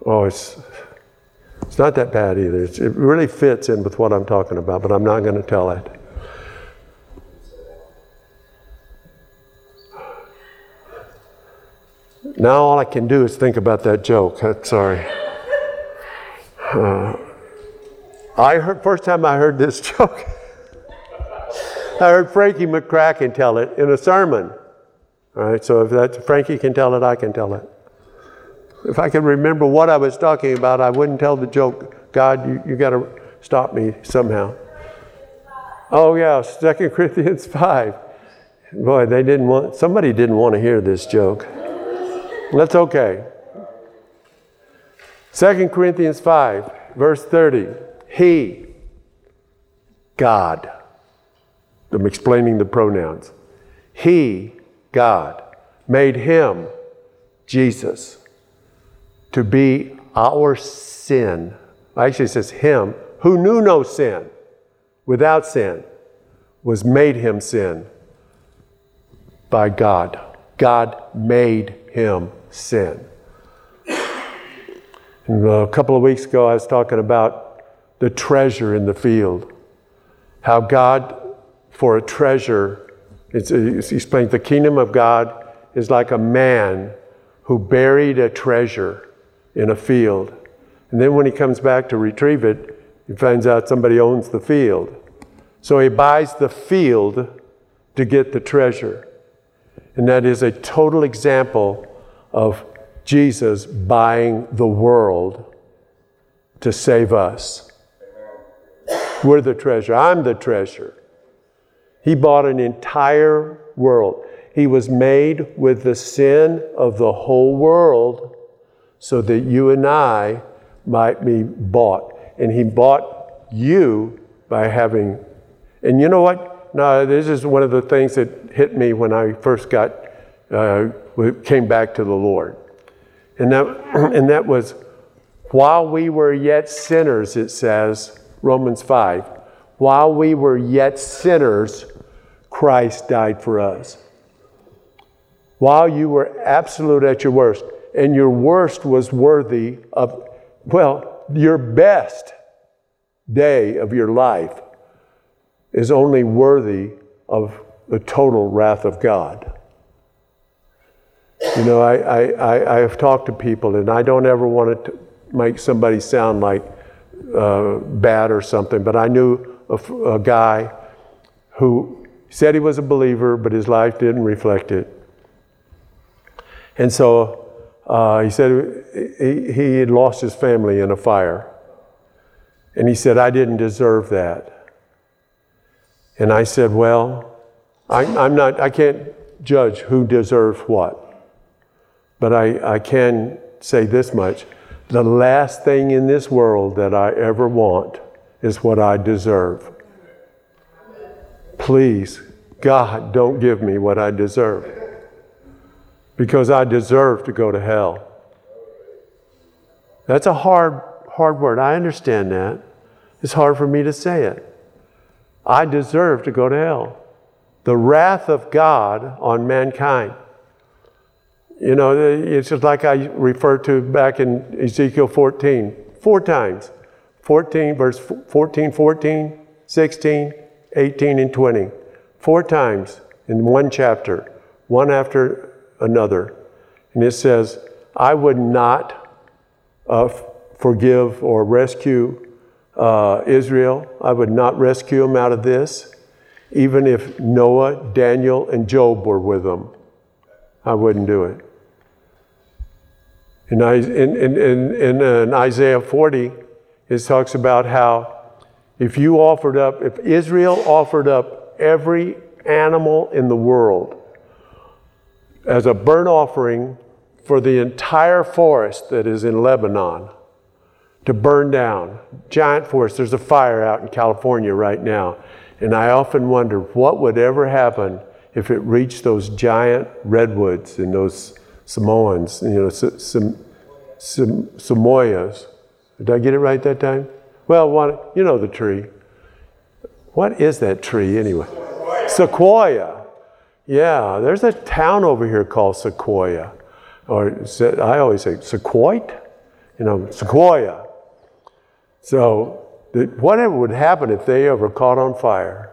oh, 0.06 0.24
it's, 0.26 0.58
It's 1.64 1.80
not 1.80 1.96
that 1.96 2.14
bad 2.14 2.38
either. 2.38 2.64
It's, 2.64 2.80
it 2.80 2.96
really 2.96 3.28
fits 3.28 3.70
in 3.70 3.84
with 3.84 4.00
what 4.00 4.14
I'm 4.14 4.26
talking 4.26 4.58
about, 4.58 4.82
but 4.82 4.92
I'm 4.92 5.04
not 5.04 5.22
going 5.22 5.36
to 5.36 5.44
tell 5.44 5.72
it. 5.72 5.86
Now 12.38 12.62
all 12.64 12.80
I 12.80 12.86
can 12.86 13.08
do 13.08 13.24
is 13.24 13.38
think 13.38 13.58
about 13.58 13.84
that 13.84 14.04
joke. 14.04 14.40
Sorry. 14.66 15.06
Uh, 16.74 17.18
I 18.38 18.58
heard 18.58 18.84
first 18.84 19.04
time 19.04 19.24
I 19.24 19.38
heard 19.38 19.58
this 19.58 19.80
joke. 19.98 20.26
I 22.02 22.10
heard 22.10 22.30
Frankie 22.30 22.66
McCracken 22.66 23.34
tell 23.34 23.58
it 23.58 23.78
in 23.78 23.90
a 23.90 23.98
sermon. 23.98 24.52
All 25.36 25.44
right, 25.44 25.64
so 25.64 25.82
if 25.82 25.92
that 25.92 26.26
Frankie 26.26 26.58
can 26.58 26.74
tell 26.74 26.94
it, 26.96 27.04
I 27.04 27.16
can 27.16 27.32
tell 27.32 27.54
it. 27.54 27.70
If 28.88 29.00
I 29.00 29.10
could 29.10 29.24
remember 29.24 29.66
what 29.66 29.90
I 29.90 29.98
was 29.98 30.18
talking 30.18 30.58
about, 30.58 30.82
I 30.82 30.90
wouldn't 30.90 31.20
tell 31.20 31.36
the 31.36 31.48
joke. 31.48 32.12
God, 32.12 32.48
you, 32.48 32.62
you 32.68 32.76
got 32.76 32.92
to 32.92 33.08
stop 33.42 33.74
me 33.74 33.96
somehow. 34.04 34.56
Oh 35.92 36.16
yeah, 36.16 36.42
Second 36.42 36.90
Corinthians 36.96 37.46
five. 37.46 37.96
Boy, 38.72 39.06
they 39.06 39.24
didn't 39.24 39.48
want. 39.48 39.76
Somebody 39.76 40.14
didn't 40.14 40.36
want 40.36 40.56
to 40.56 40.62
hear 40.62 40.82
this 40.82 41.06
joke. 41.06 41.48
That's 42.52 42.76
okay. 42.76 43.24
Second 45.36 45.70
Corinthians 45.72 46.22
5, 46.22 46.72
verse 46.96 47.26
30. 47.26 47.68
He, 48.08 48.68
God, 50.16 50.72
I'm 51.92 52.06
explaining 52.06 52.58
the 52.58 52.64
pronouns. 52.64 53.34
He, 53.92 54.54
God, 54.94 55.44
made 55.90 56.16
him, 56.16 56.68
Jesus, 57.48 58.20
to 59.36 59.44
be 59.44 59.92
our 60.16 60.56
sin. 60.56 61.54
Actually, 61.98 62.24
it 62.24 62.30
says 62.30 62.52
him, 62.52 62.96
who 63.20 63.38
knew 63.38 63.60
no 63.60 63.84
sin, 63.84 64.30
without 65.06 65.46
sin, 65.46 65.84
was 66.64 66.86
made 66.86 67.18
him 67.18 67.42
sin 67.42 67.86
by 69.50 69.68
God. 69.68 70.18
God 70.58 71.04
made 71.14 71.76
him 71.92 72.32
sin. 72.50 73.06
And 75.28 75.46
uh, 75.46 75.50
a 75.50 75.68
couple 75.68 75.98
of 75.98 76.02
weeks 76.02 76.24
ago, 76.24 76.48
I 76.48 76.54
was 76.54 76.66
talking 76.66 77.00
about 77.00 77.62
the 78.00 78.10
treasure 78.10 78.74
in 78.74 78.86
the 78.86 78.94
field. 78.94 79.52
How 80.40 80.62
God, 80.62 81.36
for 81.72 81.98
a 81.98 82.02
treasure, 82.02 82.90
it's, 83.32 83.52
uh, 83.52 83.58
it's 83.58 83.92
explained 83.92 84.32
the 84.32 84.40
kingdom 84.40 84.78
of 84.78 84.94
God 84.94 85.46
is 85.74 85.90
like 85.90 86.12
a 86.12 86.18
man 86.18 86.94
who 87.44 87.60
buried 87.60 88.18
a 88.18 88.30
treasure 88.30 89.06
in 89.56 89.70
a 89.70 89.76
field. 89.76 90.34
And 90.92 91.02
then 91.02 91.16
when 91.16 91.26
he 91.26 91.32
comes 91.32 91.60
back 91.60 91.90
to 91.90 91.98
retrieve 91.98 92.44
it, 92.44 92.82
he 93.08 93.16
finds 93.16 93.48
out 93.48 93.68
somebody 93.68 94.00
owns 94.00 94.30
the 94.30 94.40
field. 94.40 94.96
So 95.62 95.80
he 95.80 95.90
buys 95.90 96.36
the 96.36 96.50
field 96.50 97.42
to 97.96 98.06
get 98.06 98.32
the 98.34 98.40
treasure. 98.40 99.08
And 99.96 100.08
that 100.08 100.26
is 100.26 100.44
a 100.44 100.52
total 100.52 101.04
example 101.04 101.88
of 102.34 102.66
Jesus 103.06 103.66
buying 103.66 104.48
the 104.52 104.68
world 104.68 105.56
to 106.60 106.72
save 106.72 107.14
us. 107.14 107.72
We're 109.24 109.42
the 109.42 109.54
treasure. 109.54 109.96
I'm 109.96 110.24
the 110.24 110.34
treasure. 110.34 111.02
He 112.04 112.14
bought 112.14 112.46
an 112.46 112.60
entire 112.60 113.60
world. 113.76 114.26
He 114.54 114.68
was 114.68 114.90
made 114.90 115.48
with 115.58 115.84
the 115.84 115.96
sin 115.96 116.64
of 116.78 116.98
the 116.98 117.12
whole 117.12 117.56
world 117.56 118.35
so 119.06 119.22
that 119.22 119.42
you 119.42 119.70
and 119.70 119.86
I 119.86 120.42
might 120.88 121.24
be 121.24 121.44
bought. 121.44 122.18
And 122.40 122.52
He 122.52 122.64
bought 122.64 123.46
you 123.52 124.20
by 124.50 124.68
having, 124.68 125.24
and 125.84 126.02
you 126.02 126.10
know 126.10 126.24
what? 126.24 126.74
No, 126.74 127.06
this 127.06 127.28
is 127.28 127.46
one 127.46 127.62
of 127.62 127.70
the 127.70 127.84
things 127.84 128.16
that 128.16 128.50
hit 128.52 128.76
me 128.76 128.94
when 128.94 129.14
I 129.14 129.34
first 129.34 129.70
got 129.70 129.94
uh, 130.50 130.90
came 131.44 131.68
back 131.68 131.94
to 131.94 132.04
the 132.04 132.16
Lord. 132.16 132.58
And 133.38 133.52
that, 133.52 133.68
and 134.16 134.28
that 134.28 134.44
was 134.44 134.74
while 135.52 135.88
we 135.88 136.10
were 136.10 136.34
yet 136.34 136.68
sinners, 136.68 137.36
it 137.36 137.50
says, 137.50 138.20
Romans 138.42 138.82
5, 138.82 139.24
while 139.78 140.16
we 140.16 140.34
were 140.34 140.58
yet 140.58 140.98
sinners, 140.98 141.86
Christ 142.50 143.08
died 143.08 143.40
for 143.40 143.60
us. 143.60 144.00
While 145.60 145.88
you 145.88 146.10
were 146.10 146.42
absolute 146.42 147.04
at 147.04 147.24
your 147.24 147.34
worst, 147.34 147.66
and 147.96 148.14
your 148.14 148.30
worst 148.30 148.86
was 148.86 149.12
worthy 149.12 149.80
of, 149.94 150.28
well, 150.66 151.24
your 151.34 151.58
best 151.58 152.34
day 153.32 153.78
of 153.78 153.94
your 153.94 154.10
life 154.10 154.62
is 155.74 155.92
only 155.92 156.24
worthy 156.24 156.92
of 157.28 157.60
the 157.88 158.00
total 158.00 158.50
wrath 158.50 158.86
of 158.86 159.00
God. 159.00 159.54
You 161.58 161.64
know, 161.64 161.82
I, 161.82 161.96
I, 161.96 162.22
I, 162.32 162.78
I 162.78 162.80
have 162.80 162.98
talked 162.98 163.28
to 163.28 163.34
people, 163.34 163.76
and 163.76 163.90
I 163.90 164.02
don't 164.02 164.26
ever 164.26 164.48
want 164.48 164.86
to 164.86 165.00
make 165.32 165.60
somebody 165.60 166.00
sound 166.00 166.42
like 166.42 166.64
uh, 167.36 167.78
bad 167.78 168.32
or 168.32 168.42
something, 168.42 168.84
but 168.84 168.96
I 168.96 169.08
knew 169.08 169.60
a, 169.70 169.76
a 170.14 170.20
guy 170.20 170.72
who 171.58 172.08
said 172.30 172.56
he 172.56 172.60
was 172.60 172.78
a 172.78 172.82
believer, 172.82 173.38
but 173.38 173.52
his 173.52 173.68
life 173.68 174.00
didn't 174.00 174.24
reflect 174.24 174.72
it. 174.72 174.92
And 176.78 176.92
so 176.92 177.45
uh, 177.88 178.22
he 178.22 178.30
said 178.30 178.86
he, 179.20 179.52
he 179.52 179.76
had 179.76 179.92
lost 179.92 180.22
his 180.22 180.34
family 180.34 180.80
in 180.80 180.92
a 180.92 180.96
fire. 180.96 181.52
And 182.76 182.90
he 182.90 182.96
said, 182.96 183.18
I 183.18 183.30
didn't 183.30 183.58
deserve 183.58 184.10
that. 184.10 184.52
And 186.18 186.34
I 186.34 186.44
said, 186.44 186.72
Well, 186.72 187.36
I, 187.90 188.06
I'm 188.18 188.36
not, 188.36 188.60
I 188.60 188.70
can't 188.70 189.14
judge 189.44 189.80
who 189.80 190.06
deserves 190.06 190.60
what. 190.62 191.02
But 192.20 192.34
I, 192.34 192.76
I 192.76 192.80
can 192.80 193.38
say 193.60 193.86
this 193.86 194.14
much 194.14 194.46
the 194.88 195.04
last 195.04 195.64
thing 195.64 195.92
in 195.92 196.06
this 196.06 196.30
world 196.30 196.76
that 196.76 196.94
I 196.94 197.12
ever 197.12 197.48
want 197.48 198.00
is 198.42 198.64
what 198.64 198.78
I 198.78 198.98
deserve. 198.98 199.72
Please, 201.58 202.22
God, 202.62 203.12
don't 203.12 203.40
give 203.40 203.64
me 203.64 203.80
what 203.80 203.98
I 203.98 204.12
deserve. 204.12 204.85
Because 206.18 206.50
I 206.50 206.64
deserve 206.64 207.24
to 207.26 207.34
go 207.34 207.52
to 207.52 207.60
hell. 207.60 208.08
That's 210.06 210.28
a 210.28 210.34
hard, 210.34 210.82
hard 211.14 211.40
word. 211.40 211.60
I 211.60 211.76
understand 211.76 212.32
that. 212.32 212.62
It's 213.22 213.34
hard 213.34 213.58
for 213.58 213.68
me 213.68 213.84
to 213.84 213.92
say 213.92 214.24
it. 214.24 214.56
I 215.46 215.66
deserve 215.66 216.24
to 216.24 216.32
go 216.32 216.50
to 216.50 216.56
hell. 216.56 216.98
The 217.64 217.76
wrath 217.76 218.30
of 218.30 218.52
God 218.52 219.18
on 219.20 219.48
mankind. 219.48 220.14
You 221.60 221.76
know, 221.76 221.98
it's 221.98 222.50
just 222.50 222.64
like 222.64 222.84
I 222.84 223.06
referred 223.06 223.64
to 223.66 223.82
back 223.82 224.20
in 224.20 224.60
Ezekiel 224.60 225.08
14, 225.08 225.76
four 226.02 226.20
times 226.22 226.72
14, 227.22 227.76
verse 227.76 227.98
14, 228.28 228.72
14, 228.72 229.40
16, 229.66 230.34
18, 230.76 231.20
and 231.20 231.34
20. 231.34 231.72
Four 232.20 232.44
times 232.44 233.02
in 233.28 233.44
one 233.46 233.70
chapter, 233.70 234.32
one 234.68 234.92
after 234.92 235.45
another. 235.86 236.36
And 236.94 237.04
it 237.04 237.12
says, 237.12 237.60
I 237.96 238.14
would 238.14 238.38
not 238.38 239.10
uh, 239.88 240.10
forgive 240.58 241.24
or 241.24 241.46
rescue 241.46 242.34
uh, 242.76 243.22
Israel. 243.26 243.90
I 244.02 244.12
would 244.12 244.32
not 244.32 244.58
rescue 244.60 245.02
them 245.02 245.16
out 245.16 245.32
of 245.32 245.44
this, 245.44 245.94
even 246.52 246.88
if 246.88 247.20
Noah, 247.20 247.92
Daniel, 247.94 248.50
and 248.50 248.68
Job 248.68 249.06
were 249.06 249.20
with 249.20 249.44
them. 249.44 249.70
I 250.66 250.74
wouldn't 250.74 251.08
do 251.08 251.26
it. 251.26 251.46
In, 253.50 253.62
in, 253.62 254.18
in, 254.18 254.38
in, 254.38 255.02
in 255.02 255.34
Isaiah 255.34 255.80
40, 255.80 256.32
it 256.90 257.00
talks 257.00 257.36
about 257.36 257.66
how 257.66 258.16
if 258.80 258.98
you 258.98 259.18
offered 259.18 259.58
up, 259.58 259.82
if 259.82 260.00
Israel 260.00 260.62
offered 260.66 261.08
up 261.08 261.56
every 261.60 262.18
animal 262.46 263.10
in 263.12 263.28
the 263.28 263.36
world 263.36 264.02
as 265.46 265.66
a 265.66 265.74
burnt 265.74 266.08
offering 266.08 266.78
for 267.24 267.40
the 267.42 267.60
entire 267.60 268.24
forest 268.24 268.90
that 268.90 269.08
is 269.08 269.24
in 269.24 269.42
Lebanon 269.42 270.10
to 271.06 271.14
burn 271.14 271.52
down, 271.52 272.00
giant 272.30 272.68
forest, 272.68 272.98
there's 272.98 273.14
a 273.14 273.18
fire 273.18 273.64
out 273.64 273.82
in 273.82 273.88
California 273.90 274.54
right 274.54 274.82
now. 274.82 275.18
And 275.60 275.74
I 275.74 275.90
often 275.90 276.30
wonder 276.30 276.60
what 276.60 277.00
would 277.00 277.18
ever 277.18 277.48
happen 277.48 278.00
if 278.34 278.52
it 278.52 278.60
reached 278.60 279.04
those 279.04 279.30
giant 279.30 279.88
redwoods 280.04 280.78
and 280.80 280.94
those 280.94 281.38
Samoans, 281.66 282.42
you 282.42 282.50
know, 282.50 282.68
Samoyas. 283.98 285.46
Did 285.98 286.10
I 286.10 286.20
get 286.20 286.34
it 286.34 286.40
right 286.40 286.62
that 286.64 286.80
time? 286.80 287.08
Well, 287.48 287.70
one, 287.70 287.98
you 288.16 288.24
know 288.24 288.38
the 288.38 288.48
tree. 288.48 288.86
What 290.14 290.42
is 290.42 290.60
that 290.60 290.82
tree 290.82 291.18
anyway? 291.18 291.48
Sequoia. 292.08 292.95
Yeah, 293.68 294.20
there's 294.20 294.44
a 294.44 294.52
town 294.52 295.04
over 295.04 295.28
here 295.28 295.44
called 295.44 295.78
Sequoia. 295.78 296.52
Or 297.08 297.46
I 297.62 298.00
always 298.00 298.22
say 298.24 298.40
Sequoia, 298.42 299.22
you 299.80 299.86
know, 299.86 300.10
Sequoia. 300.12 300.86
So, 302.02 302.62
whatever 302.94 303.56
would 303.56 303.72
happen 303.72 304.10
if 304.10 304.26
they 304.26 304.48
ever 304.48 304.70
caught 304.70 304.98
on 304.98 305.16
fire? 305.16 305.72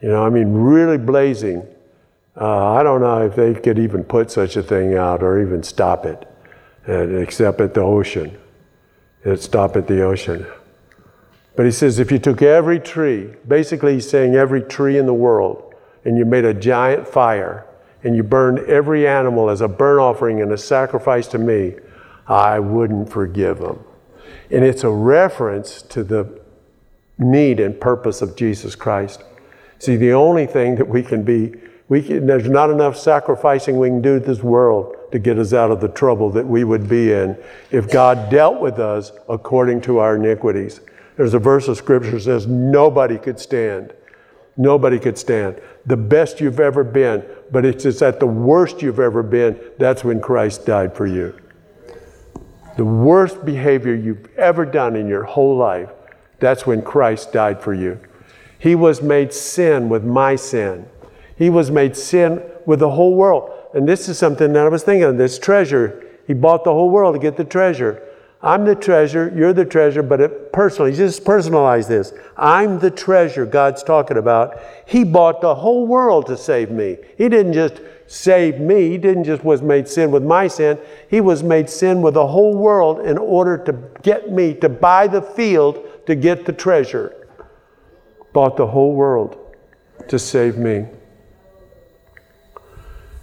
You 0.00 0.08
know, 0.08 0.24
I 0.24 0.30
mean, 0.30 0.52
really 0.52 0.98
blazing. 0.98 1.66
Uh, 2.38 2.72
I 2.72 2.82
don't 2.82 3.00
know 3.00 3.26
if 3.26 3.36
they 3.36 3.54
could 3.54 3.78
even 3.78 4.04
put 4.04 4.30
such 4.30 4.56
a 4.56 4.62
thing 4.62 4.94
out 4.94 5.22
or 5.22 5.40
even 5.40 5.62
stop 5.62 6.06
it, 6.06 6.26
and, 6.86 7.18
except 7.18 7.60
at 7.60 7.74
the 7.74 7.82
ocean. 7.82 8.36
It'd 9.24 9.40
stop 9.40 9.76
at 9.76 9.86
the 9.86 10.02
ocean. 10.02 10.46
But 11.54 11.66
he 11.66 11.72
says 11.72 11.98
if 11.98 12.10
you 12.10 12.18
took 12.18 12.42
every 12.42 12.80
tree, 12.80 13.34
basically 13.46 13.94
he's 13.94 14.08
saying 14.08 14.34
every 14.34 14.62
tree 14.62 14.98
in 14.98 15.06
the 15.06 15.14
world, 15.14 15.71
and 16.04 16.16
you 16.18 16.24
made 16.24 16.44
a 16.44 16.54
giant 16.54 17.06
fire, 17.06 17.66
and 18.04 18.16
you 18.16 18.22
burned 18.22 18.58
every 18.60 19.06
animal 19.06 19.48
as 19.48 19.60
a 19.60 19.68
burnt 19.68 20.00
offering 20.00 20.40
and 20.40 20.50
a 20.52 20.58
sacrifice 20.58 21.28
to 21.28 21.38
me, 21.38 21.74
I 22.26 22.58
wouldn't 22.58 23.10
forgive 23.10 23.58
them. 23.58 23.84
And 24.50 24.64
it's 24.64 24.84
a 24.84 24.90
reference 24.90 25.82
to 25.82 26.02
the 26.02 26.40
need 27.18 27.60
and 27.60 27.80
purpose 27.80 28.22
of 28.22 28.36
Jesus 28.36 28.74
Christ. 28.74 29.22
See, 29.78 29.96
the 29.96 30.12
only 30.12 30.46
thing 30.46 30.76
that 30.76 30.88
we 30.88 31.02
can 31.02 31.22
be, 31.22 31.54
we 31.88 32.02
can, 32.02 32.26
there's 32.26 32.48
not 32.48 32.70
enough 32.70 32.96
sacrificing 32.96 33.78
we 33.78 33.88
can 33.88 34.02
do 34.02 34.18
to 34.18 34.24
this 34.24 34.42
world 34.42 34.96
to 35.12 35.18
get 35.18 35.38
us 35.38 35.52
out 35.52 35.70
of 35.70 35.80
the 35.80 35.88
trouble 35.88 36.30
that 36.30 36.46
we 36.46 36.64
would 36.64 36.88
be 36.88 37.12
in 37.12 37.36
if 37.70 37.90
God 37.90 38.30
dealt 38.30 38.60
with 38.60 38.78
us 38.78 39.12
according 39.28 39.80
to 39.82 39.98
our 39.98 40.16
iniquities. 40.16 40.80
There's 41.16 41.34
a 41.34 41.38
verse 41.38 41.68
of 41.68 41.76
scripture 41.76 42.12
that 42.12 42.20
says 42.22 42.46
nobody 42.46 43.18
could 43.18 43.38
stand. 43.38 43.92
Nobody 44.56 44.98
could 44.98 45.16
stand. 45.16 45.60
The 45.86 45.96
best 45.96 46.40
you've 46.40 46.60
ever 46.60 46.84
been, 46.84 47.24
but 47.50 47.64
it's 47.64 48.02
at 48.02 48.20
the 48.20 48.26
worst 48.26 48.82
you've 48.82 49.00
ever 49.00 49.22
been, 49.22 49.58
that's 49.78 50.04
when 50.04 50.20
Christ 50.20 50.66
died 50.66 50.94
for 50.94 51.06
you. 51.06 51.38
The 52.76 52.84
worst 52.84 53.44
behavior 53.44 53.94
you've 53.94 54.28
ever 54.36 54.64
done 54.64 54.96
in 54.96 55.06
your 55.06 55.24
whole 55.24 55.56
life, 55.56 55.90
that's 56.40 56.66
when 56.66 56.82
Christ 56.82 57.32
died 57.32 57.60
for 57.60 57.74
you. 57.74 57.98
He 58.58 58.74
was 58.74 59.02
made 59.02 59.32
sin 59.32 59.88
with 59.88 60.04
my 60.04 60.36
sin. 60.36 60.86
He 61.36 61.50
was 61.50 61.70
made 61.70 61.96
sin 61.96 62.42
with 62.64 62.78
the 62.78 62.90
whole 62.90 63.14
world. 63.14 63.50
And 63.74 63.88
this 63.88 64.08
is 64.08 64.18
something 64.18 64.52
that 64.52 64.66
I 64.66 64.68
was 64.68 64.82
thinking 64.84 65.04
of 65.04 65.18
this 65.18 65.38
treasure. 65.38 66.04
He 66.26 66.34
bought 66.34 66.64
the 66.64 66.72
whole 66.72 66.90
world 66.90 67.14
to 67.14 67.18
get 67.18 67.36
the 67.36 67.44
treasure. 67.44 68.02
I'm 68.44 68.64
the 68.64 68.74
treasure, 68.74 69.32
you're 69.36 69.52
the 69.52 69.64
treasure, 69.64 70.02
but 70.02 70.20
it 70.20 70.52
personally, 70.52 70.92
just 70.92 71.22
personalize 71.22 71.86
this. 71.86 72.12
I'm 72.36 72.80
the 72.80 72.90
treasure 72.90 73.46
God's 73.46 73.84
talking 73.84 74.16
about. 74.16 74.60
He 74.84 75.04
bought 75.04 75.40
the 75.40 75.54
whole 75.54 75.86
world 75.86 76.26
to 76.26 76.36
save 76.36 76.70
me. 76.70 76.98
He 77.16 77.28
didn't 77.28 77.52
just 77.52 77.80
save 78.08 78.58
me, 78.58 78.90
He 78.90 78.98
didn't 78.98 79.24
just 79.24 79.44
was 79.44 79.62
made 79.62 79.86
sin 79.86 80.10
with 80.10 80.24
my 80.24 80.48
sin. 80.48 80.76
He 81.08 81.20
was 81.20 81.44
made 81.44 81.70
sin 81.70 82.02
with 82.02 82.14
the 82.14 82.26
whole 82.26 82.56
world 82.56 83.06
in 83.06 83.16
order 83.16 83.56
to 83.58 83.78
get 84.02 84.32
me 84.32 84.54
to 84.54 84.68
buy 84.68 85.06
the 85.06 85.22
field 85.22 86.06
to 86.06 86.16
get 86.16 86.44
the 86.44 86.52
treasure 86.52 87.14
bought 88.32 88.56
the 88.56 88.66
whole 88.66 88.94
world 88.94 89.38
to 90.08 90.18
save 90.18 90.56
me. 90.56 90.86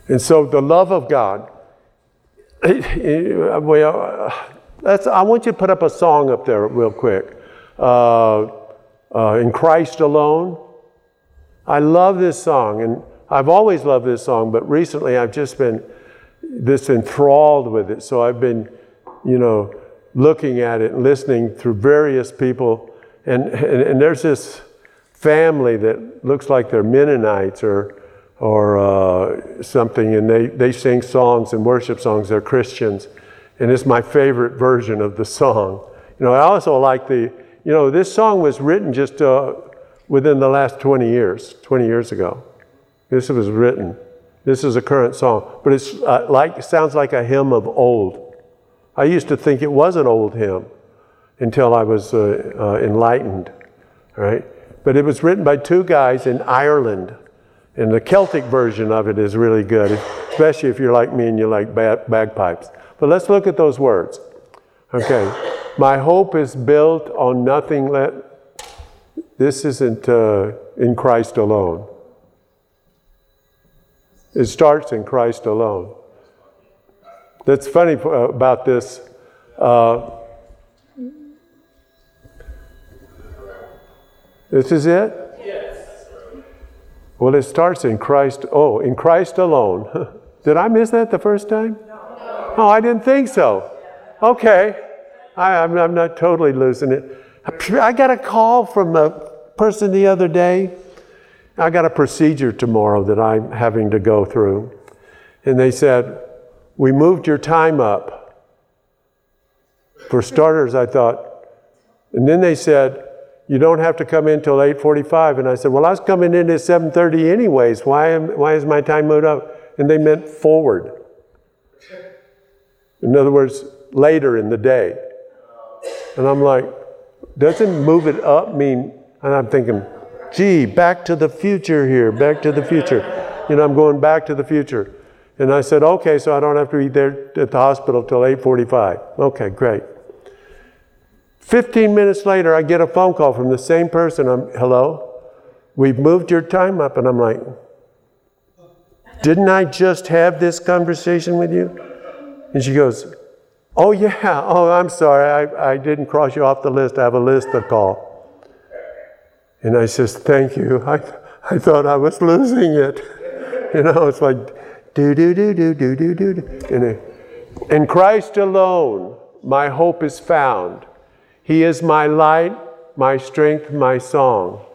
And 0.07 0.21
so 0.21 0.45
the 0.45 0.61
love 0.61 0.91
of 0.91 1.09
God, 1.09 1.51
well, 2.63 4.33
I 4.85 5.21
want 5.23 5.45
you 5.45 5.51
to 5.51 5.57
put 5.57 5.69
up 5.69 5.81
a 5.83 5.89
song 5.89 6.29
up 6.29 6.45
there 6.45 6.67
real 6.67 6.91
quick. 6.91 7.35
Uh, 7.77 8.47
uh, 9.13 9.35
in 9.35 9.51
Christ 9.51 9.99
alone. 9.99 10.57
I 11.65 11.79
love 11.79 12.19
this 12.19 12.41
song, 12.41 12.81
and 12.81 13.03
I've 13.29 13.49
always 13.49 13.83
loved 13.83 14.05
this 14.05 14.23
song, 14.23 14.51
but 14.51 14.67
recently 14.69 15.17
I've 15.17 15.31
just 15.31 15.57
been 15.57 15.83
this 16.41 16.89
enthralled 16.89 17.71
with 17.71 17.91
it. 17.91 18.01
So 18.01 18.21
I've 18.21 18.39
been, 18.39 18.69
you 19.25 19.37
know, 19.37 19.73
looking 20.15 20.61
at 20.61 20.81
it 20.81 20.93
and 20.93 21.03
listening 21.03 21.53
through 21.53 21.75
various 21.75 22.31
people, 22.31 22.93
and, 23.25 23.43
and, 23.49 23.81
and 23.81 24.01
there's 24.01 24.23
this 24.23 24.61
family 25.13 25.77
that 25.77 26.25
looks 26.25 26.49
like 26.49 26.71
they're 26.71 26.83
Mennonites 26.83 27.63
or, 27.63 28.01
or 28.39 28.77
uh, 28.77 29.61
something, 29.61 30.15
and 30.15 30.29
they, 30.29 30.47
they 30.47 30.71
sing 30.71 31.01
songs 31.01 31.53
and 31.53 31.63
worship 31.65 31.99
songs. 31.99 32.29
They're 32.29 32.41
Christians. 32.41 33.07
And 33.59 33.71
it's 33.71 33.85
my 33.85 34.01
favorite 34.01 34.57
version 34.57 35.01
of 35.01 35.17
the 35.17 35.25
song. 35.25 35.85
You 36.19 36.25
know, 36.25 36.33
I 36.33 36.39
also 36.39 36.77
like 36.79 37.07
the, 37.07 37.31
you 37.63 37.71
know, 37.71 37.91
this 37.91 38.13
song 38.13 38.41
was 38.41 38.59
written 38.59 38.93
just 38.93 39.21
uh, 39.21 39.53
within 40.07 40.39
the 40.39 40.49
last 40.49 40.79
20 40.79 41.07
years, 41.07 41.55
20 41.61 41.85
years 41.85 42.11
ago. 42.11 42.43
This 43.09 43.29
was 43.29 43.49
written. 43.49 43.97
This 44.45 44.63
is 44.63 44.75
a 44.75 44.81
current 44.81 45.15
song, 45.15 45.59
but 45.63 45.73
it's 45.73 45.93
uh, 45.95 46.25
like 46.29 46.63
sounds 46.63 46.95
like 46.95 47.13
a 47.13 47.23
hymn 47.23 47.51
of 47.51 47.67
old. 47.67 48.35
I 48.95 49.03
used 49.03 49.27
to 49.27 49.37
think 49.37 49.61
it 49.61 49.71
was 49.71 49.95
an 49.95 50.07
old 50.07 50.33
hymn 50.33 50.65
until 51.39 51.73
I 51.73 51.83
was 51.83 52.13
uh, 52.13 52.51
uh 52.57 52.83
enlightened, 52.83 53.51
right? 54.15 54.45
But 54.83 54.95
it 54.95 55.03
was 55.03 55.23
written 55.23 55.43
by 55.43 55.57
two 55.57 55.83
guys 55.83 56.25
in 56.25 56.41
Ireland. 56.43 57.15
And 57.75 57.93
the 57.93 58.01
Celtic 58.01 58.43
version 58.45 58.91
of 58.91 59.07
it 59.07 59.17
is 59.17 59.37
really 59.37 59.63
good, 59.63 59.91
especially 60.31 60.69
if 60.69 60.79
you're 60.79 60.91
like 60.91 61.13
me 61.13 61.27
and 61.27 61.39
you 61.39 61.47
like 61.47 61.73
bagpipes. 61.73 62.69
But 62.99 63.09
let's 63.09 63.29
look 63.29 63.47
at 63.47 63.57
those 63.57 63.79
words. 63.79 64.19
Okay. 64.93 65.55
My 65.77 65.97
hope 65.97 66.35
is 66.35 66.55
built 66.55 67.09
on 67.11 67.43
nothing 67.43 67.87
let. 67.87 68.13
This 69.37 69.63
isn't 69.63 70.09
uh, 70.09 70.51
in 70.77 70.95
Christ 70.95 71.37
alone. 71.37 71.87
It 74.33 74.45
starts 74.45 74.91
in 74.91 75.03
Christ 75.03 75.45
alone. 75.45 75.95
That's 77.45 77.67
funny 77.67 77.93
uh, 77.95 78.29
about 78.29 78.65
this. 78.65 79.01
Uh, 79.57 80.19
This 84.49 84.71
is 84.71 84.85
it? 84.87 85.13
Yes. 85.43 86.07
Well, 87.19 87.35
it 87.35 87.43
starts 87.43 87.85
in 87.85 87.97
Christ. 87.97 88.45
Oh, 88.51 88.79
in 88.79 88.95
Christ 88.95 89.37
alone. 89.37 90.09
Did 90.43 90.57
I 90.57 90.67
miss 90.67 90.89
that 90.89 91.11
the 91.11 91.19
first 91.19 91.49
time? 91.49 91.77
Oh, 92.59 92.67
I 92.67 92.81
didn't 92.81 93.05
think 93.05 93.29
so. 93.29 93.77
Okay. 94.21 94.77
I, 95.37 95.63
am 95.63 95.71
I'm, 95.71 95.77
I'm 95.77 95.93
not 95.93 96.17
totally 96.17 96.51
losing 96.51 96.91
it. 96.91 97.25
I 97.71 97.93
got 97.93 98.11
a 98.11 98.17
call 98.17 98.65
from 98.65 98.97
a 98.97 99.31
person 99.57 99.93
the 99.93 100.07
other 100.07 100.27
day. 100.27 100.75
I 101.57 101.69
got 101.69 101.85
a 101.85 101.89
procedure 101.89 102.51
tomorrow 102.51 103.01
that 103.05 103.17
I'm 103.17 103.49
having 103.51 103.89
to 103.91 103.99
go 103.99 104.25
through. 104.25 104.77
And 105.45 105.57
they 105.57 105.71
said, 105.71 106.21
We 106.75 106.91
moved 106.91 107.27
your 107.27 107.37
time 107.37 107.79
up. 107.79 108.17
For 110.09 110.21
starters, 110.21 110.75
I 110.75 110.85
thought, 110.85 111.45
and 112.11 112.27
then 112.27 112.41
they 112.41 112.55
said, 112.55 113.05
you 113.47 113.57
don't 113.57 113.79
have 113.79 113.95
to 113.97 114.05
come 114.05 114.27
in 114.27 114.41
till 114.41 114.57
8.45. 114.57 115.39
And 115.39 115.47
I 115.47 115.55
said, 115.55 115.71
well, 115.71 115.85
I 115.85 115.89
was 115.89 115.99
coming 115.99 116.33
in 116.33 116.49
at 116.49 116.59
7.30 116.59 117.31
anyways. 117.31 117.81
Why, 117.81 118.09
am, 118.09 118.37
why 118.37 118.53
is 118.53 118.63
my 118.63 118.79
time 118.81 119.07
moved 119.07 119.25
up? 119.25 119.79
And 119.79 119.89
they 119.89 119.97
meant 119.97 120.27
forward. 120.27 120.98
In 123.01 123.15
other 123.15 123.31
words, 123.31 123.63
later 123.91 124.37
in 124.37 124.49
the 124.49 124.57
day. 124.57 124.97
And 126.17 126.27
I'm 126.27 126.41
like, 126.41 126.65
doesn't 127.37 127.83
move 127.83 128.07
it 128.07 128.21
up 128.23 128.53
mean, 128.53 128.93
and 129.21 129.33
I'm 129.33 129.47
thinking, 129.47 129.85
gee, 130.33 130.65
back 130.65 131.05
to 131.05 131.15
the 131.15 131.29
future 131.29 131.87
here, 131.87 132.11
back 132.11 132.41
to 132.41 132.51
the 132.51 132.63
future. 132.63 133.45
You 133.49 133.55
know, 133.55 133.63
I'm 133.63 133.75
going 133.75 133.99
back 133.99 134.25
to 134.27 134.35
the 134.35 134.43
future. 134.43 134.93
And 135.37 135.53
I 135.53 135.61
said, 135.61 135.83
okay, 135.83 136.19
so 136.19 136.35
I 136.35 136.41
don't 136.41 136.57
have 136.57 136.69
to 136.71 136.77
be 136.77 136.89
there 136.89 137.31
at 137.37 137.51
the 137.51 137.57
hospital 137.57 138.03
till 138.03 138.19
8.45. 138.19 139.19
Okay, 139.19 139.49
great. 139.49 139.83
15 141.39 141.95
minutes 141.95 142.25
later, 142.25 142.53
I 142.53 142.61
get 142.61 142.81
a 142.81 142.87
phone 142.87 143.13
call 143.13 143.33
from 143.33 143.49
the 143.49 143.57
same 143.57 143.89
person. 143.89 144.27
I'm, 144.27 144.49
hello? 144.51 145.21
We've 145.75 145.97
moved 145.97 146.29
your 146.29 146.41
time 146.41 146.81
up. 146.81 146.97
And 146.97 147.07
I'm 147.07 147.17
like, 147.17 147.39
didn't 149.23 149.49
I 149.49 149.63
just 149.63 150.07
have 150.07 150.39
this 150.39 150.59
conversation 150.59 151.37
with 151.37 151.53
you? 151.53 151.88
And 152.53 152.63
she 152.63 152.73
goes, 152.73 153.13
Oh, 153.75 153.91
yeah. 153.91 154.41
Oh, 154.45 154.71
I'm 154.71 154.89
sorry. 154.89 155.47
I, 155.47 155.71
I 155.73 155.77
didn't 155.77 156.07
cross 156.07 156.35
you 156.35 156.43
off 156.43 156.61
the 156.61 156.71
list. 156.71 156.97
I 156.97 157.03
have 157.03 157.13
a 157.13 157.19
list 157.19 157.51
to 157.51 157.61
call. 157.61 158.37
And 159.61 159.77
I 159.77 159.85
says, 159.85 160.17
Thank 160.17 160.57
you. 160.57 160.83
I, 160.85 161.01
I 161.49 161.59
thought 161.59 161.85
I 161.85 161.95
was 161.95 162.21
losing 162.21 162.73
it. 162.75 163.01
You 163.71 163.83
know, 163.83 164.07
it's 164.07 164.19
like, 164.19 164.95
do, 164.95 165.13
do, 165.13 165.31
do, 165.35 165.53
do, 165.53 165.75
do, 165.75 165.95
do, 165.95 166.15
do. 166.15 166.59
And 166.71 167.71
In 167.71 167.85
Christ 167.85 168.35
alone, 168.37 169.15
my 169.43 169.69
hope 169.69 170.01
is 170.01 170.19
found. 170.19 170.87
He 171.43 171.63
is 171.63 171.83
my 171.83 172.07
light, 172.07 172.57
my 172.97 173.17
strength, 173.17 173.71
my 173.71 173.99
song. 173.99 174.65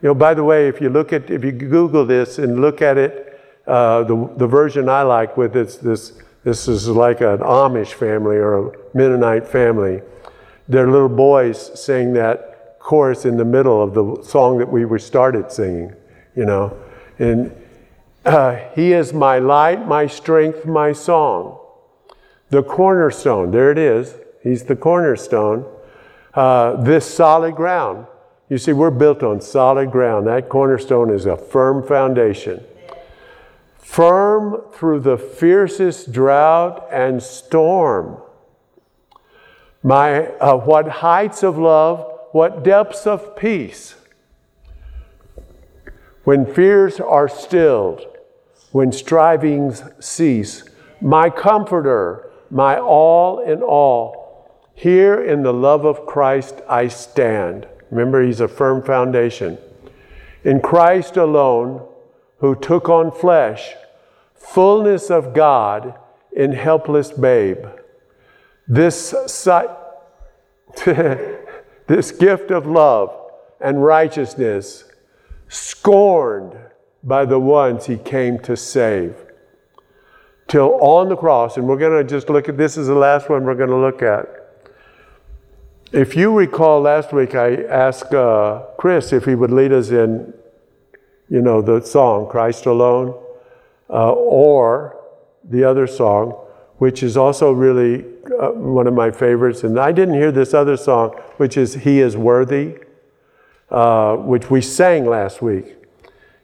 You 0.00 0.10
know, 0.10 0.14
by 0.14 0.34
the 0.34 0.44
way, 0.44 0.68
if 0.68 0.80
you 0.80 0.88
look 0.88 1.12
at, 1.12 1.30
if 1.30 1.44
you 1.44 1.52
Google 1.52 2.04
this 2.04 2.38
and 2.38 2.60
look 2.60 2.80
at 2.80 2.96
it, 2.96 3.40
uh, 3.66 4.02
the, 4.04 4.32
the 4.36 4.46
version 4.46 4.88
I 4.88 5.02
like 5.02 5.36
with 5.36 5.52
this, 5.52 5.76
this, 5.76 6.12
this 6.44 6.66
is 6.68 6.88
like 6.88 7.20
an 7.20 7.38
Amish 7.38 7.92
family 7.92 8.36
or 8.36 8.68
a 8.68 8.72
Mennonite 8.94 9.46
family. 9.46 10.02
Their 10.68 10.90
little 10.90 11.08
boys 11.08 11.80
sing 11.80 12.12
that 12.14 12.78
chorus 12.80 13.24
in 13.24 13.36
the 13.36 13.44
middle 13.44 13.82
of 13.82 13.94
the 13.94 14.22
song 14.24 14.58
that 14.58 14.68
we 14.68 14.84
were 14.84 14.98
started 14.98 15.52
singing, 15.52 15.94
you 16.34 16.44
know. 16.44 16.76
And 17.18 17.54
uh, 18.24 18.56
He 18.74 18.92
is 18.92 19.12
my 19.12 19.38
light, 19.38 19.86
my 19.86 20.06
strength, 20.06 20.66
my 20.66 20.92
song. 20.92 21.60
The 22.50 22.62
cornerstone, 22.62 23.50
there 23.50 23.70
it 23.70 23.78
is. 23.78 24.14
He's 24.42 24.64
the 24.64 24.76
cornerstone. 24.76 25.64
Uh, 26.34 26.82
this 26.82 27.06
solid 27.06 27.54
ground. 27.54 28.06
You 28.48 28.58
see, 28.58 28.72
we're 28.72 28.90
built 28.90 29.22
on 29.22 29.40
solid 29.40 29.90
ground. 29.90 30.26
That 30.26 30.48
cornerstone 30.48 31.10
is 31.10 31.24
a 31.26 31.36
firm 31.36 31.86
foundation. 31.86 32.64
Firm 33.82 34.62
through 34.72 35.00
the 35.00 35.18
fiercest 35.18 36.12
drought 36.12 36.88
and 36.90 37.22
storm. 37.22 38.22
My, 39.82 40.28
uh, 40.36 40.56
what 40.56 40.88
heights 40.88 41.42
of 41.42 41.58
love, 41.58 42.20
what 42.30 42.62
depths 42.62 43.06
of 43.06 43.36
peace. 43.36 43.96
When 46.24 46.46
fears 46.46 47.00
are 47.00 47.28
stilled, 47.28 48.06
when 48.70 48.92
strivings 48.92 49.82
cease, 49.98 50.62
my 51.00 51.28
comforter, 51.28 52.30
my 52.50 52.78
all 52.78 53.40
in 53.40 53.62
all, 53.62 54.48
here 54.74 55.20
in 55.20 55.42
the 55.42 55.52
love 55.52 55.84
of 55.84 56.06
Christ 56.06 56.62
I 56.68 56.86
stand. 56.86 57.66
Remember, 57.90 58.22
he's 58.22 58.40
a 58.40 58.48
firm 58.48 58.82
foundation. 58.82 59.58
In 60.44 60.60
Christ 60.60 61.16
alone, 61.16 61.86
who 62.42 62.56
took 62.56 62.88
on 62.88 63.12
flesh, 63.12 63.74
fullness 64.34 65.10
of 65.10 65.32
God 65.32 65.94
in 66.32 66.50
helpless 66.50 67.12
babe. 67.12 67.64
This, 68.66 69.14
this 70.84 72.10
gift 72.10 72.50
of 72.50 72.66
love 72.66 73.16
and 73.60 73.84
righteousness, 73.84 74.82
scorned 75.48 76.58
by 77.04 77.24
the 77.24 77.38
ones 77.38 77.86
he 77.86 77.96
came 77.96 78.40
to 78.40 78.56
save. 78.56 79.14
Till 80.48 80.74
on 80.82 81.10
the 81.10 81.16
cross, 81.16 81.56
and 81.56 81.68
we're 81.68 81.76
going 81.76 82.04
to 82.04 82.10
just 82.10 82.28
look 82.28 82.48
at 82.48 82.56
this 82.56 82.76
is 82.76 82.88
the 82.88 82.94
last 82.96 83.30
one 83.30 83.44
we're 83.44 83.54
going 83.54 83.70
to 83.70 83.76
look 83.76 84.02
at. 84.02 84.26
If 85.92 86.16
you 86.16 86.36
recall 86.36 86.80
last 86.80 87.12
week, 87.12 87.36
I 87.36 87.62
asked 87.62 88.12
uh, 88.12 88.64
Chris 88.78 89.12
if 89.12 89.26
he 89.26 89.36
would 89.36 89.52
lead 89.52 89.72
us 89.72 89.90
in, 89.90 90.34
you 91.32 91.40
know, 91.40 91.62
the 91.62 91.80
song, 91.80 92.28
Christ 92.28 92.66
Alone, 92.66 93.18
uh, 93.88 94.12
or 94.12 95.00
the 95.42 95.64
other 95.64 95.86
song, 95.86 96.32
which 96.76 97.02
is 97.02 97.16
also 97.16 97.52
really 97.52 98.04
uh, 98.38 98.50
one 98.50 98.86
of 98.86 98.92
my 98.92 99.10
favorites. 99.10 99.64
And 99.64 99.80
I 99.80 99.92
didn't 99.92 100.12
hear 100.12 100.30
this 100.30 100.52
other 100.52 100.76
song, 100.76 101.18
which 101.38 101.56
is 101.56 101.72
He 101.72 102.00
is 102.00 102.18
Worthy, 102.18 102.76
uh, 103.70 104.16
which 104.16 104.50
we 104.50 104.60
sang 104.60 105.06
last 105.06 105.40
week. 105.40 105.76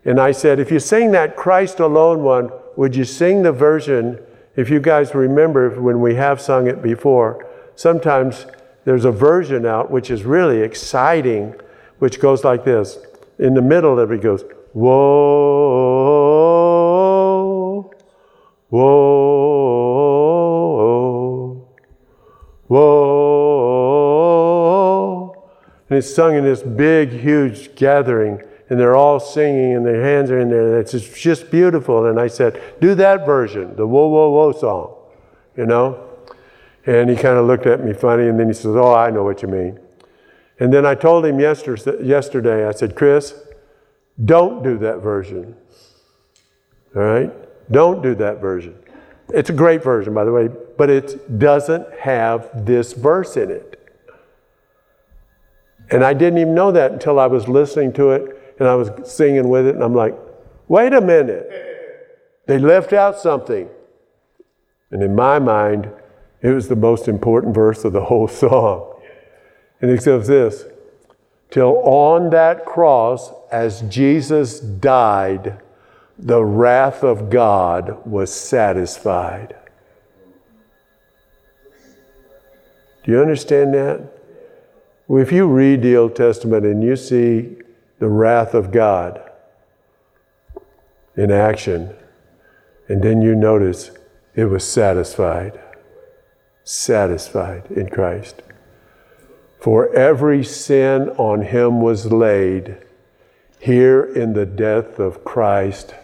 And 0.07 0.18
I 0.18 0.32
said, 0.32 0.59
if 0.59 0.70
you 0.70 0.80
sing 0.80 1.11
that 1.11 1.36
Christ 1.36 1.80
Alone 1.80 2.22
one, 2.22 2.51
would 2.76 2.97
you 2.97 3.05
sing 3.05 3.43
the 3.43 3.53
version? 3.53 4.18
If 4.57 4.70
you 4.70 4.80
guys 4.80 5.14
remember 5.14 5.78
when 5.78 6.01
we 6.01 6.14
have 6.14 6.41
sung 6.41 6.66
it 6.66 6.80
before, 6.80 7.47
sometimes 7.74 8.47
there's 8.86 9.05
a 9.05 9.12
version 9.12 9.66
out 9.66 9.91
which 9.91 10.11
is 10.11 10.24
really 10.24 10.62
exciting, 10.62 11.55
which 11.99 12.20
goes 12.20 12.43
like 12.43 12.64
this. 12.64 12.97
In 13.39 13.53
the 13.53 13.61
middle 13.61 14.01
of 14.01 14.11
it 14.11 14.22
goes, 14.22 14.45
Whoa, 14.78 14.94
whoa, 18.68 18.88
whoa. 22.68 23.48
And 25.90 25.98
it's 25.98 26.14
sung 26.14 26.36
in 26.36 26.44
this 26.44 26.62
big, 26.62 27.10
huge 27.10 27.74
gathering 27.74 28.40
and 28.70 28.78
they're 28.78 28.94
all 28.94 29.18
singing 29.18 29.74
and 29.74 29.84
their 29.84 30.00
hands 30.00 30.30
are 30.30 30.38
in 30.38 30.48
there. 30.48 30.78
and 30.78 30.86
It's 30.86 30.92
just 30.92 31.50
beautiful. 31.50 32.06
And 32.06 32.20
I 32.20 32.28
said, 32.28 32.62
do 32.80 32.94
that 32.94 33.26
version, 33.26 33.74
the 33.74 33.84
whoa, 33.84 34.06
whoa, 34.06 34.30
whoa 34.30 34.52
song, 34.52 34.94
you 35.56 35.66
know? 35.66 36.04
And 36.86 37.10
he 37.10 37.16
kind 37.16 37.36
of 37.36 37.46
looked 37.46 37.66
at 37.66 37.84
me 37.84 37.94
funny 37.94 38.28
and 38.28 38.38
then 38.38 38.46
he 38.46 38.54
says, 38.54 38.76
oh, 38.76 38.94
I 38.94 39.10
know 39.10 39.24
what 39.24 39.42
you 39.42 39.48
mean. 39.48 39.80
And 40.60 40.72
then 40.72 40.86
I 40.86 40.94
told 40.94 41.26
him 41.26 41.40
yesterday, 41.40 42.64
I 42.68 42.70
said, 42.70 42.94
Chris, 42.94 43.34
don't 44.24 44.62
do 44.62 44.78
that 44.78 44.98
version. 44.98 45.56
All 46.96 47.02
right? 47.02 47.32
Don't 47.70 48.02
do 48.02 48.14
that 48.16 48.40
version. 48.40 48.74
It's 49.32 49.50
a 49.50 49.52
great 49.52 49.82
version, 49.84 50.14
by 50.14 50.24
the 50.24 50.32
way, 50.32 50.48
but 50.76 50.88
it 50.88 51.38
doesn't 51.38 51.86
have 51.98 52.64
this 52.64 52.94
verse 52.94 53.36
in 53.36 53.50
it. 53.50 53.74
And 55.90 56.02
I 56.04 56.14
didn't 56.14 56.38
even 56.38 56.54
know 56.54 56.72
that 56.72 56.92
until 56.92 57.18
I 57.18 57.26
was 57.26 57.48
listening 57.48 57.92
to 57.94 58.10
it 58.10 58.56
and 58.58 58.68
I 58.68 58.74
was 58.74 58.90
singing 59.10 59.48
with 59.48 59.66
it, 59.66 59.74
and 59.74 59.84
I'm 59.84 59.94
like, 59.94 60.16
wait 60.66 60.92
a 60.92 61.00
minute. 61.00 61.48
They 62.46 62.58
left 62.58 62.92
out 62.92 63.18
something. 63.18 63.68
And 64.90 65.02
in 65.02 65.14
my 65.14 65.38
mind, 65.38 65.90
it 66.42 66.50
was 66.50 66.68
the 66.68 66.76
most 66.76 67.08
important 67.08 67.54
verse 67.54 67.84
of 67.84 67.92
the 67.92 68.04
whole 68.04 68.26
song. 68.28 69.00
And 69.80 69.90
it 69.90 70.02
says 70.02 70.26
this 70.26 70.64
Till 71.51 71.78
on 71.84 72.30
that 72.30 72.64
cross, 72.64 73.32
as 73.51 73.80
Jesus 73.82 74.61
died, 74.61 75.61
the 76.18 76.44
wrath 76.44 77.03
of 77.03 77.30
God 77.30 78.05
was 78.07 78.32
satisfied. 78.32 79.57
Do 83.05 83.12
you 83.12 83.20
understand 83.20 83.72
that? 83.74 84.12
If 85.09 85.32
you 85.32 85.46
read 85.46 85.80
the 85.80 85.96
Old 85.96 86.14
Testament 86.14 86.66
and 86.66 86.82
you 86.82 86.96
see 86.96 87.57
the 87.99 88.09
wrath 88.09 88.55
of 88.55 88.70
God 88.70 89.28
in 91.16 91.30
action. 91.30 91.94
And 92.88 93.03
then 93.03 93.20
you 93.20 93.34
notice 93.34 93.90
it 94.34 94.44
was 94.44 94.64
satisfied. 94.64 95.61
Satisfied 96.64 97.70
in 97.70 97.88
Christ. 97.88 98.42
For 99.68 99.94
every 99.94 100.44
sin 100.44 101.10
on 101.18 101.42
him 101.42 101.82
was 101.82 102.10
laid. 102.10 102.78
Here 103.60 104.02
in 104.02 104.32
the 104.32 104.46
death 104.46 104.98
of 104.98 105.24
Christ, 105.24 105.94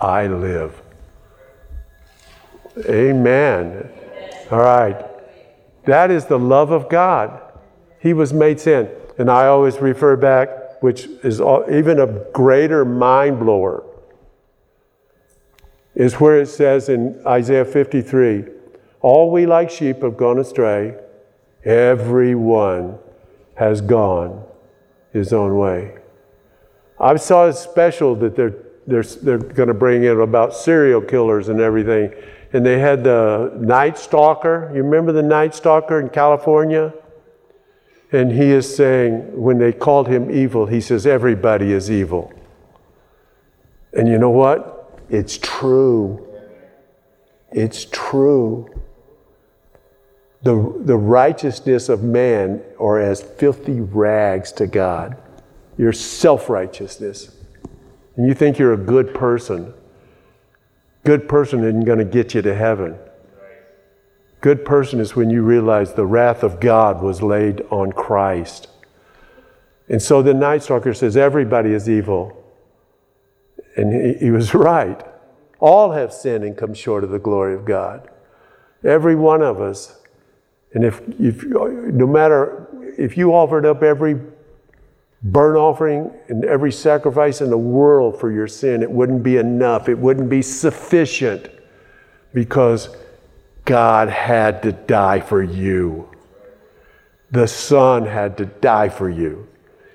I 0.00 0.26
live. 0.26 0.82
Amen. 2.88 3.88
All 4.50 4.58
right. 4.58 5.06
That 5.84 6.10
is 6.10 6.24
the 6.24 6.40
love 6.40 6.72
of 6.72 6.88
God. 6.88 7.40
He 8.00 8.12
was 8.12 8.32
made 8.32 8.58
sin. 8.58 8.90
And 9.18 9.30
I 9.30 9.46
always 9.46 9.76
refer 9.76 10.16
back 10.16 10.82
which 10.82 11.04
is 11.22 11.40
even 11.70 12.00
a 12.00 12.08
greater 12.32 12.84
mind 12.84 13.38
blower, 13.38 13.84
is 15.94 16.14
where 16.14 16.40
it 16.40 16.48
says 16.48 16.88
in 16.88 17.22
Isaiah 17.24 17.64
53 17.64 18.46
All 19.00 19.30
we 19.30 19.46
like 19.46 19.70
sheep 19.70 20.02
have 20.02 20.16
gone 20.16 20.40
astray, 20.40 20.96
everyone 21.66 22.98
has 23.56 23.80
gone 23.80 24.44
his 25.12 25.32
own 25.32 25.56
way. 25.58 25.98
I 26.98 27.16
saw 27.16 27.48
a 27.48 27.52
special 27.52 28.14
that 28.16 28.36
they're, 28.36 28.54
they're, 28.86 29.02
they're 29.02 29.38
going 29.38 29.68
to 29.68 29.74
bring 29.74 30.04
in 30.04 30.20
about 30.20 30.54
serial 30.54 31.02
killers 31.02 31.48
and 31.48 31.60
everything. 31.60 32.14
And 32.52 32.64
they 32.64 32.78
had 32.78 33.04
the 33.04 33.52
Night 33.58 33.98
Stalker. 33.98 34.70
You 34.74 34.82
remember 34.82 35.12
the 35.12 35.22
Night 35.22 35.54
Stalker 35.54 36.00
in 36.00 36.08
California? 36.08 36.94
And 38.12 38.30
he 38.30 38.44
is 38.44 38.74
saying, 38.74 39.38
when 39.38 39.58
they 39.58 39.72
called 39.72 40.06
him 40.08 40.30
evil, 40.30 40.66
he 40.66 40.80
says, 40.80 41.06
everybody 41.06 41.72
is 41.72 41.90
evil. 41.90 42.32
And 43.92 44.08
you 44.08 44.18
know 44.18 44.30
what? 44.30 45.02
It's 45.10 45.36
true. 45.38 46.26
It's 47.50 47.86
true. 47.86 48.68
The, 50.46 50.72
the 50.84 50.96
righteousness 50.96 51.88
of 51.88 52.04
man 52.04 52.62
are 52.78 53.00
as 53.00 53.20
filthy 53.20 53.80
rags 53.80 54.52
to 54.52 54.68
God. 54.68 55.16
Your 55.76 55.92
self 55.92 56.48
righteousness. 56.48 57.36
And 58.14 58.28
you 58.28 58.32
think 58.32 58.56
you're 58.56 58.72
a 58.72 58.76
good 58.76 59.12
person. 59.12 59.74
Good 61.02 61.28
person 61.28 61.64
isn't 61.64 61.84
going 61.84 61.98
to 61.98 62.04
get 62.04 62.32
you 62.32 62.42
to 62.42 62.54
heaven. 62.54 62.96
Good 64.40 64.64
person 64.64 65.00
is 65.00 65.16
when 65.16 65.30
you 65.30 65.42
realize 65.42 65.94
the 65.94 66.06
wrath 66.06 66.44
of 66.44 66.60
God 66.60 67.02
was 67.02 67.22
laid 67.22 67.62
on 67.70 67.90
Christ. 67.90 68.68
And 69.88 70.00
so 70.00 70.22
the 70.22 70.32
Night 70.32 70.62
Stalker 70.62 70.94
says, 70.94 71.16
Everybody 71.16 71.72
is 71.72 71.88
evil. 71.88 72.40
And 73.76 73.92
he, 73.92 74.26
he 74.26 74.30
was 74.30 74.54
right. 74.54 75.04
All 75.58 75.90
have 75.90 76.12
sinned 76.12 76.44
and 76.44 76.56
come 76.56 76.72
short 76.72 77.02
of 77.02 77.10
the 77.10 77.18
glory 77.18 77.56
of 77.56 77.64
God. 77.64 78.08
Every 78.84 79.16
one 79.16 79.42
of 79.42 79.60
us. 79.60 80.02
And 80.74 80.84
if, 80.84 81.00
if 81.18 81.44
no 81.44 82.06
matter 82.06 82.66
if 82.98 83.16
you 83.16 83.32
offered 83.32 83.66
up 83.66 83.82
every 83.82 84.20
burnt 85.22 85.56
offering 85.56 86.12
and 86.28 86.44
every 86.44 86.72
sacrifice 86.72 87.40
in 87.40 87.50
the 87.50 87.58
world 87.58 88.18
for 88.18 88.30
your 88.30 88.46
sin, 88.46 88.82
it 88.82 88.90
wouldn't 88.90 89.22
be 89.22 89.36
enough. 89.36 89.88
It 89.88 89.98
wouldn't 89.98 90.28
be 90.28 90.42
sufficient 90.42 91.50
because 92.32 92.94
God 93.64 94.08
had 94.08 94.62
to 94.62 94.72
die 94.72 95.20
for 95.20 95.42
you. 95.42 96.08
The 97.30 97.48
Son 97.48 98.06
had 98.06 98.36
to 98.38 98.46
die 98.46 98.88
for 98.88 99.10
you. 99.10 99.48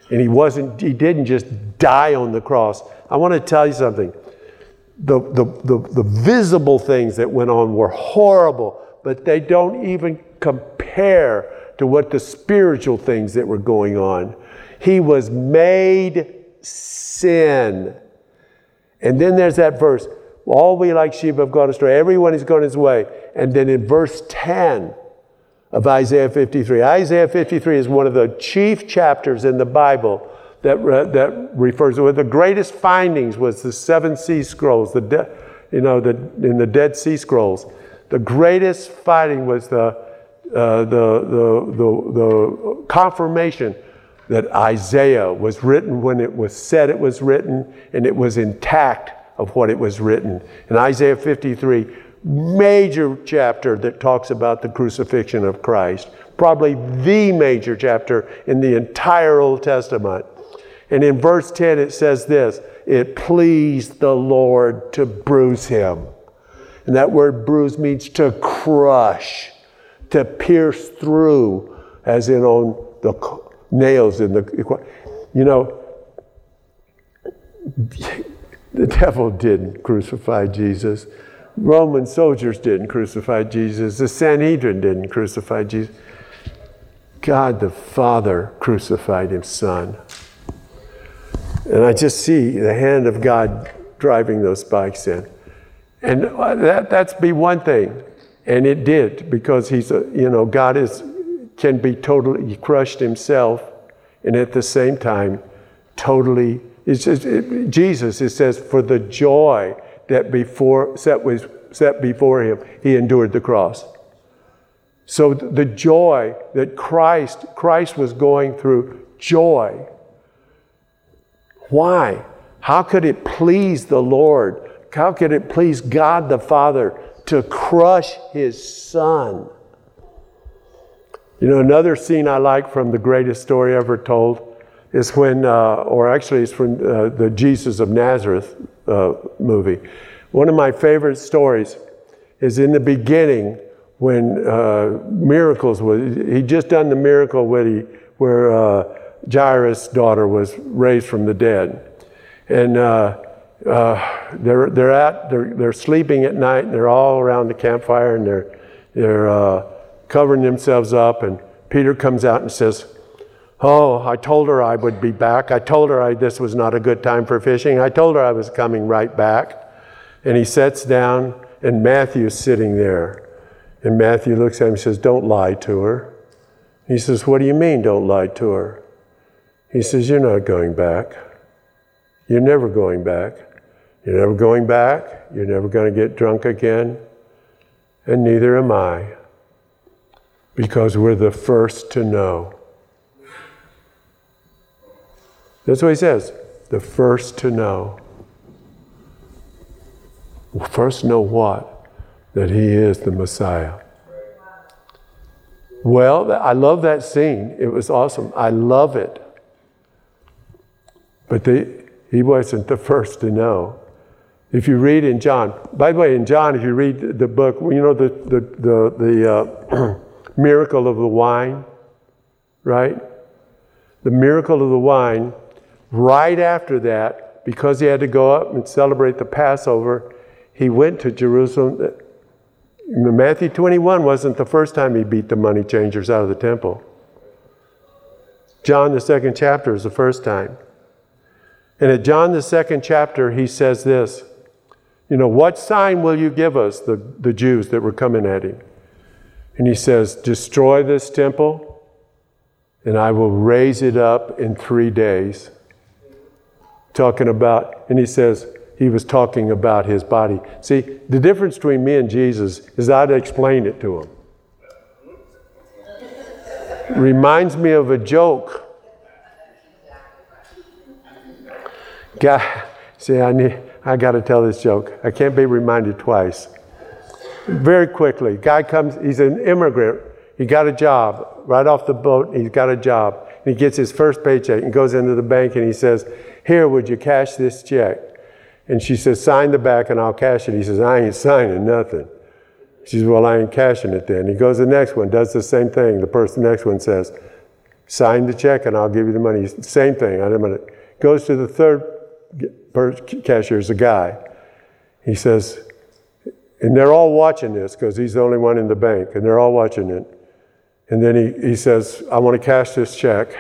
And 0.10 0.20
he 0.20 0.28
wasn't, 0.28 0.82
he 0.82 0.92
didn't 0.92 1.26
just 1.26 1.46
die 1.80 2.16
on 2.16 2.34
the 2.34 2.42
cross. 2.42 2.84
I 3.10 3.16
want 3.18 3.34
to 3.34 3.40
tell 3.40 3.66
you 3.66 3.74
something. 3.74 4.14
The, 5.00 5.20
the, 5.20 5.46
the, 5.64 5.78
the 5.94 6.04
visible 6.04 6.78
things 6.78 7.16
that 7.16 7.32
went 7.32 7.50
on 7.50 7.74
were 7.74 7.88
horrible, 7.88 8.86
but 9.04 9.24
they 9.24 9.40
don't 9.40 9.86
even 9.86 10.22
compare 10.42 11.74
to 11.78 11.88
what 11.88 12.12
the 12.12 12.20
spiritual 12.20 12.98
things 12.98 13.34
that 13.34 13.48
were 13.48 13.58
going 13.58 13.98
on. 13.98 14.36
He 14.80 15.00
was 15.00 15.30
made 15.30 16.36
sin. 16.62 17.96
And 19.02 19.20
then 19.22 19.36
there's 19.38 19.56
that 19.56 19.80
verse 19.80 20.08
all 20.46 20.78
we 20.78 20.94
like 20.94 21.14
sheep 21.14 21.38
have 21.38 21.52
gone 21.52 21.70
astray, 21.70 21.98
everyone 21.98 22.34
has 22.34 22.44
gone 22.44 22.62
his 22.62 22.76
way. 22.76 23.06
And 23.36 23.54
then 23.54 23.70
in 23.70 23.88
verse 23.88 24.24
10 24.28 24.94
of 25.72 25.88
Isaiah 25.88 26.30
53, 26.30 26.84
Isaiah 26.84 27.28
53 27.28 27.78
is 27.78 27.88
one 27.88 28.08
of 28.08 28.14
the 28.14 28.36
chief 28.40 28.88
chapters 28.88 29.46
in 29.46 29.58
the 29.58 29.66
Bible 29.66 30.28
that, 30.64 30.78
uh, 30.78 31.06
that 31.06 31.52
refers 31.56 31.96
to 31.96 32.08
it. 32.08 32.14
The 32.14 32.24
greatest 32.24 32.74
findings 32.74 33.38
was 33.38 33.62
the 33.62 33.72
seven 33.72 34.18
sea 34.18 34.44
scrolls, 34.44 34.94
the 34.94 35.02
de- 35.02 35.30
you 35.72 35.82
know, 35.82 36.00
the, 36.02 36.12
in 36.46 36.58
the 36.58 36.68
Dead 36.68 36.98
Sea 36.98 37.16
Scrolls. 37.16 37.66
The 38.10 38.20
greatest 38.20 38.92
finding 38.92 39.46
was 39.46 39.70
the, 39.70 39.98
uh, 40.56 40.86
the, 40.86 41.20
the, 41.22 41.66
the, 41.72 42.12
the 42.14 42.86
confirmation 42.88 43.76
that 44.28 44.52
Isaiah 44.52 45.32
was 45.32 45.64
written 45.64 46.02
when 46.02 46.20
it 46.20 46.34
was 46.34 46.56
said 46.56 46.90
it 46.90 47.00
was 47.00 47.22
written 47.22 47.74
and 47.94 48.06
it 48.06 48.16
was 48.16 48.38
intact 48.38 49.12
of 49.38 49.56
what 49.56 49.70
it 49.70 49.78
was 49.78 50.00
written. 50.00 50.42
In 50.70 50.78
Isaiah 50.78 51.16
53, 51.16 51.88
major 52.24 53.18
chapter 53.26 53.78
that 53.80 54.00
talks 54.00 54.30
about 54.30 54.62
the 54.62 54.70
crucifixion 54.70 55.44
of 55.44 55.62
Christ, 55.62 56.10
probably 56.38 56.76
the 57.04 57.32
major 57.32 57.76
chapter 57.76 58.30
in 58.48 58.62
the 58.62 58.76
entire 58.76 59.40
Old 59.40 59.64
Testament. 59.64 60.26
And 60.90 61.04
in 61.04 61.20
verse 61.20 61.52
10, 61.52 61.80
it 61.80 61.94
says 61.94 62.26
this 62.26 62.60
It 62.86 63.16
pleased 63.16 64.00
the 64.00 64.16
Lord 64.16 64.94
to 64.94 65.06
bruise 65.06 65.68
him. 65.68 66.08
And 66.86 66.96
that 66.96 67.12
word 67.12 67.46
bruise 67.46 67.78
means 67.78 68.10
to 68.10 68.32
crush, 68.42 69.52
to 70.12 70.24
pierce 70.24 70.90
through, 70.90 71.78
as 72.06 72.30
in 72.30 72.44
on 72.44 72.86
the 73.02 73.42
nails 73.72 74.22
in 74.22 74.34
the. 74.34 74.86
You 75.34 75.46
know, 75.46 75.82
the 78.74 78.88
devil 78.88 79.30
didn't 79.30 79.84
crucify 79.84 80.48
Jesus. 80.48 81.08
Roman 81.58 82.06
soldiers 82.06 82.58
didn't 82.58 82.88
crucify 82.88 83.44
Jesus. 83.44 83.98
The 83.98 84.08
Sanhedrin 84.08 84.82
didn't 84.82 85.10
crucify 85.10 85.64
Jesus. 85.64 85.96
God 87.22 87.60
the 87.60 87.70
Father 87.70 88.54
crucified 88.60 89.32
his 89.32 89.48
Son. 89.48 89.98
And 91.66 91.84
I 91.84 91.94
just 91.94 92.22
see 92.22 92.52
the 92.52 92.74
hand 92.74 93.06
of 93.06 93.22
God 93.22 93.72
driving 94.00 94.42
those 94.42 94.62
spikes 94.62 95.08
in. 95.08 95.30
And 96.02 96.26
uh, 96.26 96.56
that, 96.56 96.90
that's 96.90 97.14
be 97.14 97.32
one 97.32 97.60
thing. 97.60 98.04
And 98.46 98.66
it 98.66 98.84
did 98.84 99.30
because 99.30 99.70
he's 99.70 99.92
a, 99.92 100.00
you 100.14 100.30
know, 100.30 100.46
God 100.46 100.78
is, 100.78 101.04
can 101.58 101.78
be 101.78 101.96
totally 101.96 102.56
crushed 102.58 103.00
himself 103.00 103.64
and 104.24 104.36
at 104.36 104.54
the 104.54 104.62
same 104.62 104.98
time 104.98 105.42
totally, 105.96 106.62
it's 106.86 107.06
just, 107.06 107.26
it, 107.26 107.70
Jesus, 107.70 108.22
it 108.22 108.30
says, 108.32 108.58
for 108.60 108.82
the 108.82 109.00
joy 109.00 109.76
that 110.08 110.32
before, 110.32 110.98
set, 110.98 111.24
was, 111.24 111.46
set 111.72 112.02
before 112.02 112.44
him, 112.44 112.60
he 112.82 112.96
endured 112.96 113.32
the 113.32 113.42
cross. 113.42 113.86
So 115.06 115.34
the 115.34 115.66
joy 115.66 116.36
that 116.56 116.76
Christ, 116.76 117.46
Christ 117.56 117.98
was 117.98 118.14
going 118.14 118.58
through, 118.58 119.06
joy. 119.20 119.86
Why? 121.70 122.26
How 122.62 122.82
could 122.82 123.06
it 123.06 123.24
please 123.26 123.86
the 123.86 124.02
Lord 124.02 124.72
how 124.94 125.14
could 125.14 125.32
it 125.32 125.50
please 125.50 125.82
God 125.82 126.30
the 126.30 126.40
Father 126.40 127.00
to 127.32 127.42
crush 127.44 128.16
his 128.34 128.62
son? 128.62 129.48
You 131.40 131.48
know, 131.48 131.60
another 131.60 131.96
scene 131.96 132.28
I 132.28 132.38
like 132.38 132.70
from 132.70 132.92
the 132.92 132.98
greatest 133.00 133.42
story 133.42 133.74
ever 133.74 133.98
told 133.98 134.58
is 134.92 135.16
when, 135.16 135.46
uh, 135.46 135.76
or 135.76 136.14
actually, 136.14 136.44
it's 136.44 136.52
from 136.52 136.74
uh, 136.74 137.08
the 137.08 137.30
Jesus 137.30 137.80
of 137.80 137.88
Nazareth 137.88 138.58
uh, 138.86 139.14
movie. 139.40 139.80
One 140.32 140.50
of 140.50 140.56
my 140.56 140.74
favorite 140.74 141.16
stories 141.16 141.78
is 142.42 142.60
in 142.60 142.74
the 142.74 142.82
beginning 142.82 143.58
when 144.00 144.46
uh, 144.46 145.00
miracles 145.10 145.82
was, 145.82 146.18
he 146.18 146.42
just 146.42 146.68
done 146.68 146.90
the 146.90 146.98
miracle 146.98 147.48
where, 147.48 147.66
he, 147.66 147.80
where 148.18 148.52
uh, 148.52 148.98
Jairus' 149.32 149.88
daughter 149.88 150.28
was 150.28 150.58
raised 150.58 151.08
from 151.08 151.26
the 151.26 151.34
dead. 151.34 151.94
And 152.50 152.76
uh, 153.66 154.30
they're, 154.34 154.70
they're, 154.70 154.92
at, 154.92 155.30
they're, 155.30 155.54
they're 155.54 155.74
sleeping 155.74 156.24
at 156.26 156.36
night, 156.36 156.66
and 156.66 156.74
they're 156.74 156.90
all 156.90 157.20
around 157.20 157.48
the 157.48 157.54
campfire, 157.54 158.16
and 158.16 158.26
they're, 158.26 158.60
they're 158.94 159.30
uh, 159.30 159.66
covering 160.08 160.42
themselves 160.42 160.94
up. 160.94 161.24
And 161.24 161.40
Peter 161.70 161.94
comes 161.94 162.26
out 162.26 162.42
and 162.42 162.52
says, 162.52 162.86
Oh, 163.64 164.08
I 164.08 164.16
told 164.16 164.48
her 164.48 164.64
I 164.64 164.76
would 164.76 165.00
be 165.00 165.12
back. 165.12 165.52
I 165.52 165.60
told 165.60 165.92
her 165.92 166.02
I, 166.02 166.16
this 166.16 166.40
was 166.40 166.56
not 166.56 166.74
a 166.74 166.80
good 166.80 167.04
time 167.04 167.28
for 167.28 167.40
fishing. 167.40 167.80
I 167.80 167.90
told 167.90 168.16
her 168.16 168.24
I 168.24 168.32
was 168.32 168.50
coming 168.50 168.88
right 168.88 169.16
back. 169.16 169.72
And 170.26 170.36
he 170.36 170.44
sits 170.44 170.84
down, 170.84 171.46
and 171.62 171.84
Matthew's 171.84 172.38
sitting 172.38 172.76
there. 172.76 173.28
And 173.84 173.98
Matthew 173.98 174.36
looks 174.36 174.62
at 174.62 174.66
him 174.66 174.74
and 174.74 174.80
says, 174.80 174.98
Don't 174.98 175.26
lie 175.26 175.54
to 175.56 175.80
her. 175.82 176.14
He 176.88 176.98
says, 176.98 177.28
What 177.28 177.40
do 177.40 177.46
you 177.46 177.54
mean, 177.54 177.84
don't 177.84 178.08
lie 178.08 178.28
to 178.28 178.50
her? 178.50 178.84
He 179.72 179.84
says, 179.84 180.10
You're 180.10 180.20
not 180.20 180.46
going 180.46 180.74
back. 180.74 181.16
You're 182.28 182.42
never 182.42 182.68
going 182.68 183.04
back. 183.04 183.51
You're 184.06 184.20
never 184.20 184.34
going 184.34 184.66
back. 184.66 185.28
You're 185.34 185.46
never 185.46 185.68
going 185.68 185.94
to 185.94 186.08
get 186.08 186.16
drunk 186.16 186.46
again. 186.46 186.98
And 188.06 188.24
neither 188.24 188.58
am 188.58 188.72
I. 188.72 189.14
Because 190.56 190.98
we're 190.98 191.16
the 191.16 191.32
first 191.32 191.92
to 191.92 192.04
know. 192.04 192.58
That's 195.66 195.82
what 195.82 195.90
he 195.90 195.96
says 195.96 196.34
the 196.70 196.80
first 196.80 197.38
to 197.38 197.52
know. 197.52 198.00
First 200.70 201.04
know 201.04 201.20
what? 201.20 201.86
That 202.34 202.50
he 202.50 202.68
is 202.68 203.00
the 203.00 203.12
Messiah. 203.12 203.80
Well, 205.84 206.32
I 206.32 206.54
love 206.54 206.82
that 206.84 207.04
scene. 207.04 207.58
It 207.60 207.68
was 207.68 207.90
awesome. 207.90 208.32
I 208.38 208.50
love 208.50 208.96
it. 208.96 209.22
But 211.28 211.44
they, 211.44 211.84
he 212.10 212.24
wasn't 212.24 212.68
the 212.68 212.78
first 212.78 213.20
to 213.20 213.30
know. 213.30 213.81
If 214.52 214.68
you 214.68 214.78
read 214.78 215.06
in 215.06 215.20
John, 215.20 215.54
by 215.74 215.94
the 215.94 216.00
way, 216.00 216.16
in 216.16 216.26
John, 216.26 216.56
if 216.56 216.62
you 216.62 216.74
read 216.74 217.20
the 217.20 217.28
book, 217.28 217.58
you 217.62 217.82
know 217.82 217.94
the, 217.94 218.10
the, 218.10 218.40
the, 218.40 218.96
the 218.98 219.34
uh, 219.34 220.00
miracle 220.38 220.88
of 220.88 220.98
the 220.98 221.08
wine, 221.08 221.64
right? 222.64 222.98
The 224.04 224.12
miracle 224.12 224.62
of 224.62 224.70
the 224.70 224.80
wine, 224.80 225.34
right 225.92 226.38
after 226.38 226.80
that, 226.82 227.46
because 227.46 227.80
he 227.80 227.86
had 227.86 228.02
to 228.02 228.08
go 228.08 228.34
up 228.34 228.54
and 228.54 228.68
celebrate 228.68 229.18
the 229.18 229.26
Passover, 229.26 230.14
he 230.54 230.70
went 230.70 231.00
to 231.02 231.12
Jerusalem. 231.12 231.94
Matthew 232.88 233.48
21 233.48 234.04
wasn't 234.04 234.36
the 234.36 234.46
first 234.46 234.76
time 234.76 234.96
he 234.96 235.04
beat 235.04 235.30
the 235.30 235.38
money 235.38 235.64
changers 235.64 236.10
out 236.10 236.24
of 236.24 236.30
the 236.30 236.36
temple. 236.36 236.84
John, 238.64 238.94
the 238.94 239.02
second 239.02 239.36
chapter, 239.36 239.74
is 239.74 239.84
the 239.84 239.90
first 239.90 240.26
time. 240.26 240.58
And 241.80 241.90
at 241.90 242.04
John, 242.04 242.34
the 242.34 242.42
second 242.42 242.84
chapter, 242.84 243.32
he 243.32 243.48
says 243.48 243.86
this 243.86 244.24
you 245.12 245.18
know, 245.18 245.28
what 245.28 245.60
sign 245.60 246.04
will 246.04 246.18
you 246.18 246.30
give 246.30 246.56
us, 246.56 246.80
the, 246.80 246.96
the 246.96 247.34
Jews 247.34 247.68
that 247.68 247.82
were 247.82 247.92
coming 247.92 248.26
at 248.26 248.44
him? 248.44 248.58
And 249.58 249.68
he 249.68 249.76
says, 249.76 250.16
Destroy 250.16 250.84
this 250.84 251.10
temple, 251.10 251.84
and 252.86 252.98
I 252.98 253.12
will 253.12 253.30
raise 253.30 253.82
it 253.82 253.98
up 253.98 254.40
in 254.40 254.56
three 254.56 254.90
days. 254.90 255.52
Talking 256.94 257.28
about, 257.28 257.84
and 257.90 258.00
he 258.00 258.06
says, 258.06 258.48
he 258.80 258.88
was 258.88 259.04
talking 259.04 259.52
about 259.52 259.86
his 259.86 260.02
body. 260.02 260.40
See, 260.62 261.00
the 261.10 261.20
difference 261.20 261.56
between 261.56 261.84
me 261.84 261.98
and 261.98 262.10
Jesus 262.10 262.60
is 262.78 262.90
I'd 262.90 263.12
explain 263.12 263.66
it 263.66 263.82
to 263.82 264.04
him. 264.04 264.10
Reminds 266.96 267.58
me 267.58 267.72
of 267.72 267.92
a 267.92 267.98
joke. 267.98 268.66
God, 272.18 272.64
see, 272.98 273.20
I 273.20 273.34
need. 273.34 273.71
I 273.84 273.98
got 273.98 274.12
to 274.12 274.22
tell 274.22 274.44
this 274.44 274.62
joke. 274.62 275.00
I 275.04 275.12
can't 275.12 275.36
be 275.36 275.46
reminded 275.46 275.98
twice. 275.98 276.48
Very 277.48 277.88
quickly, 277.88 278.38
guy 278.38 278.64
comes, 278.64 278.96
he's 279.04 279.20
an 279.20 279.40
immigrant. 279.46 280.02
He 280.38 280.46
got 280.46 280.68
a 280.68 280.72
job 280.72 281.28
right 281.46 281.66
off 281.66 281.86
the 281.86 281.94
boat. 281.94 282.36
He's 282.36 282.50
got 282.50 282.70
a 282.70 282.78
job. 282.78 283.28
He 283.46 283.56
gets 283.56 283.78
his 283.78 283.92
first 283.92 284.24
paycheck 284.24 284.62
and 284.62 284.72
goes 284.72 284.94
into 284.94 285.16
the 285.16 285.24
bank 285.24 285.56
and 285.56 285.66
he 285.66 285.74
says, 285.74 286.06
Here, 286.46 286.68
would 286.68 286.88
you 286.88 286.98
cash 286.98 287.36
this 287.36 287.64
check? 287.64 288.00
And 288.68 288.82
she 288.82 288.96
says, 288.96 289.24
Sign 289.24 289.52
the 289.52 289.60
back 289.60 289.90
and 289.90 290.00
I'll 290.00 290.14
cash 290.14 290.48
it. 290.48 290.56
He 290.56 290.64
says, 290.64 290.80
I 290.80 291.00
ain't 291.00 291.16
signing 291.16 291.66
nothing. 291.66 292.08
She 292.86 293.00
says, 293.00 293.08
Well, 293.08 293.26
I 293.26 293.40
ain't 293.40 293.52
cashing 293.52 293.94
it 293.94 294.06
then. 294.08 294.28
He 294.28 294.36
goes 294.36 294.58
to 294.58 294.66
the 294.66 294.72
next 294.72 294.96
one, 294.96 295.10
does 295.10 295.34
the 295.34 295.42
same 295.42 295.70
thing. 295.70 296.02
The 296.02 296.08
person 296.08 296.44
the 296.44 296.50
next 296.50 296.66
one 296.66 296.80
says, 296.80 297.12
Sign 297.88 298.28
the 298.28 298.34
check 298.34 298.68
and 298.68 298.78
I'll 298.78 298.90
give 298.90 299.08
you 299.08 299.14
the 299.14 299.20
money. 299.20 299.48
Same 299.48 299.96
thing. 299.96 300.22
I'm 300.22 300.40
gonna, 300.40 300.60
goes 301.00 301.26
to 301.26 301.36
the 301.36 301.48
third 301.48 301.84
cashier 303.24 303.60
is 303.60 303.70
a 303.70 303.76
guy. 303.76 304.18
He 305.04 305.16
says, 305.16 305.60
and 306.62 306.78
they're 306.78 306.94
all 306.94 307.14
watching 307.14 307.54
this 307.54 307.76
because 307.76 307.98
he's 307.98 308.14
the 308.14 308.22
only 308.22 308.38
one 308.38 308.58
in 308.58 308.68
the 308.68 308.76
bank, 308.76 309.10
and 309.16 309.26
they're 309.26 309.40
all 309.40 309.52
watching 309.52 309.90
it. 309.90 310.06
And 310.90 311.02
then 311.02 311.16
he, 311.16 311.48
he 311.50 311.56
says, 311.56 312.04
I 312.12 312.20
want 312.20 312.40
to 312.40 312.46
cash 312.46 312.72
this 312.72 312.96
check. 312.96 313.34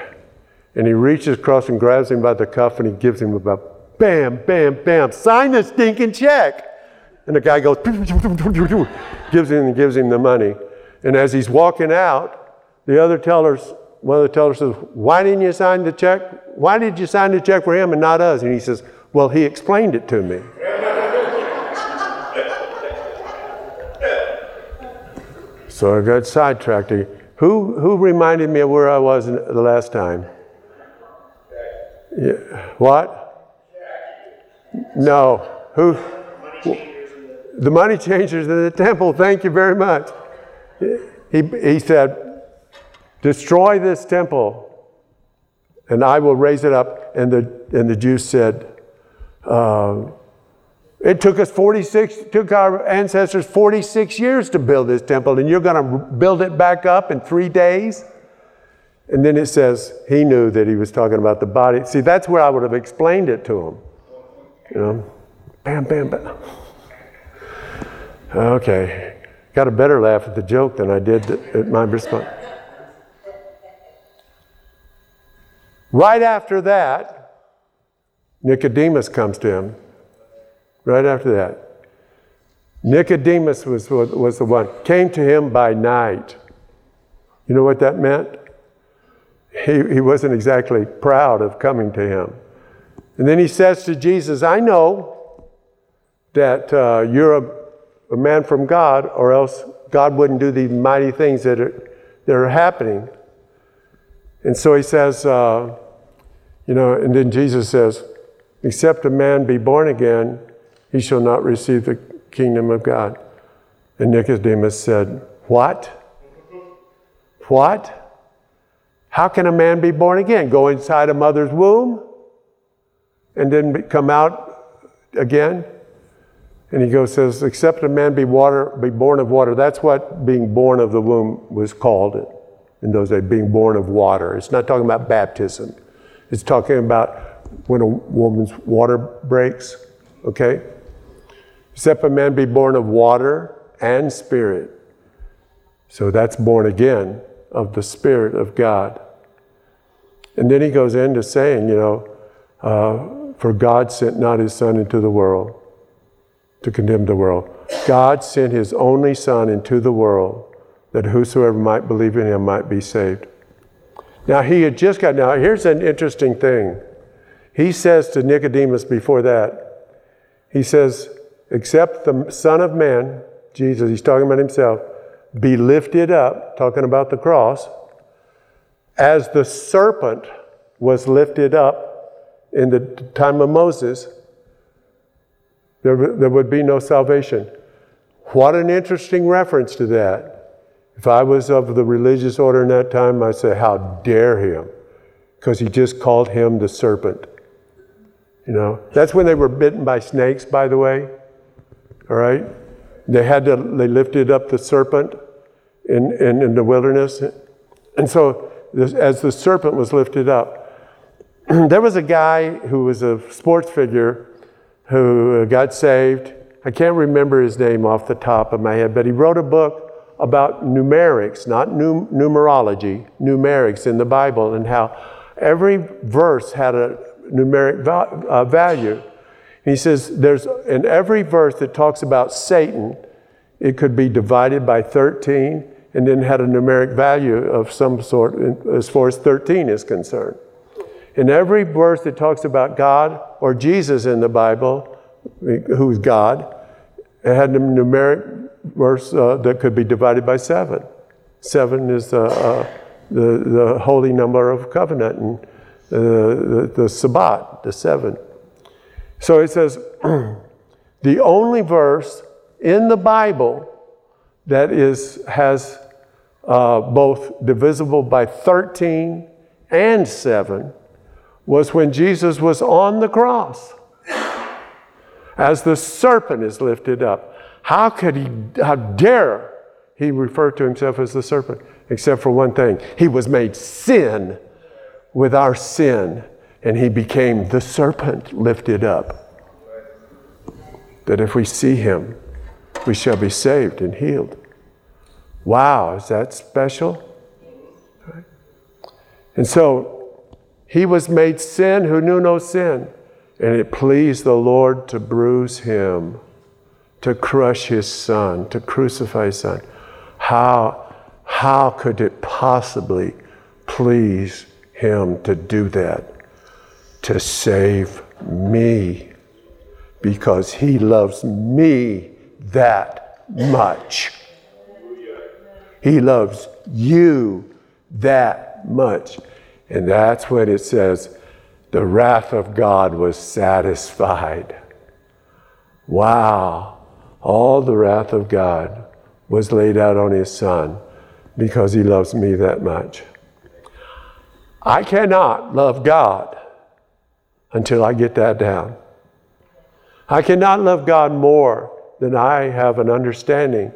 And 0.74 0.88
he 0.88 0.94
reaches 0.94 1.38
across 1.38 1.68
and 1.70 1.80
grabs 1.80 2.10
him 2.10 2.22
by 2.22 2.34
the 2.34 2.46
cuff 2.46 2.80
and 2.80 2.88
he 2.88 2.94
gives 2.96 3.22
him 3.22 3.34
about 3.34 4.00
bam, 4.00 4.40
bam, 4.48 4.82
bam, 4.86 5.12
sign 5.12 5.52
the 5.52 5.62
stinking 5.62 6.14
check. 6.14 6.66
And 7.28 7.36
the 7.36 7.42
guy 7.42 7.60
goes, 7.60 7.78
gives 7.84 9.52
him 9.52 9.66
and 9.66 9.76
gives 9.76 9.98
him 9.98 10.10
the 10.10 10.18
money. 10.18 10.56
And 11.04 11.16
as 11.16 11.34
he's 11.34 11.50
walking 11.50 11.92
out, 11.92 12.56
the 12.86 13.04
other 13.04 13.18
tellers, 13.18 13.74
one 14.00 14.18
of 14.18 14.24
the 14.24 14.30
tellers 14.30 14.60
says, 14.60 14.74
Why 14.94 15.24
didn't 15.24 15.42
you 15.42 15.52
sign 15.52 15.84
the 15.84 15.92
check? 15.92 16.22
Why 16.56 16.78
did 16.78 16.98
you 16.98 17.06
sign 17.06 17.32
the 17.32 17.42
check 17.42 17.66
for 17.66 17.76
him 17.76 17.92
and 17.92 18.00
not 18.02 18.22
us? 18.22 18.44
And 18.44 18.54
he 18.54 18.60
says, 18.60 18.82
Well, 19.14 19.30
he 19.30 19.44
explained 19.44 19.96
it 19.96 20.08
to 20.08 20.22
me. 20.22 20.42
so 25.68 25.98
I 25.98 26.02
got 26.02 26.26
sidetracked. 26.28 26.92
Who, 27.38 27.80
who 27.80 27.98
reminded 27.98 28.50
me 28.50 28.60
of 28.60 28.70
where 28.70 28.90
I 28.90 29.00
was 29.00 29.26
the 29.26 29.62
last 29.62 29.92
time? 29.92 30.26
Yeah. 32.18 32.34
What? 32.78 33.18
No. 34.96 35.50
Who? 35.74 35.98
The 37.58 37.72
money 37.72 37.98
changers 37.98 38.48
in 38.48 38.64
the 38.64 38.72
temple. 38.72 39.14
Thank 39.14 39.44
you 39.44 39.50
very 39.50 39.76
much. 39.76 40.10
He, 41.32 41.42
he 41.42 41.80
said, 41.80 42.44
Destroy 43.22 43.78
this 43.78 44.06
temple 44.06 44.68
and 45.90 46.04
I 46.04 46.20
will 46.20 46.36
raise 46.36 46.64
it 46.64 46.74
up. 46.74 47.16
And 47.16 47.32
the, 47.32 47.68
and 47.74 47.90
the 47.90 47.96
Jews 47.96 48.24
said, 48.24 48.71
uh, 49.44 50.12
It 51.00 51.20
took 51.20 51.40
us 51.40 51.50
46, 51.50 52.26
took 52.32 52.52
our 52.52 52.88
ancestors 52.88 53.46
46 53.46 54.20
years 54.20 54.50
to 54.52 54.60
build 54.60 54.88
this 54.88 55.02
temple, 55.02 55.40
and 55.40 55.50
you're 55.50 55.60
going 55.60 55.76
to 55.76 55.98
build 55.98 56.42
it 56.42 56.58
back 56.58 56.86
up 56.86 57.12
in 57.12 57.20
three 57.20 57.50
days? 57.50 58.06
And 59.08 59.26
then 59.26 59.36
it 59.36 59.48
says 59.48 59.94
he 60.08 60.24
knew 60.24 60.52
that 60.52 60.68
he 60.68 60.76
was 60.76 60.92
talking 60.92 61.18
about 61.18 61.40
the 61.40 61.46
body. 61.46 61.84
See, 61.86 62.02
that's 62.02 62.30
where 62.30 62.42
I 62.42 62.50
would 62.50 62.64
have 62.64 62.74
explained 62.74 63.30
it 63.30 63.44
to 63.46 63.68
him. 63.68 63.78
You 64.74 64.82
know, 64.82 65.12
bam, 65.64 65.84
bam, 65.84 66.10
bam. 66.10 66.38
Okay, 68.34 69.18
got 69.54 69.68
a 69.68 69.72
better 69.72 70.00
laugh 70.00 70.28
at 70.28 70.36
the 70.36 70.42
joke 70.42 70.78
than 70.78 70.90
I 70.90 71.00
did 71.00 71.30
at 71.30 71.68
my 71.68 71.84
response. 71.84 72.30
Right 75.92 76.22
after 76.22 76.62
that, 76.62 77.21
Nicodemus 78.44 79.10
comes 79.10 79.38
to 79.40 79.54
him. 79.54 79.76
Right 80.84 81.06
after 81.06 81.32
that. 81.36 81.88
Nicodemus 82.84 83.66
was, 83.66 83.90
was 83.90 84.40
the 84.40 84.46
one, 84.46 84.68
came 84.84 85.10
to 85.12 85.22
him 85.22 85.52
by 85.52 85.74
night. 85.74 86.36
You 87.48 87.54
know 87.54 87.64
what 87.64 87.80
that 87.80 88.00
meant? 88.00 88.40
he, 89.66 89.84
he 89.94 90.02
wasn't 90.02 90.34
exactly 90.34 90.86
proud 90.86 91.42
of 91.42 91.60
coming 91.60 91.92
to 91.94 92.02
him. 92.02 92.34
And 93.18 93.28
then 93.28 93.38
he 93.38 93.48
says 93.48 93.84
to 93.86 93.96
Jesus, 93.96 94.44
I 94.44 94.60
know 94.60 95.48
that 96.34 96.72
uh, 96.74 97.02
you're 97.02 97.38
a, 97.38 98.14
a, 98.14 98.18
man 98.18 98.44
from 98.44 98.66
God, 98.66 99.06
or 99.08 99.34
else 99.34 99.64
God 99.90 100.16
wouldn't 100.16 100.40
do 100.40 100.52
these 100.52 100.72
mighty 100.72 101.12
things 101.12 101.44
that 101.44 101.60
are, 101.60 101.92
that 102.26 102.34
are 102.34 102.50
happening. 102.50 103.10
And 104.44 104.56
so 104.56 104.74
he 104.76 104.84
says, 104.84 105.26
uh, 105.26 105.76
you 106.66 106.74
know, 106.74 106.94
and 106.94 107.14
then 107.14 107.30
Jesus 107.30 107.70
says, 107.70 108.04
Except 108.64 109.06
a 109.06 109.10
man 109.10 109.46
be 109.46 109.58
born 109.58 109.88
again, 109.88 110.40
he 110.92 111.00
shall 111.00 111.22
not 111.22 111.44
receive 111.44 111.86
the 111.86 111.96
kingdom 112.32 112.70
of 112.70 112.84
God. 112.84 113.18
And 113.98 114.12
Nicodemus 114.12 114.80
said, 114.80 115.22
What? 115.48 115.90
What? 117.48 117.98
How 119.10 119.28
can 119.28 119.46
a 119.46 119.52
man 119.52 119.82
be 119.82 119.92
born 119.92 120.20
again? 120.20 120.50
Go 120.50 120.70
inside 120.70 121.10
a 121.10 121.14
mother's 121.14 121.52
womb 121.52 122.02
and 123.36 123.52
then 123.52 123.84
come 123.84 124.10
out 124.10 124.88
again? 125.18 125.66
And 126.72 126.82
he 126.82 126.90
goes, 126.90 127.14
says, 127.14 127.44
except 127.44 127.84
a 127.84 127.90
man 127.90 128.16
be 128.16 128.24
water, 128.24 128.78
be 128.82 128.90
born 128.90 129.20
of 129.20 129.30
water. 129.30 129.54
That's 129.54 129.84
what 129.84 130.26
being 130.26 130.54
born 130.54 130.80
of 130.80 130.94
the 130.94 131.02
womb 131.02 131.46
was 131.50 131.74
called 131.74 132.16
in 132.82 132.92
those 132.94 133.10
days, 133.10 133.24
being 133.24 133.52
born 133.52 133.76
of 133.76 133.90
water. 133.90 134.38
It's 134.38 134.52
not 134.52 134.68
talking 134.68 134.86
about 134.86 135.10
baptism. 135.10 135.76
It's 136.30 136.44
talking 136.44 136.78
about 136.78 137.31
when 137.68 137.82
a 137.82 137.86
woman's 137.86 138.54
water 138.66 138.98
breaks, 138.98 139.76
okay? 140.26 140.62
Except 141.74 142.04
a 142.04 142.10
man 142.10 142.36
be 142.36 142.46
born 142.46 142.76
of 142.76 142.86
water 142.86 143.56
and 143.82 144.12
spirit. 144.12 144.72
So 145.88 146.12
that's 146.12 146.36
born 146.36 146.68
again 146.68 147.22
of 147.52 147.74
the 147.74 147.84
Spirit 147.84 148.34
of 148.34 148.56
God. 148.56 149.00
And 150.38 150.50
then 150.50 150.62
he 150.62 150.70
goes 150.70 150.96
into 150.96 151.22
saying, 151.22 151.68
you 151.68 151.76
know, 151.76 152.18
uh, 152.62 153.34
for 153.38 153.52
God 153.52 153.92
sent 153.92 154.18
not 154.18 154.40
his 154.40 154.54
Son 154.54 154.78
into 154.78 155.02
the 155.02 155.10
world 155.10 155.60
to 156.62 156.72
condemn 156.72 157.06
the 157.06 157.16
world. 157.16 157.50
God 157.88 158.24
sent 158.24 158.54
his 158.54 158.72
only 158.74 159.14
Son 159.14 159.50
into 159.50 159.80
the 159.80 159.92
world 159.92 160.56
that 160.94 161.06
whosoever 161.06 161.58
might 161.58 161.88
believe 161.88 162.16
in 162.16 162.28
him 162.28 162.46
might 162.46 162.70
be 162.70 162.80
saved. 162.80 163.26
Now 164.28 164.42
he 164.44 164.62
had 164.62 164.78
just 164.78 165.00
got, 165.00 165.16
now 165.16 165.34
here's 165.34 165.66
an 165.66 165.82
interesting 165.82 166.36
thing. 166.36 166.80
He 167.54 167.72
says 167.72 168.10
to 168.10 168.24
Nicodemus 168.24 168.84
before 168.84 169.22
that, 169.22 169.98
he 170.50 170.64
says, 170.64 171.10
except 171.50 172.06
the 172.06 172.30
Son 172.30 172.62
of 172.62 172.74
Man, 172.74 173.22
Jesus, 173.54 173.90
he's 173.90 174.02
talking 174.02 174.26
about 174.26 174.38
himself, 174.38 174.82
be 175.40 175.58
lifted 175.58 176.12
up, 176.12 176.58
talking 176.58 176.84
about 176.84 177.10
the 177.10 177.18
cross, 177.18 177.68
as 178.98 179.30
the 179.30 179.46
serpent 179.46 180.26
was 180.80 181.08
lifted 181.08 181.54
up 181.54 181.92
in 182.52 182.70
the 182.70 182.80
time 183.16 183.40
of 183.42 183.50
Moses, 183.50 184.08
there, 185.84 185.96
there 186.16 186.30
would 186.30 186.50
be 186.50 186.64
no 186.64 186.80
salvation. 186.80 187.50
What 188.28 188.56
an 188.56 188.70
interesting 188.70 189.28
reference 189.28 189.76
to 189.76 189.88
that. 189.88 190.38
If 190.98 191.08
I 191.08 191.24
was 191.24 191.50
of 191.50 191.76
the 191.76 191.84
religious 191.84 192.38
order 192.38 192.62
in 192.62 192.68
that 192.68 192.92
time, 192.92 193.24
I'd 193.24 193.36
say, 193.36 193.58
How 193.58 193.78
dare 194.04 194.40
him? 194.40 194.70
Because 195.40 195.60
he 195.60 195.70
just 195.70 196.00
called 196.00 196.30
him 196.30 196.60
the 196.60 196.70
serpent. 196.70 197.26
You 198.48 198.54
know, 198.54 198.80
that's 198.94 199.14
when 199.14 199.26
they 199.26 199.36
were 199.36 199.50
bitten 199.50 199.86
by 199.86 200.00
snakes, 200.00 200.46
by 200.46 200.68
the 200.68 200.78
way. 200.78 201.08
All 202.10 202.16
right? 202.16 202.46
They 203.08 203.24
had 203.24 203.46
to, 203.46 203.56
they 203.56 203.88
lifted 203.88 204.32
up 204.32 204.50
the 204.50 204.58
serpent 204.58 205.14
in, 205.88 206.14
in, 206.14 206.42
in 206.42 206.56
the 206.56 206.64
wilderness. 206.64 207.22
And 207.98 208.10
so, 208.10 208.52
this, 208.74 208.94
as 208.94 209.22
the 209.22 209.32
serpent 209.32 209.76
was 209.76 209.92
lifted 209.94 210.30
up, 210.30 210.62
there 211.48 211.82
was 211.82 211.96
a 211.96 212.02
guy 212.02 212.58
who 212.68 212.86
was 212.86 213.02
a 213.02 213.20
sports 213.32 213.70
figure 213.70 214.28
who 214.86 215.46
got 215.46 215.74
saved. 215.74 216.34
I 216.64 216.72
can't 216.72 216.96
remember 216.96 217.42
his 217.42 217.58
name 217.60 217.86
off 217.86 218.08
the 218.08 218.16
top 218.16 218.54
of 218.54 218.62
my 218.62 218.76
head, 218.76 218.94
but 218.94 219.06
he 219.06 219.12
wrote 219.12 219.38
a 219.38 219.44
book 219.44 219.92
about 220.20 220.64
numerics, 220.64 221.48
not 221.48 221.72
num- 221.72 222.08
numerology, 222.08 223.10
numerics 223.20 223.88
in 223.88 223.98
the 223.98 224.06
Bible, 224.06 224.54
and 224.54 224.68
how 224.68 224.96
every 225.38 225.78
verse 226.04 226.52
had 226.52 226.76
a 226.76 227.11
numeric 227.34 227.84
va- 227.84 228.26
uh, 228.28 228.46
value. 228.46 229.02
He 229.64 229.76
says 229.76 230.20
there's 230.20 230.48
in 230.68 230.86
every 230.86 231.22
verse 231.22 231.56
that 231.56 231.74
talks 231.74 232.02
about 232.02 232.34
Satan, 232.34 232.98
it 233.60 233.78
could 233.78 233.96
be 233.96 234.10
divided 234.10 234.66
by 234.66 234.82
13 234.82 235.72
and 235.94 236.08
then 236.08 236.22
had 236.22 236.42
a 236.42 236.46
numeric 236.46 236.96
value 236.96 237.36
of 237.36 237.72
some 237.72 238.02
sort 238.02 238.36
as 238.68 238.90
far 238.90 239.08
as 239.08 239.18
13 239.18 239.70
is 239.70 239.84
concerned. 239.84 240.38
In 241.16 241.30
every 241.30 241.64
verse 241.64 242.02
that 242.04 242.16
talks 242.16 242.46
about 242.46 242.78
God 242.78 243.22
or 243.42 243.54
Jesus 243.54 244.06
in 244.06 244.22
the 244.22 244.30
Bible, 244.30 244.98
who's 245.42 246.00
God, 246.00 246.56
it 247.24 247.36
had 247.36 247.52
a 247.52 247.60
numeric 247.60 248.50
verse 248.64 249.14
uh, 249.14 249.38
that 249.38 249.60
could 249.60 249.76
be 249.76 249.84
divided 249.84 250.26
by 250.26 250.38
seven. 250.38 250.84
Seven 251.42 251.90
is 251.90 252.14
uh, 252.14 252.24
uh, 252.24 252.78
the, 253.10 253.44
the 253.46 253.80
holy 253.80 254.14
number 254.14 254.50
of 254.50 254.72
covenant 254.72 255.20
and 255.20 255.48
uh, 255.92 255.98
the, 255.98 256.72
the 256.76 256.90
Sabbat, 256.90 257.64
the 257.64 257.72
seven. 257.72 258.18
So 259.20 259.40
it 259.40 259.50
says, 259.50 259.76
the 261.02 261.20
only 261.22 261.62
verse 261.62 262.24
in 262.60 262.88
the 262.88 262.98
Bible 262.98 263.68
that 264.48 264.72
is, 264.72 265.24
has 265.28 265.78
uh, 266.44 266.82
both 266.82 267.46
divisible 267.46 268.04
by 268.04 268.26
13 268.26 269.28
and 269.70 270.08
7 270.08 270.74
was 271.46 271.74
when 271.74 271.92
Jesus 271.92 272.40
was 272.40 272.62
on 272.62 273.00
the 273.00 273.10
cross. 273.10 273.74
As 275.38 275.64
the 275.64 275.76
serpent 275.76 276.44
is 276.44 276.62
lifted 276.62 277.02
up. 277.02 277.36
How 277.64 277.90
could 277.90 278.16
he, 278.16 278.28
how 278.62 278.76
dare 278.76 279.54
he 279.96 280.12
refer 280.12 280.52
to 280.52 280.64
himself 280.64 281.00
as 281.00 281.14
the 281.14 281.24
serpent? 281.24 281.62
Except 281.90 282.22
for 282.22 282.32
one 282.32 282.54
thing 282.54 282.80
he 282.98 283.08
was 283.08 283.28
made 283.28 283.56
sin 283.56 284.38
with 285.14 285.34
our 285.34 285.56
sin, 285.56 286.24
and 286.64 286.78
he 286.78 286.90
became 286.90 287.50
the 287.50 287.62
serpent 287.62 288.34
lifted 288.34 288.84
up 288.84 289.22
that 291.06 291.20
if 291.20 291.36
we 291.36 291.44
see 291.44 291.76
him, 291.76 292.16
we 292.86 292.94
shall 292.94 293.18
be 293.18 293.30
saved 293.30 293.82
and 293.82 293.96
healed. 293.96 294.38
Wow, 295.44 295.96
is 295.96 296.08
that 296.08 296.34
special? 296.34 297.08
And 299.36 299.48
so 299.48 300.22
he 300.68 300.86
was 300.86 301.10
made 301.10 301.42
sin 301.42 301.86
who 301.86 302.02
knew 302.02 302.20
no 302.20 302.38
sin. 302.38 302.88
And 303.40 303.56
it 303.56 303.72
pleased 303.72 304.24
the 304.24 304.36
Lord 304.36 304.88
to 304.90 305.00
bruise 305.00 305.60
him, 305.60 306.20
to 307.02 307.16
crush 307.16 307.66
his 307.66 307.88
son, 307.92 308.48
to 308.50 308.60
crucify 308.60 309.26
his 309.26 309.40
son. 309.40 309.62
How, 310.18 310.94
how 311.24 311.72
could 311.72 312.00
it 312.02 312.22
possibly 312.22 313.16
please 313.66 314.46
him 314.82 315.22
to 315.24 315.36
do 315.36 315.70
that? 315.70 316.04
To 317.04 317.20
save 317.20 318.02
me. 318.22 319.14
Because 320.02 320.54
he 320.54 320.80
loves 320.80 321.24
me 321.24 322.10
that 322.40 323.24
much. 323.30 324.12
He 325.82 326.00
loves 326.00 326.48
you 326.72 327.56
that 327.92 328.68
much. 328.70 329.20
And 329.70 329.88
that's 329.88 330.30
what 330.30 330.50
it 330.50 330.60
says, 330.60 331.16
the 331.72 331.86
wrath 331.86 332.34
of 332.34 332.54
God 332.56 332.94
was 332.94 333.16
satisfied. 333.16 334.56
Wow. 335.88 336.80
All 337.22 337.62
the 337.62 337.78
wrath 337.78 338.14
of 338.14 338.28
God 338.28 338.86
was 339.30 339.52
laid 339.52 339.78
out 339.78 339.96
on 339.96 340.12
his 340.12 340.36
son 340.36 340.78
because 341.38 341.74
he 341.74 341.84
loves 341.84 342.14
me 342.14 342.34
that 342.36 342.62
much. 342.62 343.04
I 344.64 344.84
cannot 344.84 345.56
love 345.56 345.84
God 345.84 346.38
until 347.54 347.84
I 347.84 347.94
get 347.94 348.16
that 348.16 348.38
down. 348.38 348.76
I 350.08 350.22
cannot 350.22 350.62
love 350.62 350.86
God 350.86 351.12
more 351.12 351.72
than 352.00 352.16
I 352.16 352.44
have 352.44 352.80
an 352.80 352.90
understanding, 352.90 353.72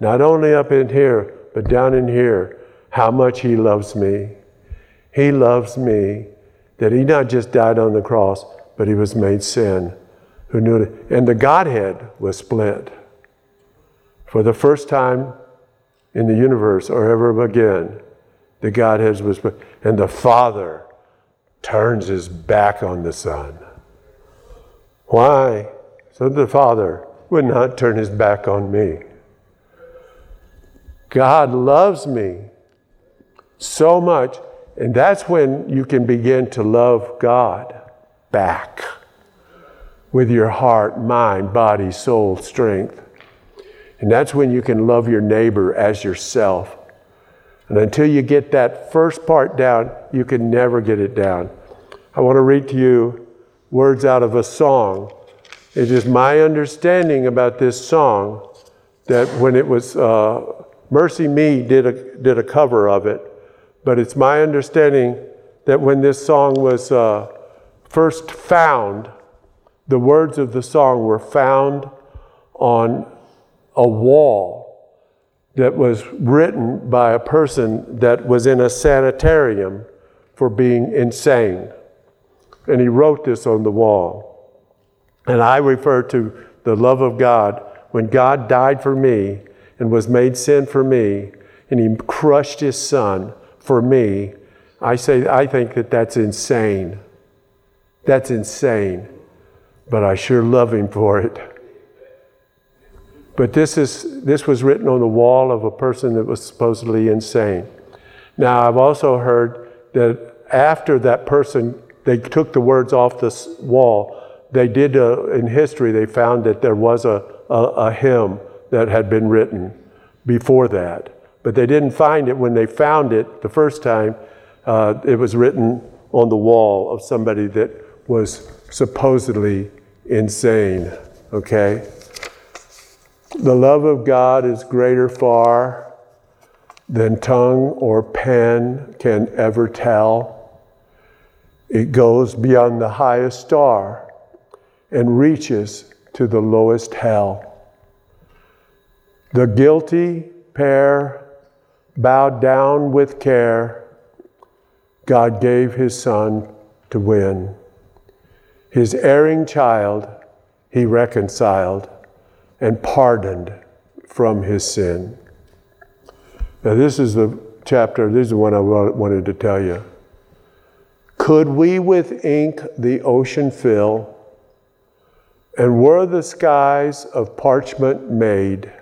not 0.00 0.20
only 0.20 0.54
up 0.54 0.72
in 0.72 0.88
here, 0.88 1.34
but 1.54 1.68
down 1.68 1.94
in 1.94 2.08
here, 2.08 2.58
how 2.90 3.10
much 3.10 3.40
He 3.40 3.56
loves 3.56 3.94
me. 3.94 4.30
He 5.12 5.30
loves 5.30 5.76
me 5.76 6.26
that 6.78 6.92
He 6.92 7.04
not 7.04 7.28
just 7.28 7.52
died 7.52 7.78
on 7.78 7.92
the 7.92 8.02
cross, 8.02 8.44
but 8.76 8.88
He 8.88 8.94
was 8.94 9.14
made 9.14 9.42
sin. 9.42 9.94
Who 10.48 10.60
knew 10.60 10.82
it? 10.82 11.10
And 11.10 11.28
the 11.28 11.34
Godhead 11.34 12.08
was 12.18 12.36
split. 12.36 12.92
For 14.26 14.42
the 14.42 14.54
first 14.54 14.88
time 14.88 15.32
in 16.14 16.26
the 16.26 16.36
universe 16.36 16.90
or 16.90 17.10
ever 17.10 17.44
again, 17.44 18.00
the 18.64 18.70
Godhead 18.70 19.20
was. 19.20 19.38
And 19.82 19.98
the 19.98 20.08
Father 20.08 20.86
turns 21.60 22.06
his 22.06 22.30
back 22.30 22.82
on 22.82 23.02
the 23.02 23.12
Son. 23.12 23.58
Why? 25.04 25.68
So 26.12 26.30
the 26.30 26.46
Father 26.46 27.06
would 27.28 27.44
not 27.44 27.76
turn 27.76 27.98
his 27.98 28.08
back 28.08 28.48
on 28.48 28.72
me. 28.72 29.00
God 31.10 31.52
loves 31.52 32.06
me 32.06 32.38
so 33.58 34.00
much, 34.00 34.38
and 34.78 34.94
that's 34.94 35.28
when 35.28 35.68
you 35.68 35.84
can 35.84 36.06
begin 36.06 36.48
to 36.52 36.62
love 36.62 37.18
God 37.20 37.78
back 38.30 38.82
with 40.10 40.30
your 40.30 40.48
heart, 40.48 40.98
mind, 40.98 41.52
body, 41.52 41.92
soul, 41.92 42.38
strength. 42.38 42.98
And 44.00 44.10
that's 44.10 44.34
when 44.34 44.50
you 44.50 44.62
can 44.62 44.86
love 44.86 45.06
your 45.06 45.20
neighbor 45.20 45.74
as 45.74 46.02
yourself. 46.02 46.78
And 47.68 47.78
until 47.78 48.06
you 48.06 48.22
get 48.22 48.52
that 48.52 48.92
first 48.92 49.26
part 49.26 49.56
down, 49.56 49.90
you 50.12 50.24
can 50.24 50.50
never 50.50 50.80
get 50.80 50.98
it 50.98 51.14
down. 51.14 51.50
I 52.14 52.20
want 52.20 52.36
to 52.36 52.42
read 52.42 52.68
to 52.68 52.76
you 52.76 53.26
words 53.70 54.04
out 54.04 54.22
of 54.22 54.34
a 54.34 54.44
song. 54.44 55.12
It 55.74 55.90
is 55.90 56.06
my 56.06 56.40
understanding 56.40 57.26
about 57.26 57.58
this 57.58 57.86
song 57.86 58.54
that 59.06 59.26
when 59.40 59.56
it 59.56 59.66
was 59.66 59.96
uh, 59.96 60.62
MercyMe 60.90 61.66
did 61.66 61.86
a, 61.86 62.16
did 62.18 62.38
a 62.38 62.42
cover 62.42 62.88
of 62.88 63.06
it, 63.06 63.20
but 63.82 63.98
it's 63.98 64.14
my 64.14 64.42
understanding 64.42 65.18
that 65.64 65.80
when 65.80 66.00
this 66.00 66.24
song 66.24 66.54
was 66.54 66.92
uh, 66.92 67.26
first 67.88 68.30
found, 68.30 69.10
the 69.88 69.98
words 69.98 70.38
of 70.38 70.52
the 70.52 70.62
song 70.62 71.04
were 71.04 71.18
found 71.18 71.88
on 72.54 73.10
a 73.76 73.88
wall 73.88 74.63
that 75.56 75.76
was 75.76 76.04
written 76.06 76.90
by 76.90 77.12
a 77.12 77.18
person 77.18 77.98
that 77.98 78.26
was 78.26 78.46
in 78.46 78.60
a 78.60 78.70
sanitarium 78.70 79.84
for 80.34 80.48
being 80.48 80.92
insane. 80.92 81.70
And 82.66 82.80
he 82.80 82.88
wrote 82.88 83.24
this 83.24 83.46
on 83.46 83.62
the 83.62 83.70
wall. 83.70 84.52
And 85.26 85.40
I 85.40 85.58
refer 85.58 86.02
to 86.04 86.46
the 86.64 86.74
love 86.74 87.00
of 87.00 87.18
God. 87.18 87.62
When 87.92 88.08
God 88.08 88.48
died 88.48 88.82
for 88.82 88.96
me, 88.96 89.40
and 89.78 89.90
was 89.90 90.08
made 90.08 90.36
sin 90.36 90.66
for 90.66 90.84
me, 90.84 91.32
and 91.70 91.80
he 91.80 91.96
crushed 92.06 92.60
his 92.60 92.80
son 92.80 93.34
for 93.58 93.82
me, 93.82 94.34
I 94.80 94.96
say, 94.96 95.26
I 95.26 95.46
think 95.46 95.74
that 95.74 95.90
that's 95.90 96.16
insane. 96.16 97.00
That's 98.04 98.30
insane. 98.30 99.08
But 99.88 100.04
I 100.04 100.14
sure 100.14 100.42
love 100.42 100.74
him 100.74 100.88
for 100.88 101.20
it. 101.20 101.53
But 103.36 103.52
this, 103.52 103.76
is, 103.76 104.22
this 104.22 104.46
was 104.46 104.62
written 104.62 104.88
on 104.88 105.00
the 105.00 105.08
wall 105.08 105.50
of 105.50 105.64
a 105.64 105.70
person 105.70 106.14
that 106.14 106.24
was 106.24 106.44
supposedly 106.44 107.08
insane. 107.08 107.66
Now, 108.36 108.68
I've 108.68 108.76
also 108.76 109.18
heard 109.18 109.72
that 109.92 110.36
after 110.52 110.98
that 111.00 111.26
person, 111.26 111.80
they 112.04 112.18
took 112.18 112.52
the 112.52 112.60
words 112.60 112.92
off 112.92 113.20
this 113.20 113.48
wall, 113.60 114.20
they 114.52 114.68
did, 114.68 114.96
uh, 114.96 115.30
in 115.32 115.48
history, 115.48 115.90
they 115.90 116.06
found 116.06 116.44
that 116.44 116.62
there 116.62 116.76
was 116.76 117.04
a, 117.04 117.24
a, 117.50 117.54
a 117.54 117.92
hymn 117.92 118.38
that 118.70 118.88
had 118.88 119.10
been 119.10 119.28
written 119.28 119.76
before 120.26 120.68
that. 120.68 121.10
But 121.42 121.56
they 121.56 121.66
didn't 121.66 121.90
find 121.90 122.28
it 122.28 122.36
when 122.36 122.54
they 122.54 122.66
found 122.66 123.12
it 123.12 123.42
the 123.42 123.48
first 123.48 123.82
time. 123.82 124.14
Uh, 124.64 124.94
it 125.04 125.16
was 125.16 125.34
written 125.34 125.82
on 126.12 126.28
the 126.28 126.36
wall 126.36 126.92
of 126.92 127.02
somebody 127.02 127.48
that 127.48 127.70
was 128.08 128.48
supposedly 128.70 129.70
insane. 130.06 130.92
Okay? 131.32 131.86
The 133.38 133.54
love 133.54 133.84
of 133.84 134.04
God 134.04 134.44
is 134.44 134.62
greater 134.62 135.08
far 135.08 135.92
than 136.88 137.18
tongue 137.18 137.70
or 137.78 138.02
pen 138.02 138.94
can 139.00 139.28
ever 139.34 139.66
tell. 139.66 140.60
It 141.68 141.90
goes 141.90 142.36
beyond 142.36 142.80
the 142.80 142.88
highest 142.88 143.40
star 143.40 144.08
and 144.92 145.18
reaches 145.18 145.92
to 146.12 146.28
the 146.28 146.40
lowest 146.40 146.94
hell. 146.94 147.52
The 149.32 149.48
guilty 149.48 150.30
pair 150.54 151.26
bowed 151.96 152.40
down 152.40 152.92
with 152.92 153.18
care. 153.18 153.84
God 155.06 155.40
gave 155.40 155.74
his 155.74 156.00
son 156.00 156.54
to 156.90 157.00
win. 157.00 157.56
His 158.70 158.94
erring 158.94 159.44
child 159.44 160.08
he 160.70 160.84
reconciled 160.84 161.90
and 162.60 162.82
pardoned 162.82 163.52
from 164.06 164.42
his 164.42 164.64
sin. 164.64 165.18
Now, 166.62 166.74
this 166.74 166.98
is 166.98 167.14
the 167.14 167.38
chapter, 167.64 168.10
this 168.10 168.26
is 168.26 168.30
the 168.30 168.36
one 168.36 168.54
I 168.54 168.60
wanted 168.60 169.24
to 169.26 169.34
tell 169.34 169.62
you. 169.62 169.84
Could 171.18 171.48
we 171.48 171.78
with 171.78 172.24
ink 172.24 172.60
the 172.78 173.00
ocean 173.02 173.50
fill, 173.50 174.14
and 175.56 175.82
were 175.82 176.06
the 176.06 176.22
skies 176.22 177.04
of 177.06 177.36
parchment 177.36 178.10
made? 178.10 178.72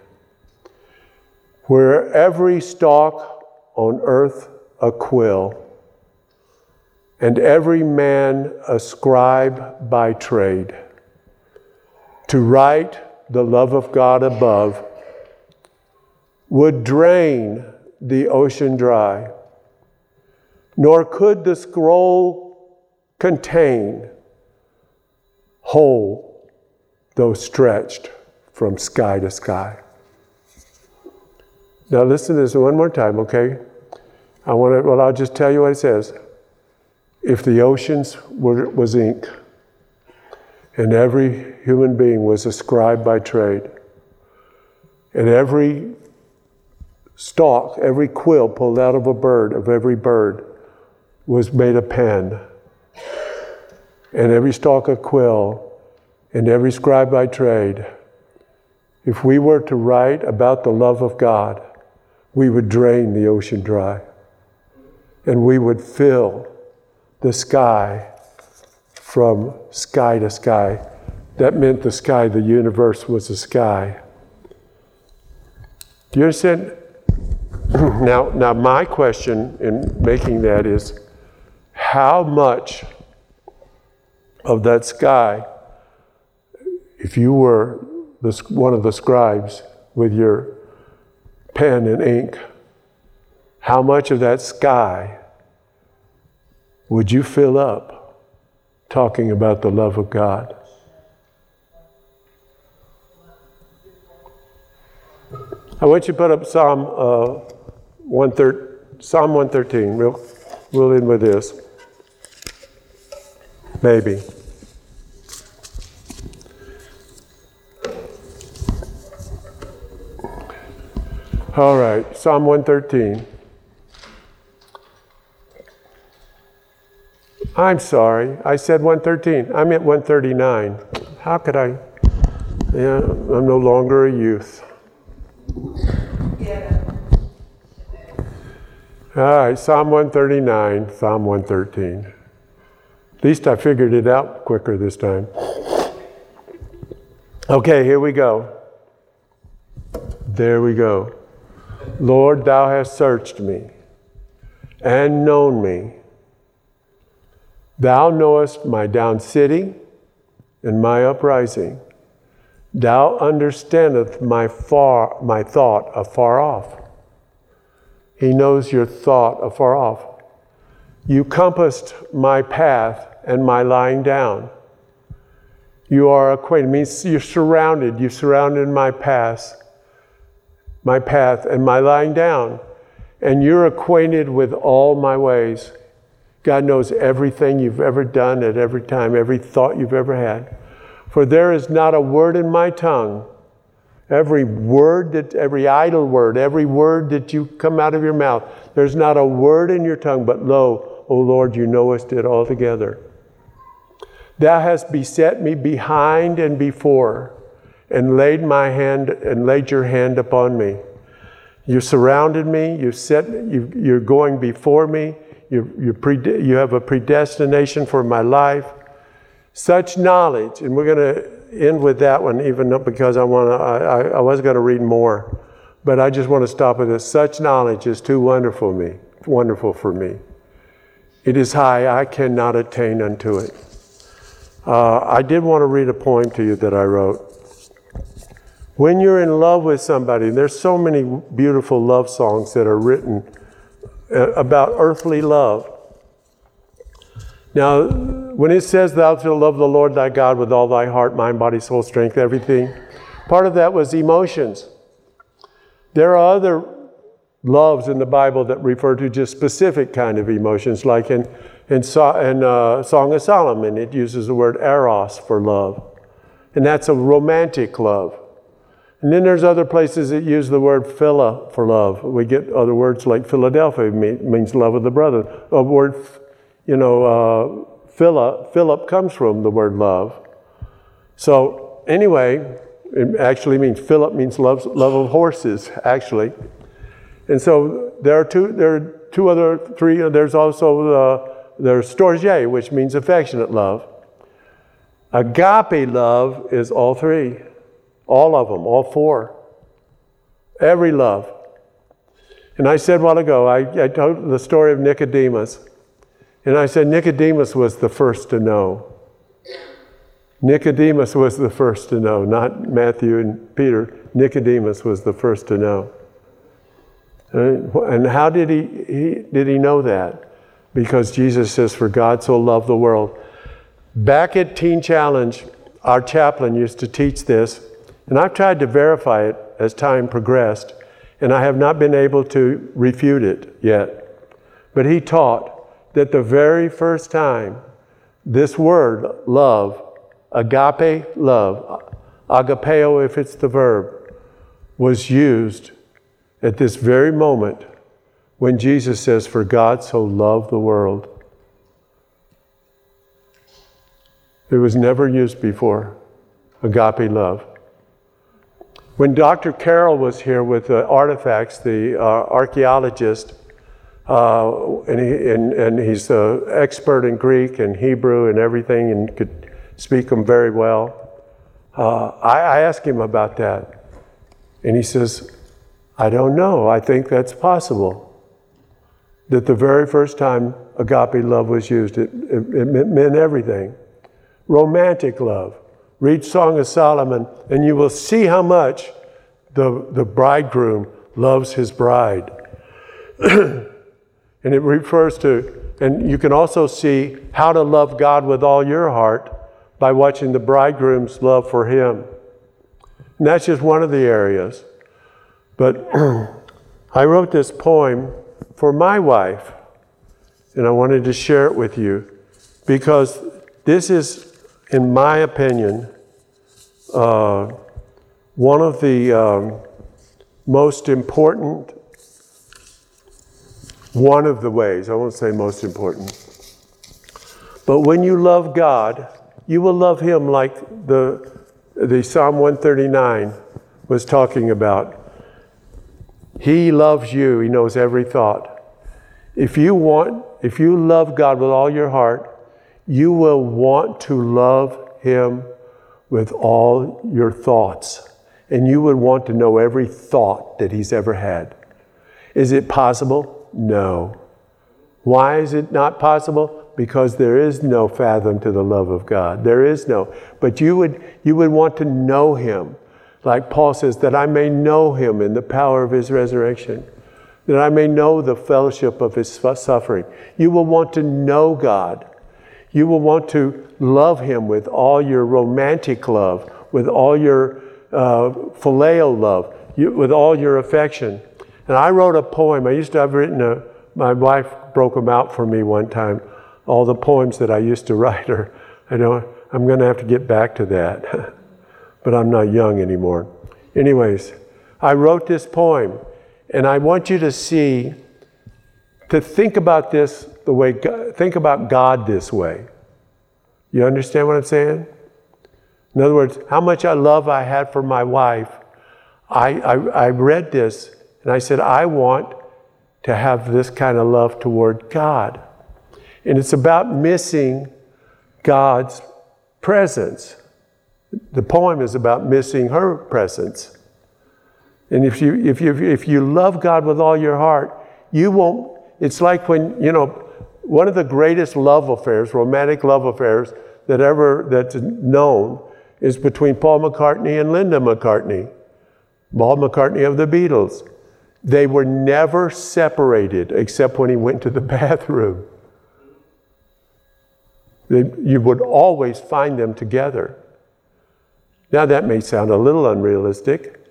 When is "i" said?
34.45-34.55, 105.81-105.87, 128.45-128.57, 129.55-129.63, 131.55-131.79, 143.47-143.55, 223.19-223.25, 223.63-224.01, 224.17-224.21, 226.01-226.09, 232.01-232.07, 235.01-235.21, 236.73-236.85, 302.69-302.77, 303.47-303.85, 303.85-303.89, 306.57-306.67, 331.33-331.43, 372.09-372.41, 372.41-372.61, 375.97-376.11, 376.69-376.79, 406.95-407.05, 410.67-410.71, 424.89-424.95, 464.15-464.27, 467.59-467.69, 481.77-481.91, 482.67-482.73, 487.51-487.59, 488.91-488.97, 494.81-494.95, 496.67-496.79, 506.87-506.95, 507.29-507.43, 509.29-509.61, 509.61-509.75, 509.75-510.09, 511.31-511.41, 511.61-511.85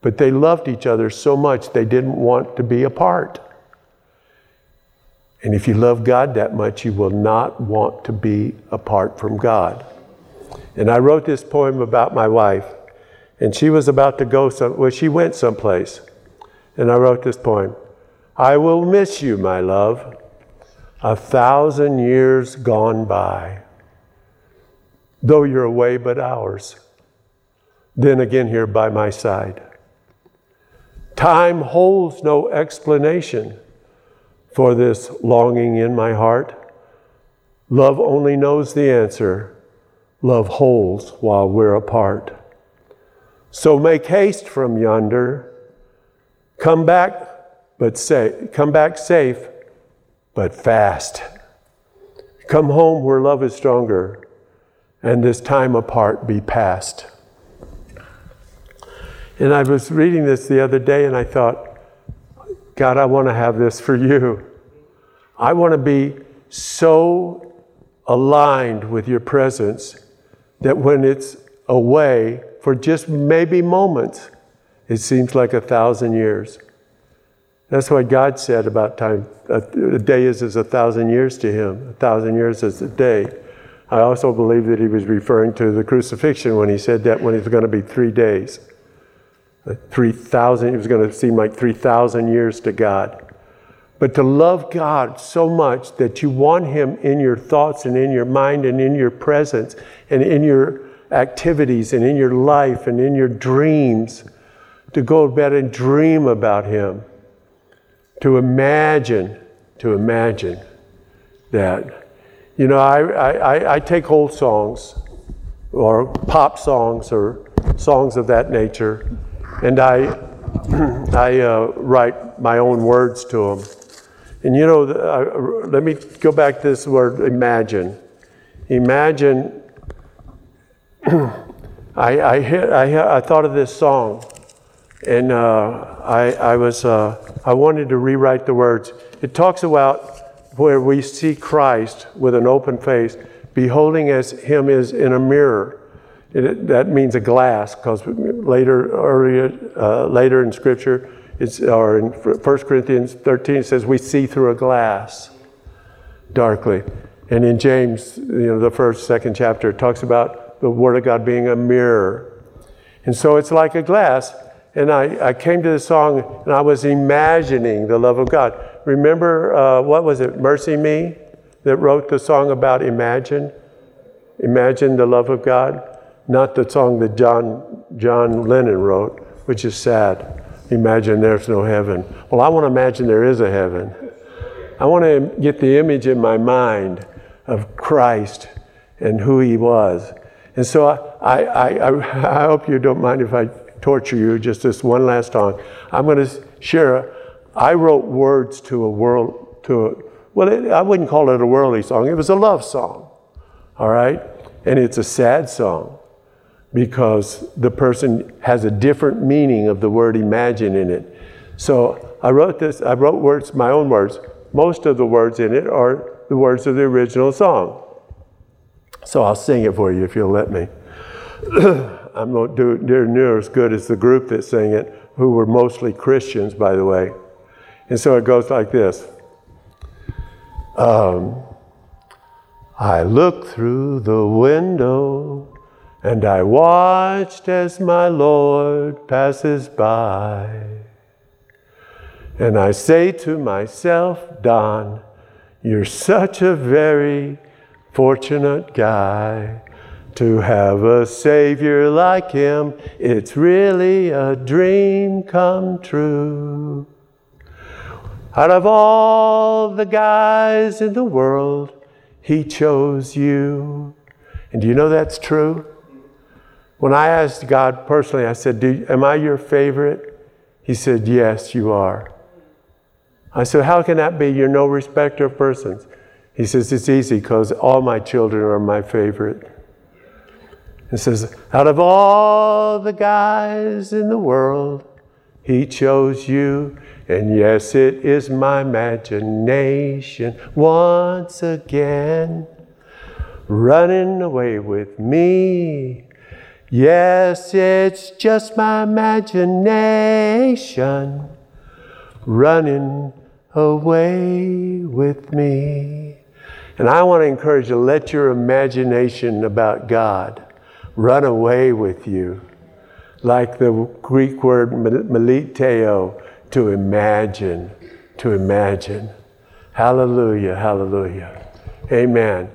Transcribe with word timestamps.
but 0.00 0.18
they 0.18 0.32
loved 0.32 0.66
each 0.66 0.86
other 0.86 1.08
so 1.08 1.36
much 1.36 1.72
they 1.72 1.84
didn't 1.84 2.16
want 2.16 2.56
to 2.56 2.64
be 2.64 2.82
apart. 2.82 3.38
And 5.42 5.54
if 5.54 5.66
you 5.66 5.74
love 5.74 6.04
God 6.04 6.34
that 6.34 6.54
much, 6.54 6.84
you 6.84 6.92
will 6.92 7.10
not 7.10 7.60
want 7.60 8.04
to 8.04 8.12
be 8.12 8.54
apart 8.70 9.18
from 9.18 9.36
God. 9.36 9.84
And 10.76 10.90
I 10.90 10.98
wrote 10.98 11.24
this 11.24 11.42
poem 11.42 11.80
about 11.80 12.14
my 12.14 12.28
wife, 12.28 12.66
and 13.40 13.54
she 13.54 13.68
was 13.68 13.88
about 13.88 14.18
to 14.18 14.24
go 14.24 14.50
some 14.50 14.76
well, 14.76 14.90
she 14.90 15.08
went 15.08 15.34
someplace. 15.34 16.00
And 16.76 16.90
I 16.90 16.96
wrote 16.96 17.22
this 17.22 17.36
poem. 17.36 17.76
I 18.36 18.56
will 18.56 18.86
miss 18.86 19.20
you, 19.20 19.36
my 19.36 19.60
love, 19.60 20.16
a 21.02 21.14
thousand 21.14 21.98
years 21.98 22.56
gone 22.56 23.04
by. 23.04 23.62
Though 25.22 25.42
you're 25.42 25.64
away 25.64 25.98
but 25.98 26.18
hours, 26.18 26.76
then 27.94 28.20
again 28.20 28.48
here 28.48 28.66
by 28.66 28.88
my 28.88 29.10
side. 29.10 29.60
Time 31.14 31.60
holds 31.60 32.22
no 32.22 32.48
explanation 32.48 33.58
for 34.54 34.74
this 34.74 35.10
longing 35.22 35.76
in 35.76 35.94
my 35.94 36.14
heart. 36.14 36.58
Love 37.68 37.98
only 37.98 38.36
knows 38.36 38.74
the 38.74 38.90
answer. 38.90 39.56
Love 40.20 40.48
holds 40.48 41.10
while 41.20 41.48
we're 41.48 41.74
apart. 41.74 42.38
So 43.50 43.78
make 43.78 44.06
haste 44.06 44.48
from 44.48 44.78
yonder. 44.78 45.52
Come 46.58 46.86
back, 46.86 47.28
but 47.78 47.98
say, 47.98 48.48
come 48.52 48.72
back 48.72 48.96
safe, 48.96 49.48
but 50.34 50.54
fast. 50.54 51.22
Come 52.46 52.70
home 52.70 53.02
where 53.02 53.20
love 53.20 53.42
is 53.42 53.54
stronger, 53.54 54.22
and 55.02 55.24
this 55.24 55.40
time 55.40 55.74
apart 55.74 56.26
be 56.26 56.40
past. 56.40 57.06
And 59.38 59.52
I 59.52 59.62
was 59.62 59.90
reading 59.90 60.24
this 60.24 60.46
the 60.46 60.60
other 60.60 60.78
day 60.78 61.04
and 61.04 61.16
I 61.16 61.24
thought, 61.24 61.71
God, 62.82 62.96
I 62.96 63.04
want 63.04 63.28
to 63.28 63.32
have 63.32 63.58
this 63.58 63.80
for 63.80 63.94
you. 63.94 64.44
I 65.38 65.52
want 65.52 65.70
to 65.70 65.78
be 65.78 66.16
so 66.48 67.54
aligned 68.08 68.90
with 68.90 69.06
your 69.06 69.20
presence 69.20 70.04
that 70.62 70.76
when 70.76 71.04
it's 71.04 71.36
away 71.68 72.42
for 72.60 72.74
just 72.74 73.08
maybe 73.08 73.62
moments, 73.62 74.32
it 74.88 74.96
seems 74.96 75.36
like 75.36 75.52
a 75.52 75.60
thousand 75.60 76.14
years. 76.14 76.58
That's 77.68 77.88
what 77.88 78.08
God 78.08 78.40
said 78.40 78.66
about 78.66 78.98
time. 78.98 79.28
A, 79.48 79.60
day 80.00 80.24
is 80.24 80.42
as 80.42 80.56
a 80.56 80.64
thousand 80.64 81.08
years 81.08 81.38
to 81.38 81.52
him, 81.52 81.90
a 81.90 81.92
thousand 81.92 82.34
years 82.34 82.64
is 82.64 82.82
a 82.82 82.88
day. 82.88 83.28
I 83.92 84.00
also 84.00 84.32
believe 84.32 84.66
that 84.66 84.80
he 84.80 84.88
was 84.88 85.04
referring 85.04 85.54
to 85.54 85.70
the 85.70 85.84
crucifixion 85.84 86.56
when 86.56 86.68
he 86.68 86.78
said 86.78 87.04
that 87.04 87.20
when 87.20 87.36
it's 87.36 87.46
going 87.46 87.62
to 87.62 87.68
be 87.68 87.80
three 87.80 88.10
days. 88.10 88.58
3,000, 89.90 90.74
it 90.74 90.76
was 90.76 90.86
going 90.86 91.06
to 91.06 91.14
seem 91.14 91.36
like 91.36 91.54
3,000 91.54 92.28
years 92.28 92.60
to 92.60 92.72
God. 92.72 93.32
But 93.98 94.14
to 94.14 94.22
love 94.24 94.72
God 94.72 95.20
so 95.20 95.48
much 95.48 95.96
that 95.96 96.22
you 96.22 96.30
want 96.30 96.66
Him 96.66 96.96
in 96.98 97.20
your 97.20 97.36
thoughts 97.36 97.84
and 97.84 97.96
in 97.96 98.10
your 98.10 98.24
mind 98.24 98.64
and 98.64 98.80
in 98.80 98.96
your 98.96 99.10
presence 99.10 99.76
and 100.10 100.22
in 100.22 100.42
your 100.42 100.80
activities 101.12 101.92
and 101.92 102.04
in 102.04 102.16
your 102.16 102.34
life 102.34 102.88
and 102.88 103.00
in 103.00 103.14
your 103.14 103.28
dreams, 103.28 104.24
to 104.92 105.02
go 105.02 105.26
to 105.26 105.34
bed 105.34 105.52
and 105.52 105.72
dream 105.72 106.26
about 106.26 106.66
Him, 106.66 107.04
to 108.20 108.36
imagine, 108.38 109.38
to 109.78 109.94
imagine 109.94 110.58
that. 111.52 112.08
You 112.56 112.66
know, 112.66 112.78
I, 112.78 113.00
I, 113.00 113.74
I 113.74 113.80
take 113.80 114.10
old 114.10 114.32
songs 114.32 114.96
or 115.72 116.06
pop 116.06 116.58
songs 116.58 117.12
or 117.12 117.50
songs 117.76 118.16
of 118.16 118.26
that 118.26 118.50
nature, 118.50 119.16
and 119.62 119.78
I, 119.78 120.06
I 121.12 121.40
uh, 121.40 121.72
write 121.76 122.40
my 122.40 122.58
own 122.58 122.82
words 122.82 123.24
to 123.26 123.56
them. 123.56 123.64
And 124.42 124.56
you 124.56 124.66
know, 124.66 124.82
let 125.66 125.84
me 125.84 125.94
go 125.94 126.32
back 126.32 126.56
to 126.56 126.68
this 126.68 126.86
word 126.86 127.20
imagine. 127.20 127.96
Imagine, 128.68 129.62
I, 131.06 131.32
I, 131.96 132.40
hit, 132.40 132.70
I, 132.70 133.16
I 133.16 133.20
thought 133.20 133.44
of 133.44 133.54
this 133.54 133.74
song, 133.74 134.24
and 135.06 135.30
uh, 135.30 135.96
I, 136.02 136.32
I, 136.32 136.56
was, 136.56 136.84
uh, 136.84 137.34
I 137.44 137.54
wanted 137.54 137.88
to 137.90 137.98
rewrite 137.98 138.46
the 138.46 138.54
words. 138.54 138.92
It 139.20 139.32
talks 139.32 139.62
about 139.62 140.58
where 140.58 140.80
we 140.80 141.02
see 141.02 141.36
Christ 141.36 142.08
with 142.16 142.34
an 142.34 142.46
open 142.46 142.78
face, 142.78 143.16
beholding 143.54 144.10
as 144.10 144.32
him 144.32 144.68
is 144.68 144.92
in 144.92 145.12
a 145.12 145.20
mirror. 145.20 145.81
It, 146.34 146.66
that 146.66 146.88
means 146.88 147.14
a 147.14 147.20
glass, 147.20 147.74
because 147.74 148.06
later, 148.06 148.90
earlier, 148.90 149.72
uh, 149.76 150.06
later 150.06 150.42
in 150.42 150.52
Scripture, 150.52 151.10
it's, 151.38 151.60
or 151.60 151.98
in 151.98 152.06
1 152.06 152.58
Corinthians 152.60 153.14
13, 153.14 153.56
it 153.56 153.66
says 153.66 153.84
we 153.84 153.98
see 153.98 154.26
through 154.26 154.50
a 154.50 154.54
glass 154.54 155.30
darkly. 156.32 156.82
And 157.30 157.44
in 157.44 157.58
James, 157.58 158.16
you 158.18 158.46
know, 158.46 158.58
the 158.58 158.70
first, 158.70 159.06
second 159.06 159.34
chapter, 159.34 159.70
it 159.70 159.78
talks 159.78 160.02
about 160.02 160.60
the 160.60 160.70
Word 160.70 160.96
of 160.96 161.04
God 161.04 161.24
being 161.24 161.48
a 161.48 161.56
mirror. 161.56 162.44
And 163.04 163.16
so 163.16 163.36
it's 163.36 163.50
like 163.50 163.74
a 163.74 163.82
glass. 163.82 164.34
And 164.74 164.90
I, 164.90 165.28
I 165.28 165.32
came 165.32 165.62
to 165.62 165.70
the 165.70 165.78
song 165.78 166.42
and 166.44 166.54
I 166.54 166.60
was 166.60 166.84
imagining 166.84 167.88
the 167.88 167.98
love 167.98 168.18
of 168.18 168.30
God. 168.30 168.58
Remember, 168.86 169.54
uh, 169.54 169.82
what 169.82 170.04
was 170.04 170.20
it, 170.20 170.38
MercyMe, 170.38 171.18
that 171.64 171.76
wrote 171.76 172.08
the 172.08 172.18
song 172.18 172.50
about 172.50 172.82
imagine? 172.82 173.52
Imagine 174.38 174.96
the 174.96 175.06
love 175.06 175.28
of 175.28 175.42
God? 175.42 175.91
Not 176.28 176.54
the 176.54 176.68
song 176.68 177.00
that 177.00 177.16
John, 177.16 177.84
John 177.96 178.42
Lennon 178.42 178.78
wrote, 178.78 179.20
which 179.46 179.64
is 179.64 179.76
sad. 179.76 180.44
Imagine 180.70 181.20
there's 181.20 181.48
no 181.48 181.64
heaven. 181.64 182.04
Well, 182.30 182.40
I 182.40 182.48
want 182.48 182.64
to 182.64 182.68
imagine 182.68 183.06
there 183.06 183.24
is 183.24 183.40
a 183.40 183.50
heaven. 183.50 183.94
I 184.78 184.86
want 184.86 185.04
to 185.04 185.40
get 185.40 185.60
the 185.60 185.78
image 185.78 186.06
in 186.06 186.20
my 186.20 186.38
mind 186.38 187.06
of 187.46 187.76
Christ 187.76 188.48
and 189.00 189.20
who 189.20 189.40
he 189.40 189.56
was. 189.56 190.12
And 190.56 190.66
so 190.66 190.86
I, 191.20 191.42
I, 191.42 191.68
I, 191.74 192.44
I 192.44 192.46
hope 192.46 192.68
you 192.68 192.78
don't 192.78 193.00
mind 193.00 193.20
if 193.20 193.34
I 193.34 193.46
torture 193.80 194.16
you 194.16 194.38
just 194.38 194.62
this 194.62 194.84
one 194.84 195.04
last 195.06 195.32
time. 195.32 195.56
I'm 195.90 196.04
going 196.04 196.24
to 196.24 196.44
share. 196.60 197.12
I 197.54 197.74
wrote 197.74 198.04
words 198.04 198.60
to 198.62 198.84
a 198.84 198.90
world 198.90 199.64
to 199.64 199.86
a, 199.86 199.94
well, 200.34 200.48
it, 200.48 200.70
I 200.70 200.82
wouldn't 200.82 201.08
call 201.08 201.28
it 201.30 201.40
a 201.40 201.46
worldly 201.46 201.82
song. 201.82 202.06
It 202.06 202.14
was 202.14 202.30
a 202.30 202.34
love 202.34 202.64
song, 202.64 203.10
all 203.76 203.88
right, 203.88 204.22
and 204.64 204.78
it's 204.78 204.98
a 204.98 205.04
sad 205.04 205.50
song 205.50 205.98
because 206.74 207.52
the 207.56 207.70
person 207.70 208.32
has 208.40 208.64
a 208.64 208.70
different 208.70 209.22
meaning 209.22 209.68
of 209.68 209.80
the 209.80 209.90
word 209.90 210.16
imagine 210.16 210.74
in 210.74 210.90
it. 210.90 211.16
So 211.56 212.16
I 212.22 212.30
wrote 212.30 212.58
this. 212.58 212.80
I 212.80 212.94
wrote 212.94 213.20
words, 213.20 213.52
my 213.54 213.70
own 213.70 213.88
words. 213.88 214.18
Most 214.52 214.86
of 214.86 214.96
the 214.96 215.06
words 215.06 215.38
in 215.38 215.54
it 215.54 215.66
are 215.66 216.18
the 216.28 216.36
words 216.36 216.66
of 216.66 216.76
the 216.76 216.82
original 216.82 217.32
song. 217.32 217.82
So 219.04 219.22
I'll 219.22 219.34
sing 219.34 219.64
it 219.64 219.74
for 219.74 219.92
you 219.92 220.04
if 220.04 220.14
you'll 220.14 220.30
let 220.30 220.50
me. 220.50 220.68
I'm 222.14 222.32
not 222.32 222.54
doing 222.56 222.86
near 222.86 223.06
near 223.06 223.38
as 223.38 223.48
good 223.48 223.72
as 223.72 223.86
the 223.86 223.96
group 223.96 224.28
that 224.28 224.44
sang 224.44 224.72
it, 224.72 224.92
who 225.16 225.30
were 225.30 225.46
mostly 225.46 225.92
Christians, 225.92 226.54
by 226.54 226.76
the 226.76 226.84
way. 226.84 227.12
And 227.88 227.98
so 227.98 228.16
it 228.16 228.24
goes 228.24 228.50
like 228.50 228.70
this 228.70 229.06
um, 230.78 231.42
I 232.78 233.02
look 233.02 233.46
through 233.48 234.00
the 234.00 234.26
window 234.26 235.51
and 236.02 236.24
I 236.24 236.42
watched 236.42 237.48
as 237.48 237.78
my 237.78 238.08
Lord 238.08 239.06
passes 239.06 239.68
by. 239.68 240.64
And 242.38 242.58
I 242.58 242.72
say 242.72 243.12
to 243.12 243.38
myself, 243.38 244.42
Don, 244.42 245.00
you're 245.62 245.84
such 245.84 246.42
a 246.42 246.56
very 246.56 247.38
fortunate 247.92 248.74
guy. 248.74 249.62
To 250.16 250.38
have 250.38 250.82
a 250.82 251.06
Savior 251.06 251.88
like 251.88 252.32
Him, 252.32 252.74
it's 252.98 253.34
really 253.36 254.10
a 254.10 254.36
dream 254.36 255.22
come 255.22 255.80
true. 255.80 256.86
Out 258.36 258.50
of 258.50 258.66
all 258.66 259.74
the 259.74 259.86
guys 259.86 260.82
in 260.82 260.92
the 260.92 261.04
world, 261.04 261.72
He 262.20 262.44
chose 262.44 263.16
you. 263.16 263.94
And 264.52 264.60
do 264.60 264.68
you 264.68 264.74
know 264.74 264.90
that's 264.90 265.18
true? 265.18 265.71
When 266.82 266.92
I 266.92 267.06
asked 267.06 267.46
God 267.46 267.86
personally, 267.86 268.26
I 268.26 268.32
said, 268.32 268.64
Am 268.90 269.04
I 269.04 269.14
your 269.14 269.38
favorite? 269.38 270.18
He 270.64 270.74
said, 270.74 271.06
Yes, 271.06 271.54
you 271.54 271.70
are. 271.70 272.10
I 273.32 273.44
said, 273.44 273.66
How 273.66 273.84
can 273.84 273.98
that 273.98 274.18
be? 274.18 274.30
You're 274.30 274.48
no 274.48 274.66
respecter 274.66 275.26
of 275.26 275.38
persons. 275.38 275.86
He 276.34 276.44
says, 276.44 276.72
It's 276.72 276.88
easy 276.88 277.20
because 277.20 277.52
all 277.52 277.82
my 277.82 278.00
children 278.00 278.42
are 278.42 278.58
my 278.58 278.82
favorite. 278.82 279.48
He 280.90 280.96
says, 280.96 281.32
out 281.52 281.68
of 281.68 281.78
all 281.78 282.80
the 282.80 282.92
guys 282.92 283.92
in 283.92 284.08
the 284.08 284.18
world, 284.18 284.84
he 285.44 285.66
chose 285.66 286.28
you. 286.28 286.76
And 287.06 287.38
yes, 287.38 287.76
it 287.76 288.04
is 288.04 288.28
my 288.28 288.62
imagination 288.62 290.36
once 290.56 291.44
again 291.44 292.48
running 293.46 294.20
away 294.20 294.58
with 294.58 294.98
me. 294.98 296.08
Yes, 296.74 297.52
it's 297.52 298.12
just 298.12 298.56
my 298.56 298.82
imagination 298.84 299.68
running 302.24 303.12
away 303.54 304.78
with 304.78 305.34
me. 305.34 306.16
And 306.78 306.88
I 306.88 307.02
want 307.02 307.20
to 307.20 307.26
encourage 307.26 307.68
you 307.68 307.76
let 307.76 308.14
your 308.14 308.30
imagination 308.30 309.44
about 309.44 309.86
God 309.86 310.42
run 310.96 311.24
away 311.24 311.74
with 311.74 312.06
you. 312.08 312.40
Like 313.20 313.58
the 313.58 313.70
Greek 314.00 314.42
word 314.42 314.70
meletao, 314.70 316.22
to 316.52 316.68
imagine, 316.68 317.70
to 318.16 318.32
imagine. 318.32 319.10
Hallelujah, 319.74 320.56
hallelujah. 320.56 321.46
Amen. 321.92 322.50